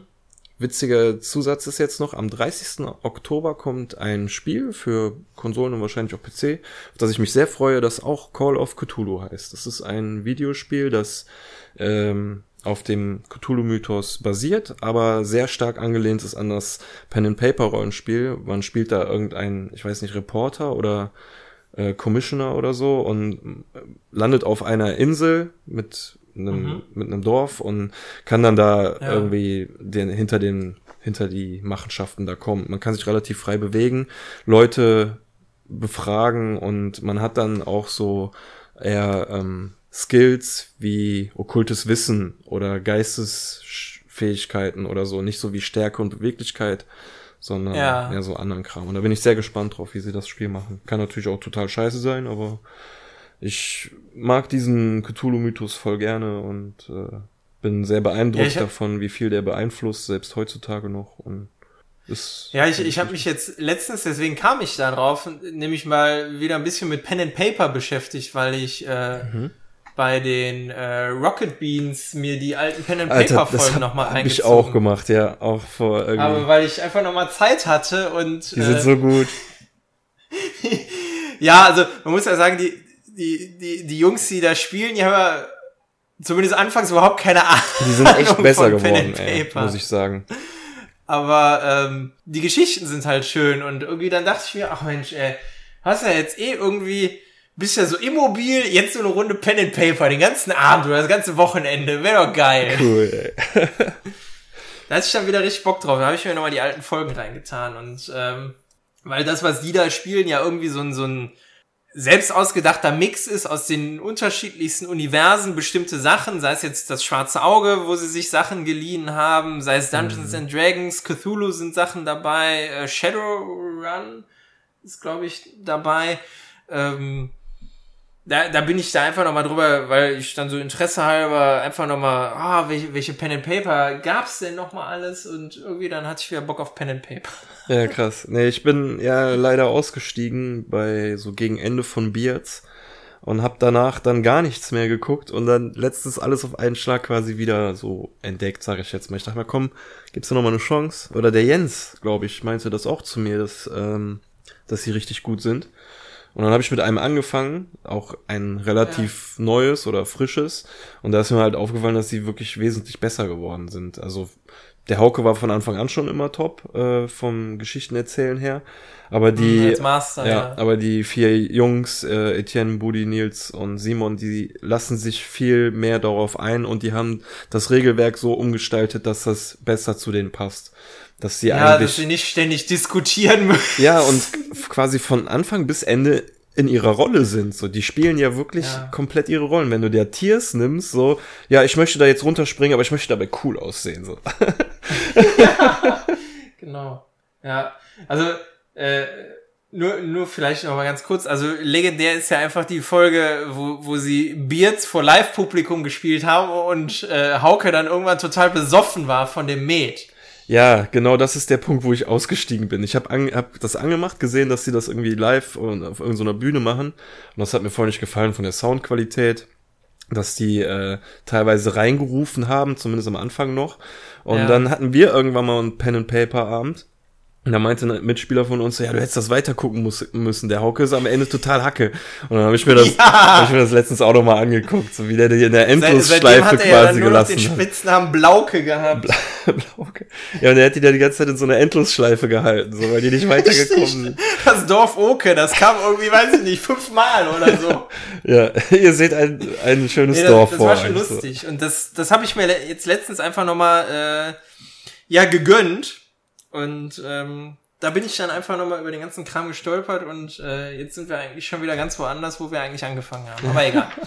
[0.58, 2.86] witziger Zusatz ist jetzt noch, am 30.
[3.02, 6.60] Oktober kommt ein Spiel für Konsolen und wahrscheinlich auch PC,
[6.92, 9.52] auf das ich mich sehr freue, das auch Call of Cthulhu heißt.
[9.52, 11.26] Das ist ein Videospiel, das
[11.78, 16.78] ähm, auf dem Cthulhu-Mythos basiert, aber sehr stark angelehnt ist an das
[17.10, 18.38] Pen-and-Paper-Rollenspiel.
[18.44, 21.10] Man spielt da irgendein, ich weiß nicht, Reporter oder
[21.76, 23.80] äh, Commissioner oder so und äh,
[24.12, 26.82] landet auf einer Insel mit einem, mhm.
[26.94, 27.92] mit einem Dorf und
[28.24, 29.12] kann dann da ja.
[29.12, 32.66] irgendwie den, hinter den, hinter die Machenschaften da kommen.
[32.68, 34.06] Man kann sich relativ frei bewegen,
[34.46, 35.18] Leute
[35.64, 38.32] befragen und man hat dann auch so
[38.80, 46.18] eher ähm, Skills wie okkultes Wissen oder Geistesfähigkeiten oder so, nicht so wie Stärke und
[46.18, 46.86] Beweglichkeit,
[47.40, 48.08] sondern ja.
[48.08, 48.88] mehr so anderen Kram.
[48.88, 50.80] Und da bin ich sehr gespannt drauf, wie sie das Spiel machen.
[50.86, 52.58] Kann natürlich auch total scheiße sein, aber
[53.40, 57.18] ich mag diesen Cthulhu-Mythos voll gerne und äh,
[57.60, 61.18] bin sehr beeindruckt ja, davon, wie viel der beeinflusst, selbst heutzutage noch.
[61.18, 61.48] Und
[62.06, 66.40] ist ja, ich, ich habe mich jetzt letztens, deswegen kam ich da drauf, nämlich mal
[66.40, 69.50] wieder ein bisschen mit Pen and Paper beschäftigt, weil ich äh, mhm
[69.94, 74.50] bei den äh, Rocket Beans mir die alten Pen and Paper Folgen nochmal eingezogen.
[74.50, 76.20] Hab ich auch gemacht, ja, auch vor irgendwie.
[76.20, 79.28] Aber weil ich einfach nochmal Zeit hatte und die äh, sind so gut.
[81.40, 82.72] ja, also man muss ja sagen, die
[83.06, 85.46] die die die Jungs, die da spielen, die haben ja
[86.22, 87.64] zumindest anfangs überhaupt keine Ahnung.
[87.86, 90.24] Die sind echt besser geworden, ey, muss ich sagen.
[91.06, 95.12] Aber ähm, die Geschichten sind halt schön und irgendwie dann dachte ich mir, ach Mensch,
[95.12, 95.34] ey,
[95.82, 97.20] hast ja jetzt eh irgendwie
[97.56, 100.98] bist ja so immobil, jetzt so eine Runde Pen and Paper, den ganzen Abend oder
[100.98, 102.78] das ganze Wochenende, wäre doch geil.
[102.80, 103.32] Cool,
[104.88, 105.98] da hatte ich dann wieder richtig Bock drauf.
[105.98, 108.54] Da habe ich mir nochmal die alten Folgen reingetan und ähm,
[109.04, 111.32] weil das, was die da spielen, ja irgendwie so ein, so ein
[111.94, 117.42] selbst ausgedachter Mix ist aus den unterschiedlichsten Universen, bestimmte Sachen, sei es jetzt das schwarze
[117.42, 120.38] Auge, wo sie sich Sachen geliehen haben, sei es Dungeons mhm.
[120.38, 124.24] and Dragons, Cthulhu sind Sachen dabei, äh, Shadowrun
[124.82, 126.18] ist, glaube ich, dabei.
[126.68, 127.30] Ähm,
[128.24, 131.88] da, da bin ich da einfach nochmal drüber, weil ich dann so Interesse halber einfach
[131.88, 135.26] nochmal, ah, welche, welche Pen and Paper gab's denn nochmal alles?
[135.26, 137.30] Und irgendwie dann hatte ich wieder Bock auf Pen and Paper.
[137.68, 138.26] Ja, krass.
[138.28, 142.64] Nee, ich bin ja leider ausgestiegen bei so gegen Ende von Beards
[143.20, 147.04] und hab danach dann gar nichts mehr geguckt und dann letztes alles auf einen Schlag
[147.04, 149.16] quasi wieder so entdeckt, sage ich jetzt mal.
[149.16, 149.70] Ich dachte mal, komm,
[150.12, 151.14] gibt's da nochmal eine Chance?
[151.14, 154.18] Oder der Jens, glaube ich, meinte das auch zu mir, dass, ähm,
[154.66, 155.68] dass sie richtig gut sind.
[156.34, 159.44] Und dann habe ich mit einem angefangen, auch ein relativ ja.
[159.44, 160.64] neues oder frisches.
[161.02, 163.98] Und da ist mir halt aufgefallen, dass sie wirklich wesentlich besser geworden sind.
[163.98, 164.30] Also
[164.88, 168.62] der Hauke war von Anfang an schon immer top äh, vom Geschichtenerzählen her.
[169.10, 173.76] Aber die, mhm, Master, ja, ja, aber die vier Jungs, äh, Etienne, Budi, Nils und
[173.78, 179.06] Simon, die lassen sich viel mehr darauf ein und die haben das Regelwerk so umgestaltet,
[179.06, 180.72] dass das besser zu denen passt
[181.22, 181.90] dass sie ja, eigentlich.
[181.90, 183.82] dass sie nicht ständig diskutieren müssen.
[183.82, 184.22] Ja, und
[184.68, 187.54] quasi von Anfang bis Ende in ihrer Rolle sind.
[187.54, 188.88] So, die spielen ja wirklich ja.
[188.92, 189.70] komplett ihre Rollen.
[189.70, 193.08] Wenn du dir Tiers nimmst, so, ja, ich möchte da jetzt runterspringen, aber ich möchte
[193.08, 194.04] dabei cool aussehen.
[194.04, 194.18] So.
[195.38, 196.06] ja,
[196.60, 197.06] genau.
[197.42, 197.74] Ja,
[198.06, 198.24] also
[198.74, 199.04] äh,
[199.70, 201.26] nur, nur vielleicht noch mal ganz kurz.
[201.26, 206.50] Also legendär ist ja einfach die Folge, wo, wo sie Beards vor Live-Publikum gespielt haben
[206.50, 210.11] und äh, Hauke dann irgendwann total besoffen war von dem Met.
[210.46, 212.82] Ja, genau, das ist der Punkt, wo ich ausgestiegen bin.
[212.82, 216.34] Ich habe an, hab das angemacht, gesehen, dass sie das irgendwie live und auf irgendeiner
[216.34, 216.88] Bühne machen.
[216.88, 219.46] Und das hat mir voll nicht gefallen von der Soundqualität,
[220.10, 223.78] dass die äh, teilweise reingerufen haben, zumindest am Anfang noch.
[224.24, 224.46] Und ja.
[224.46, 226.86] dann hatten wir irgendwann mal einen Pen and Paper Abend.
[227.44, 230.48] Und da meinte ein Mitspieler von uns, ja, du hättest das weitergucken muss, müssen.
[230.48, 231.90] Der Hauke ist am Ende total Hacke.
[232.28, 233.38] Und dann habe ich mir das, ja.
[233.40, 236.56] hab ich mir das letztens auch noch mal angeguckt, so wie der in der Endlosschleife
[236.56, 239.08] quasi ja nur gelassen noch den Spitznamen Blauke gehabt.
[239.44, 240.06] Blauke.
[240.40, 242.92] Ja, und er hat die da die ganze Zeit in so einer Endlosschleife gehalten, so,
[242.92, 244.20] weil die nicht weitergekommen sind.
[244.44, 247.88] Das Dorf Oke, das kam irgendwie, weiß ich nicht, fünfmal oder so.
[248.22, 251.40] ja, ihr seht ein, ein schönes nee, das, Dorf das vor Das war schon lustig.
[251.40, 251.48] So.
[251.48, 254.34] Und das, das habe ich mir jetzt letztens einfach noch mal, äh,
[255.08, 256.01] ja, gegönnt
[256.52, 260.78] und ähm, da bin ich dann einfach nochmal über den ganzen Kram gestolpert und äh,
[260.78, 263.48] jetzt sind wir eigentlich schon wieder ganz woanders, wo wir eigentlich angefangen haben.
[263.48, 263.90] Aber egal.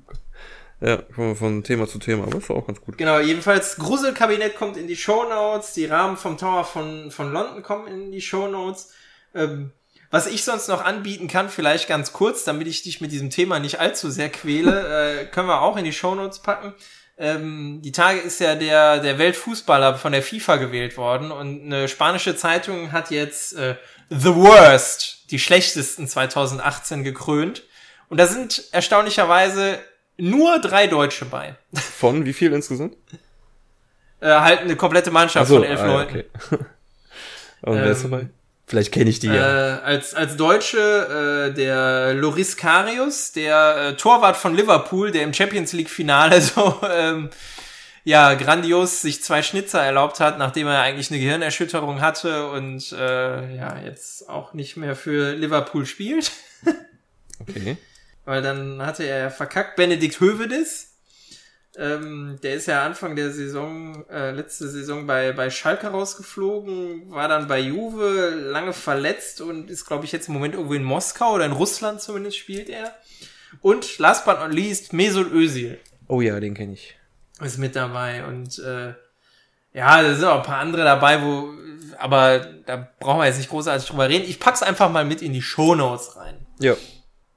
[0.80, 2.98] ja, kommen wir von Thema zu Thema, aber ist auch ganz gut.
[2.98, 7.64] Genau, jedenfalls Gruselkabinett kommt in die Show Notes, die Rahmen vom Tower von, von London
[7.64, 8.92] kommen in die Show Notes.
[9.34, 9.72] Ähm,
[10.12, 13.58] was ich sonst noch anbieten kann, vielleicht ganz kurz, damit ich dich mit diesem Thema
[13.58, 16.74] nicht allzu sehr quäle, äh, können wir auch in die Show Notes packen
[17.20, 21.86] ähm, die Tage ist ja der, der Weltfußballer von der FIFA gewählt worden und eine
[21.86, 23.76] spanische Zeitung hat jetzt äh,
[24.08, 27.62] The Worst, die schlechtesten 2018 gekrönt.
[28.08, 29.78] Und da sind erstaunlicherweise
[30.16, 31.54] nur drei Deutsche bei.
[31.74, 32.96] Von wie viel insgesamt?
[34.20, 36.16] äh, halt eine komplette Mannschaft so, von elf ah, Leuten.
[36.16, 36.24] Okay.
[37.62, 38.28] Und wer ist ähm, dabei?
[38.70, 39.78] Vielleicht kenne ich die ja.
[39.78, 45.34] Äh, als, als Deutsche äh, der Loris Karius, der äh, Torwart von Liverpool, der im
[45.34, 47.30] Champions League Finale so ähm,
[48.04, 53.56] ja grandios sich zwei Schnitzer erlaubt hat, nachdem er eigentlich eine Gehirnerschütterung hatte und äh,
[53.56, 56.30] ja jetzt auch nicht mehr für Liverpool spielt.
[57.40, 57.76] okay.
[58.24, 60.89] Weil dann hatte er verkackt Benedikt Hövedes,
[61.76, 67.28] ähm, der ist ja Anfang der Saison, äh, letzte Saison bei, bei Schalke rausgeflogen, war
[67.28, 71.34] dann bei Juve lange verletzt und ist, glaube ich, jetzt im Moment irgendwo in Moskau
[71.34, 72.94] oder in Russland zumindest spielt er.
[73.60, 75.78] Und last but not least, Mesut Özil.
[76.08, 76.96] Oh ja, den kenne ich.
[77.40, 78.94] Ist mit dabei und äh,
[79.72, 81.54] ja, da sind auch ein paar andere dabei, wo,
[81.98, 84.28] aber da brauchen wir jetzt nicht großartig drüber reden.
[84.28, 86.44] Ich pack's einfach mal mit in die Shownotes rein.
[86.58, 86.76] Ja.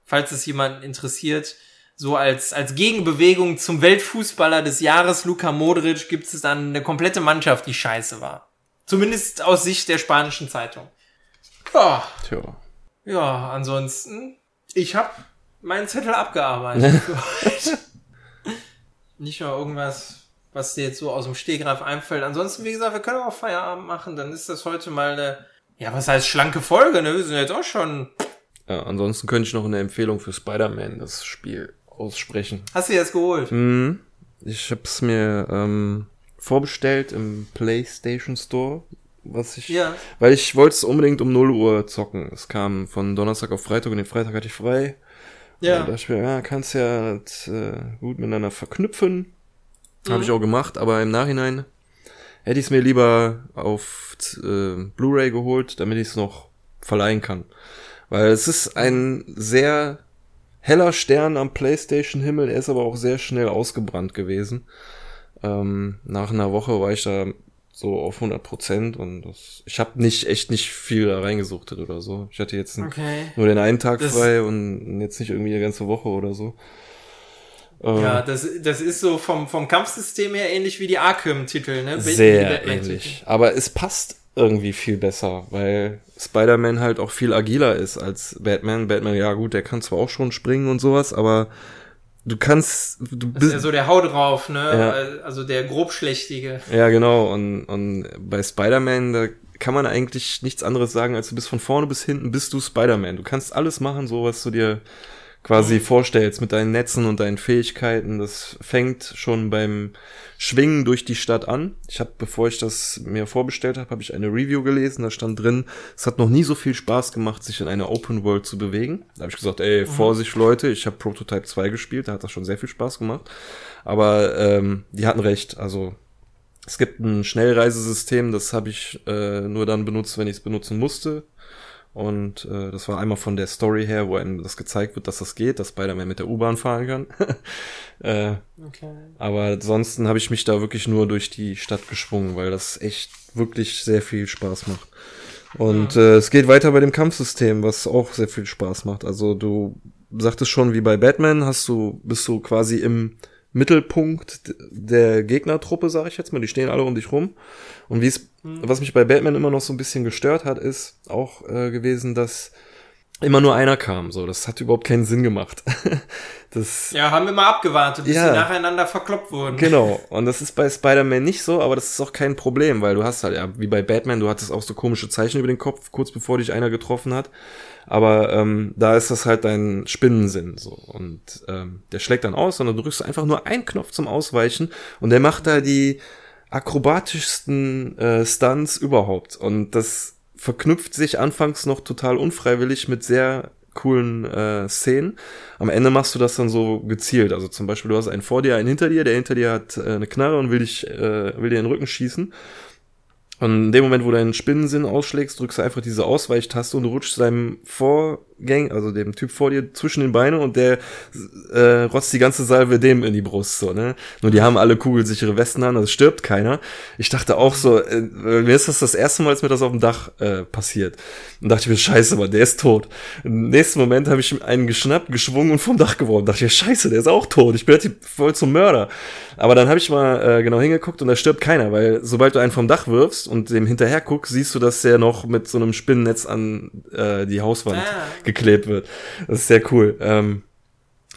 [0.03, 1.55] Falls es jemanden interessiert
[2.03, 7.21] so als, als Gegenbewegung zum Weltfußballer des Jahres, Luka Modric, gibt es dann eine komplette
[7.21, 8.49] Mannschaft, die scheiße war.
[8.85, 10.89] Zumindest aus Sicht der spanischen Zeitung.
[11.73, 12.03] Ja.
[12.27, 12.41] Tja.
[13.05, 14.35] Ja, ansonsten,
[14.73, 15.17] ich hab
[15.61, 17.01] meinen Zettel abgearbeitet.
[19.17, 22.23] Nicht nur irgendwas, was dir jetzt so aus dem Stehgreif einfällt.
[22.23, 24.17] Ansonsten, wie gesagt, wir können auch Feierabend machen.
[24.17, 25.38] Dann ist das heute mal eine,
[25.77, 27.15] ja, was heißt schlanke Folge, ne?
[27.15, 28.09] Wir sind jetzt auch schon.
[28.67, 32.61] Ja, ansonsten könnte ich noch eine Empfehlung für Spider-Man, das Spiel, aussprechen.
[32.73, 33.51] Hast du jetzt geholt?
[33.51, 33.99] Mhm.
[34.41, 36.07] Ich hab's mir ähm,
[36.37, 38.83] vorbestellt im PlayStation Store
[39.23, 39.95] was ich, ja.
[40.19, 42.29] weil ich wollte es unbedingt um 0 Uhr zocken.
[42.33, 44.95] Es kam von Donnerstag auf Freitag und den Freitag hatte ich frei.
[45.61, 45.79] Ja.
[45.79, 49.33] Da dachte ich mir, ja, kannst ja das, äh, gut miteinander verknüpfen.
[50.07, 50.11] Mhm.
[50.11, 51.65] Habe ich auch gemacht, aber im Nachhinein
[52.43, 56.49] hätte ich es mir lieber auf äh, Blu-ray geholt, damit ich es noch
[56.81, 57.45] verleihen kann.
[58.09, 59.99] Weil es ist ein sehr
[60.64, 64.65] heller Stern am PlayStation-Himmel, er ist aber auch sehr schnell ausgebrannt gewesen.
[65.44, 67.26] Ähm, nach einer Woche war ich da
[67.73, 72.02] so auf 100 Prozent und das, ich habe nicht echt nicht viel da reingesuchtet oder
[72.02, 72.30] so.
[72.31, 73.31] Ich hatte jetzt okay.
[73.35, 76.56] nur den einen Tag das, frei und jetzt nicht irgendwie eine ganze Woche oder so.
[77.84, 81.99] Ja, ähm, das, das ist so vom, vom Kampfsystem her ähnlich wie die Arkham-Titel, ne?
[81.99, 83.23] Sehr ähnlich.
[83.26, 88.88] Aber es passt irgendwie viel besser, weil Spider-Man halt auch viel agiler ist als Batman.
[88.88, 91.47] Batman, ja gut, der kann zwar auch schon springen und sowas, aber
[92.26, 93.35] du kannst, du bist.
[93.35, 94.60] Das ist ja so der Hau drauf, ne?
[95.19, 95.23] Ja.
[95.23, 96.61] Also der grobschlächtige.
[96.72, 97.31] Ja, genau.
[97.31, 99.27] Und, und bei Spider-Man, da
[99.60, 102.60] kann man eigentlich nichts anderes sagen, als du bist von vorne bis hinten, bist du
[102.60, 103.18] Spider-Man.
[103.18, 104.81] Du kannst alles machen, so was du dir
[105.43, 108.19] quasi vorstellst mit deinen Netzen und deinen Fähigkeiten.
[108.19, 109.91] Das fängt schon beim
[110.45, 111.75] Schwingen durch die Stadt an.
[111.87, 115.03] Ich habe, bevor ich das mir vorbestellt habe, habe ich eine Review gelesen.
[115.03, 115.63] Da stand drin,
[115.95, 119.05] es hat noch nie so viel Spaß gemacht, sich in einer Open World zu bewegen.
[119.15, 119.87] Da habe ich gesagt, ey, mhm.
[119.87, 123.31] Vorsicht Leute, ich habe Prototype 2 gespielt, da hat das schon sehr viel Spaß gemacht.
[123.85, 125.57] Aber ähm, die hatten recht.
[125.57, 125.95] Also
[126.67, 130.77] es gibt ein Schnellreisesystem, das habe ich äh, nur dann benutzt, wenn ich es benutzen
[130.77, 131.23] musste.
[131.93, 135.19] Und äh, das war einmal von der Story her, wo einem das gezeigt wird, dass
[135.19, 137.07] das geht, dass Spider-Man mit der U-Bahn fahren kann.
[137.99, 138.91] äh, okay.
[139.19, 143.11] Aber ansonsten habe ich mich da wirklich nur durch die Stadt geschwungen, weil das echt
[143.35, 144.87] wirklich sehr viel Spaß macht.
[145.57, 146.01] Und ja.
[146.01, 149.05] äh, es geht weiter bei dem Kampfsystem, was auch sehr viel Spaß macht.
[149.05, 149.79] Also du
[150.17, 153.17] sagtest schon, wie bei Batman, hast du, bist du quasi im
[153.51, 156.39] Mittelpunkt der Gegnertruppe, sage ich jetzt mal.
[156.39, 157.35] Die stehen alle um dich rum.
[157.87, 158.61] Und wie es, mhm.
[158.63, 162.15] was mich bei Batman immer noch so ein bisschen gestört hat, ist auch äh, gewesen,
[162.15, 162.51] dass
[163.23, 164.11] immer nur einer kam.
[164.11, 165.63] So, das hat überhaupt keinen Sinn gemacht.
[166.51, 169.57] das, ja, haben wir mal abgewartet, bis ja, sie nacheinander verkloppt wurden.
[169.57, 169.99] Genau.
[170.09, 173.03] Und das ist bei Spider-Man nicht so, aber das ist auch kein Problem, weil du
[173.03, 175.91] hast halt, ja, wie bei Batman, du hattest auch so komische Zeichen über den Kopf,
[175.91, 177.29] kurz bevor dich einer getroffen hat.
[177.85, 180.71] Aber ähm, da ist das halt dein Spinnensinn so.
[180.71, 184.07] Und ähm, der schlägt dann aus und dann drückst du einfach nur einen Knopf zum
[184.07, 185.99] Ausweichen und der macht da die
[186.53, 189.35] akrobatischsten äh, Stunts überhaupt.
[189.35, 195.17] Und das verknüpft sich anfangs noch total unfreiwillig mit sehr coolen äh, Szenen.
[195.57, 197.34] Am Ende machst du das dann so gezielt.
[197.34, 199.77] Also zum Beispiel, du hast einen vor dir, einen hinter dir, der hinter dir hat
[199.77, 202.31] äh, eine Knarre und will dich, äh, will dir in den Rücken schießen.
[203.39, 206.85] Und in dem Moment, wo du deinen Spinnensinn ausschlägst, drückst du einfach diese Ausweichtaste und
[206.85, 207.57] rutschst seinem
[208.43, 210.79] Vorgäng, also dem Typ vor dir, zwischen den Beine und der
[211.51, 213.95] äh, rotzt die ganze Salve dem in die Brust, so, ne?
[214.21, 216.59] Nur die haben alle kugelsichere Westen an, also stirbt keiner.
[216.97, 219.71] Ich dachte auch so, äh, mir ist das das erste Mal, als mir das auf
[219.71, 220.97] dem Dach äh, passiert.
[221.41, 222.87] Und dachte ich mir, scheiße, Mann, der ist tot.
[223.23, 226.25] Im nächsten Moment habe ich einen geschnappt, geschwungen und vom Dach geworfen.
[226.25, 227.55] Dachte ich, scheiße, der ist auch tot.
[227.55, 228.89] Ich bin halt voll zum Mörder.
[229.37, 232.39] Aber dann habe ich mal äh, genau hingeguckt und da stirbt keiner, weil sobald du
[232.39, 235.57] einen vom Dach wirfst und dem hinterher guckst, siehst du, dass der noch mit so
[235.57, 238.03] einem Spinnennetz an äh, die Hauswand ah.
[238.34, 238.88] Geklebt wird.
[239.27, 239.97] Das ist sehr cool.
[239.99, 240.43] Ähm,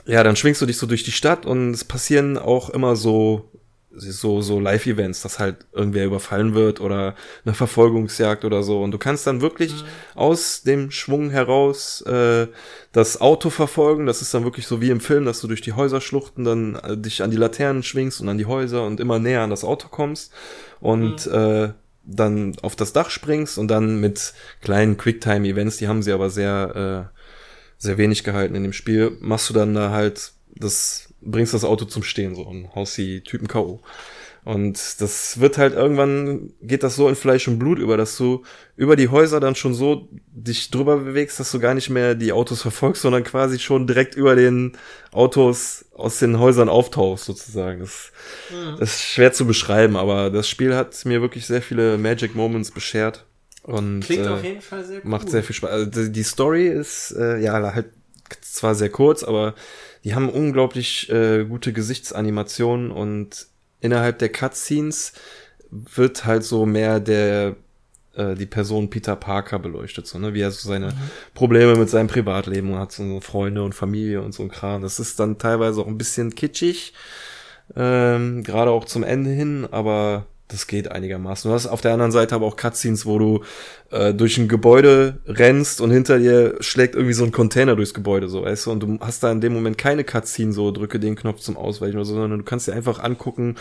[0.06, 3.51] ja, dann schwingst du dich so durch die Stadt und es passieren auch immer so
[3.98, 7.14] so, so Live-Events, dass halt irgendwer überfallen wird oder
[7.44, 8.82] eine Verfolgungsjagd oder so.
[8.82, 9.86] Und du kannst dann wirklich mhm.
[10.14, 12.47] aus dem Schwung heraus äh,
[12.93, 14.06] das Auto verfolgen.
[14.06, 16.97] Das ist dann wirklich so wie im Film, dass du durch die Häuserschluchten dann äh,
[16.97, 19.88] dich an die Laternen schwingst und an die Häuser und immer näher an das Auto
[19.88, 20.32] kommst
[20.80, 21.32] und mhm.
[21.32, 21.68] äh,
[22.06, 27.10] dann auf das Dach springst und dann mit kleinen Quicktime-Events, die haben sie aber sehr,
[27.12, 27.18] äh,
[27.78, 31.84] sehr wenig gehalten in dem Spiel, machst du dann da halt das bringst das Auto
[31.84, 33.80] zum Stehen so und haust die Typen K.O.
[34.47, 38.44] Und das wird halt irgendwann, geht das so in Fleisch und Blut über, dass du
[38.77, 42.31] über die Häuser dann schon so dich drüber bewegst, dass du gar nicht mehr die
[42.31, 44.78] Autos verfolgst, sondern quasi schon direkt über den
[45.10, 47.81] Autos aus den Häusern auftauchst, sozusagen.
[47.81, 48.12] Das,
[48.48, 48.77] mhm.
[48.78, 52.70] das ist schwer zu beschreiben, aber das Spiel hat mir wirklich sehr viele Magic Moments
[52.70, 53.27] beschert.
[53.64, 55.10] Und, Klingt äh, auf jeden Fall sehr cool.
[55.10, 55.70] Macht sehr viel Spaß.
[55.70, 57.86] Also die Story ist, äh, ja, halt
[58.43, 59.56] zwar sehr kurz, aber
[60.05, 63.48] die haben unglaublich äh, gute Gesichtsanimationen und
[63.80, 65.12] innerhalb der Cutscenes
[65.70, 67.56] wird halt so mehr der
[68.16, 70.34] äh, die Person Peter Parker beleuchtet, so, ne?
[70.34, 71.10] wie er so seine mhm.
[71.34, 74.82] Probleme mit seinem Privatleben hat, so Freunde und Familie und so ein Kram.
[74.82, 76.94] Das ist dann teilweise auch ein bisschen kitschig,
[77.76, 81.51] ähm, gerade auch zum Ende hin, aber das geht einigermaßen.
[81.51, 83.44] Du hast auf der anderen Seite aber auch Cutscenes, wo du
[83.90, 88.28] äh, durch ein Gebäude rennst und hinter dir schlägt irgendwie so ein Container durchs Gebäude,
[88.28, 91.16] so, weißt du, und du hast da in dem Moment keine Cutscene, so drücke den
[91.16, 93.56] Knopf zum Ausweichen oder so, sondern du kannst dir einfach angucken,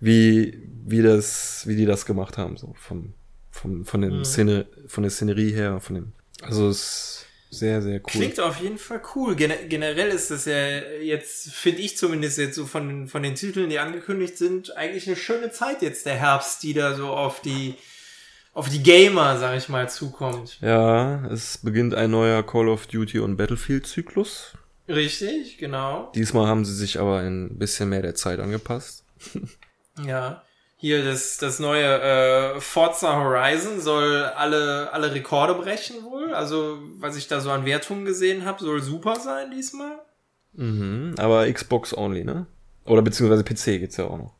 [0.00, 3.14] wie, wie das, wie die das gemacht haben, so, vom,
[3.50, 4.24] vom, von den mhm.
[4.24, 7.15] Szene, von der Szenerie her, von dem, also es
[7.58, 8.06] sehr, sehr cool.
[8.06, 9.34] Klingt auf jeden Fall cool.
[9.34, 13.70] Gen generell ist das ja jetzt, finde ich zumindest jetzt so von, von den Titeln,
[13.70, 17.74] die angekündigt sind, eigentlich eine schöne Zeit jetzt, der Herbst, die da so auf die,
[18.52, 20.58] auf die Gamer, sag ich mal, zukommt.
[20.60, 24.52] Ja, es beginnt ein neuer Call of Duty und Battlefield Zyklus.
[24.88, 26.12] Richtig, genau.
[26.14, 29.04] Diesmal haben sie sich aber ein bisschen mehr der Zeit angepasst.
[30.04, 30.45] ja
[30.86, 36.32] hier das, das neue äh, Forza Horizon soll alle, alle Rekorde brechen wohl.
[36.32, 39.98] Also, was ich da so an Wertungen gesehen habe, soll super sein diesmal.
[40.52, 42.46] Mhm, aber Xbox only, ne?
[42.84, 44.34] Oder beziehungsweise PC geht's ja auch noch.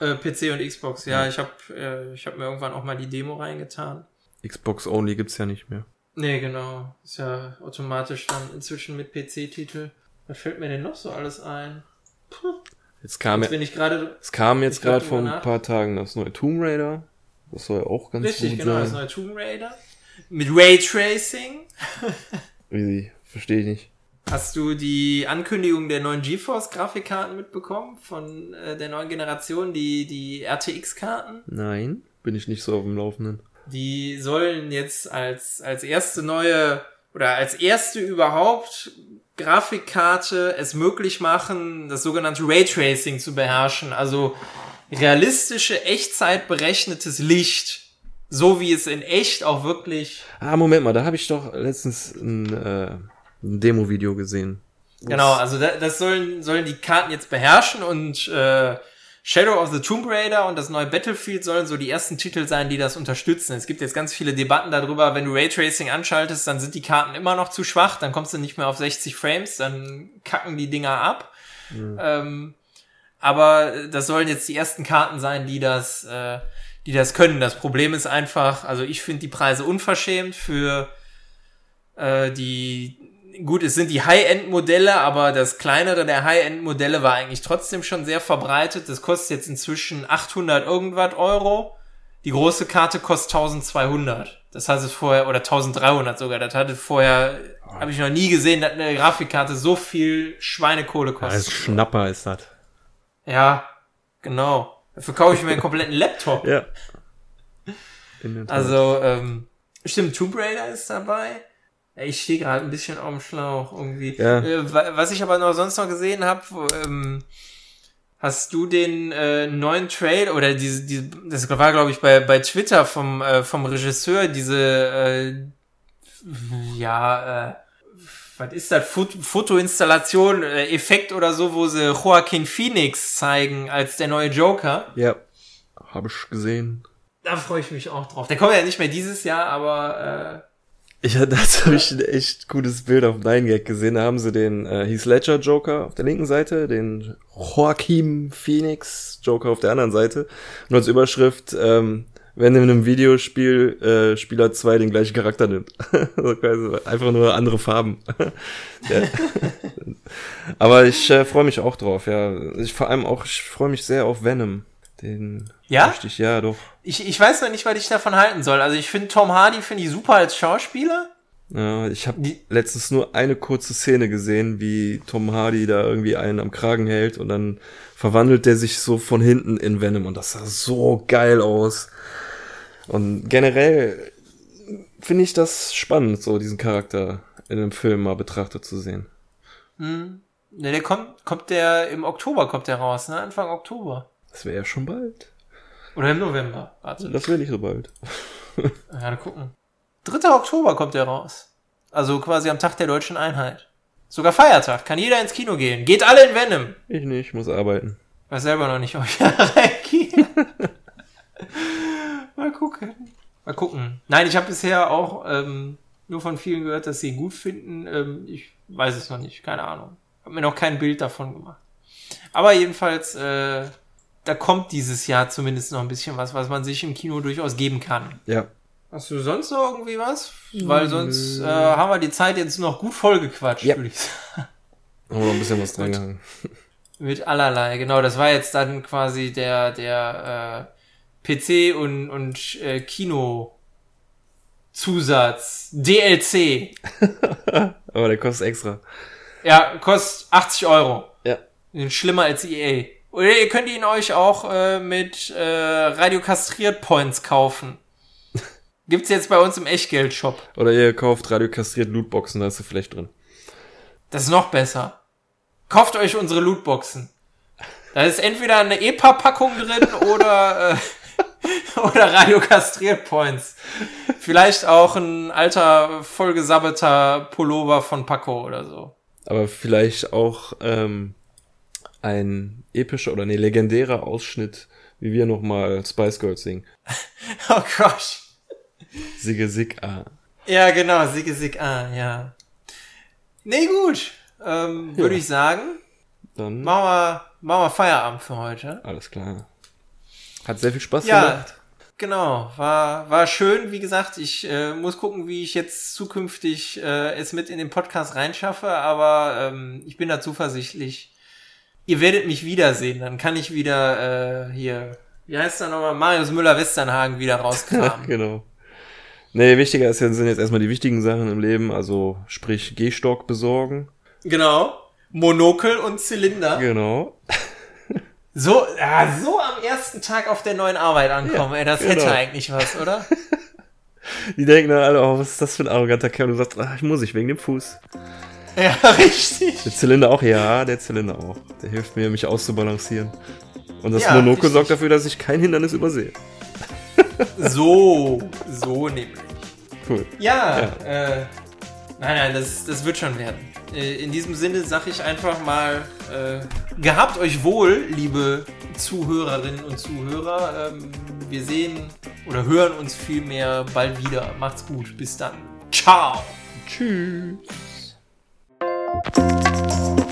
[0.00, 1.22] Äh, PC und Xbox, ja.
[1.22, 1.28] ja.
[1.30, 4.06] Ich habe äh, ich hab mir irgendwann auch mal die Demo reingetan.
[4.46, 5.86] Xbox only gibt's ja nicht mehr.
[6.14, 6.94] Nee, genau.
[7.04, 9.90] Ist ja automatisch dann inzwischen mit PC-Titel.
[10.26, 11.82] Was fällt mir denn noch so alles ein?
[12.28, 12.60] Puh.
[13.06, 16.32] Jetzt kam, jetzt ich grade, es kam jetzt gerade vor ein paar Tagen das neue
[16.32, 17.04] Tomb Raider.
[17.52, 18.82] Das soll ja auch ganz Richtig, gut genau, sein.
[18.82, 19.78] das neue Tomb Raider.
[20.28, 21.60] Mit Raytracing.
[22.70, 23.90] Wie, verstehe ich nicht.
[24.28, 27.96] Hast du die Ankündigung der neuen GeForce Grafikkarten mitbekommen?
[27.98, 31.44] Von äh, der neuen Generation, die, die RTX-Karten?
[31.46, 33.38] Nein, bin ich nicht so auf dem Laufenden.
[33.66, 36.84] Die sollen jetzt als, als erste neue
[37.14, 38.90] oder als erste überhaupt
[39.36, 44.34] Grafikkarte es möglich machen, das sogenannte Raytracing zu beherrschen, also
[44.90, 47.82] realistische, Echtzeit berechnetes Licht,
[48.30, 50.22] so wie es in echt auch wirklich.
[50.40, 52.90] Ah, Moment mal, da habe ich doch letztens ein, äh,
[53.42, 54.60] ein Demo-Video gesehen.
[55.02, 58.76] Genau, also da, das sollen, sollen die Karten jetzt beherrschen und äh,
[59.28, 62.68] Shadow of the Tomb Raider und das neue Battlefield sollen so die ersten Titel sein,
[62.68, 63.56] die das unterstützen.
[63.56, 67.16] Es gibt jetzt ganz viele Debatten darüber, wenn du Raytracing anschaltest, dann sind die Karten
[67.16, 70.70] immer noch zu schwach, dann kommst du nicht mehr auf 60 Frames, dann kacken die
[70.70, 71.32] Dinger ab.
[71.70, 71.98] Mhm.
[72.00, 72.54] Ähm,
[73.18, 76.38] aber das sollen jetzt die ersten Karten sein, die das, äh,
[76.86, 77.40] die das können.
[77.40, 80.88] Das Problem ist einfach, also ich finde die Preise unverschämt für
[81.96, 82.96] äh, die
[83.44, 88.20] gut, es sind die High-End-Modelle, aber das kleinere der High-End-Modelle war eigentlich trotzdem schon sehr
[88.20, 88.88] verbreitet.
[88.88, 91.76] Das kostet jetzt inzwischen 800 irgendwas Euro.
[92.24, 94.42] Die große Karte kostet 1200.
[94.52, 96.38] Das heißt es vorher, oder 1300 sogar.
[96.38, 97.80] Das hatte vorher, oh.
[97.80, 101.32] habe ich noch nie gesehen, dass eine Grafikkarte so viel Schweinekohle kostet.
[101.32, 102.38] Als Schnapper ist das.
[103.26, 103.68] Ja,
[104.22, 104.82] genau.
[104.94, 106.46] Dafür kaufe ich mir einen kompletten Laptop.
[106.46, 106.64] Ja.
[108.48, 109.48] Also, ähm,
[109.84, 111.42] stimmt, Tomb Raider ist dabei.
[111.96, 114.16] Ich stehe gerade ein bisschen auf dem Schlauch irgendwie.
[114.16, 114.40] Ja.
[114.40, 116.42] Äh, was ich aber noch sonst noch gesehen habe,
[116.84, 117.24] ähm,
[118.18, 122.38] hast du den äh, neuen Trail oder diese, diese das war glaube ich bei bei
[122.40, 125.34] Twitter vom äh, vom Regisseur diese äh,
[126.76, 127.54] ja äh,
[128.38, 133.96] was ist das Foto Fotoinstallation äh, Effekt oder so, wo sie Joaquin Phoenix zeigen als
[133.96, 134.92] der neue Joker?
[134.94, 135.16] Ja,
[135.86, 136.82] habe ich gesehen.
[137.22, 138.28] Da freue ich mich auch drauf.
[138.28, 140.55] Der kommt ja nicht mehr dieses Jahr, aber äh,
[141.06, 143.94] ich dazu habe ich ein echt gutes Bild auf 9gag gesehen.
[143.94, 149.20] Da haben sie den äh, Heath Ledger Joker auf der linken Seite, den Joaquin Phoenix
[149.22, 150.26] Joker auf der anderen Seite.
[150.68, 155.72] Und als Überschrift, ähm, wenn in einem Videospiel äh, Spieler 2 den gleichen Charakter nimmt.
[156.84, 157.98] Einfach nur andere Farben.
[160.58, 162.36] Aber ich äh, freue mich auch drauf, ja.
[162.56, 164.64] Ich vor allem auch, ich freue mich sehr auf Venom.
[165.02, 165.86] Den ja?
[165.86, 166.56] Richtig, ja, doch.
[166.82, 168.60] Ich, ich weiß noch nicht, was ich davon halten soll.
[168.60, 171.10] Also ich finde Tom Hardy finde ich super als Schauspieler.
[171.48, 176.40] Ja, ich habe letztens nur eine kurze Szene gesehen, wie Tom Hardy da irgendwie einen
[176.40, 177.60] am Kragen hält und dann
[177.94, 181.88] verwandelt der sich so von hinten in Venom und das sah so geil aus.
[182.88, 184.12] Und generell
[185.00, 189.06] finde ich das spannend, so diesen Charakter in einem Film mal betrachtet zu sehen.
[189.78, 190.22] Hm.
[190.50, 193.20] Ne, der kommt, kommt der im Oktober kommt der raus, ne?
[193.20, 194.10] Anfang Oktober.
[194.36, 195.32] Das wäre ja schon bald.
[195.94, 196.76] Oder im November.
[196.82, 197.08] Warte.
[197.08, 197.90] Das wäre nicht so bald.
[198.58, 199.52] ja, dann gucken.
[200.04, 200.28] 3.
[200.28, 201.56] Oktober kommt der raus.
[201.90, 203.70] Also quasi am Tag der deutschen Einheit.
[204.10, 204.84] Sogar Feiertag.
[204.84, 205.86] Kann jeder ins Kino gehen.
[205.86, 206.74] Geht alle in Venom.
[206.86, 207.98] Ich nicht, muss arbeiten.
[208.28, 210.26] Weiß selber noch nicht, ob ich reingehe.
[212.36, 212.94] Mal gucken.
[213.46, 214.02] Mal gucken.
[214.06, 217.86] Nein, ich habe bisher auch ähm, nur von vielen gehört, dass sie ihn gut finden.
[217.86, 219.42] Ähm, ich weiß es noch nicht.
[219.42, 219.96] Keine Ahnung.
[220.26, 221.62] Hab mir noch kein Bild davon gemacht.
[222.34, 223.64] Aber jedenfalls äh,
[224.26, 227.56] da kommt dieses Jahr zumindest noch ein bisschen was, was man sich im Kino durchaus
[227.56, 228.20] geben kann.
[228.26, 228.46] Ja.
[228.90, 230.32] Hast du sonst noch irgendwie was?
[230.52, 233.76] Weil sonst äh, haben wir die Zeit jetzt noch gut vollgequatscht, ja.
[233.76, 234.48] würde ich sagen.
[235.10, 236.20] Haben wir noch ein bisschen was dran gehangen.
[236.98, 238.00] Mit allerlei, genau.
[238.00, 240.68] Das war jetzt dann quasi der, der
[241.24, 243.58] äh, PC und, und äh, Kino
[244.72, 245.68] Zusatz.
[245.72, 246.74] DLC.
[247.92, 248.80] Aber der kostet extra.
[249.42, 251.04] Ja, kostet 80 Euro.
[251.24, 251.38] Ja.
[251.90, 252.95] Schlimmer als EA.
[253.10, 257.78] Oder ihr könnt ihn euch auch äh, mit äh, Radio Kastriert Points kaufen.
[258.88, 260.40] Gibt's jetzt bei uns im Echtgeld-Shop.
[260.56, 263.08] Oder ihr kauft Radio Kastriert Lootboxen, da ist er vielleicht drin.
[264.10, 265.00] Das ist noch besser.
[265.68, 267.10] Kauft euch unsere Lootboxen.
[267.94, 273.56] Da ist entweder eine EPA-Packung drin oder, äh, oder Radio Kastriert Points.
[274.20, 278.94] Vielleicht auch ein alter, vollgesabbelter Pullover von Paco oder so.
[279.24, 281.15] Aber vielleicht auch ähm,
[282.02, 284.68] ein epischer oder ne legendärer Ausschnitt,
[285.00, 286.64] wie wir nochmal Spice Girls singen.
[287.48, 288.20] oh Gott.
[289.18, 290.04] Sigge Sig A.
[290.46, 292.34] Ja, genau, Sigge Sig A, ja.
[293.44, 294.12] Nee, gut.
[294.44, 294.96] Ähm, ja.
[294.96, 295.60] Würde ich sagen.
[296.34, 298.84] Dann machen wir, machen wir Feierabend für heute.
[298.84, 299.48] Alles klar.
[300.46, 301.54] Hat sehr viel Spaß ja, gemacht.
[301.98, 303.72] Genau, war, war schön.
[303.72, 307.70] Wie gesagt, ich äh, muss gucken, wie ich jetzt zukünftig äh, es mit in den
[307.70, 311.15] Podcast reinschaffe, aber ähm, ich bin da zuversichtlich.
[311.86, 314.96] Ihr werdet mich wiedersehen, dann kann ich wieder äh, hier,
[315.26, 318.06] wie heißt der nochmal, Marius Müller-Westernhagen wieder rauskramen.
[318.06, 318.42] genau.
[319.32, 323.88] Nee, wichtiger ist, sind jetzt erstmal die wichtigen Sachen im Leben, also sprich Gehstock besorgen.
[324.24, 324.74] Genau.
[325.10, 326.58] Monokel und Zylinder.
[326.58, 327.16] Genau.
[328.38, 331.92] So, ja, so am ersten Tag auf der neuen Arbeit ankommen, ja, ey, das genau.
[331.92, 333.02] hätte eigentlich was, oder?
[334.36, 336.28] Die denken dann alle, oh, was ist das für ein arroganter Kerl?
[336.28, 337.78] Du sagst, ach, ich muss, ich wegen dem Fuß.
[338.82, 339.62] Ja, richtig.
[339.64, 341.36] Der Zylinder auch, ja, der Zylinder auch.
[341.62, 343.10] Der hilft mir, mich auszubalancieren.
[343.82, 344.52] Und das ja, Monokel richtig.
[344.52, 346.12] sorgt dafür, dass ich kein Hindernis übersehe.
[347.38, 349.18] So, so nämlich.
[349.88, 350.04] Cool.
[350.18, 350.84] Ja, ja.
[350.84, 351.26] Äh,
[351.98, 353.36] nein, nein, das, das wird schon werden.
[353.74, 356.40] Äh, in diesem Sinne sage ich einfach mal, äh,
[356.80, 358.44] gehabt euch wohl, liebe
[358.76, 360.72] Zuhörerinnen und Zuhörer.
[360.72, 360.90] Ähm,
[361.30, 361.88] wir sehen
[362.26, 364.34] oder hören uns vielmehr bald wieder.
[364.38, 364.96] Macht's gut.
[364.96, 365.32] Bis dann.
[365.70, 366.22] Ciao.
[366.66, 367.38] Tschüss.
[369.04, 370.05] フフフ。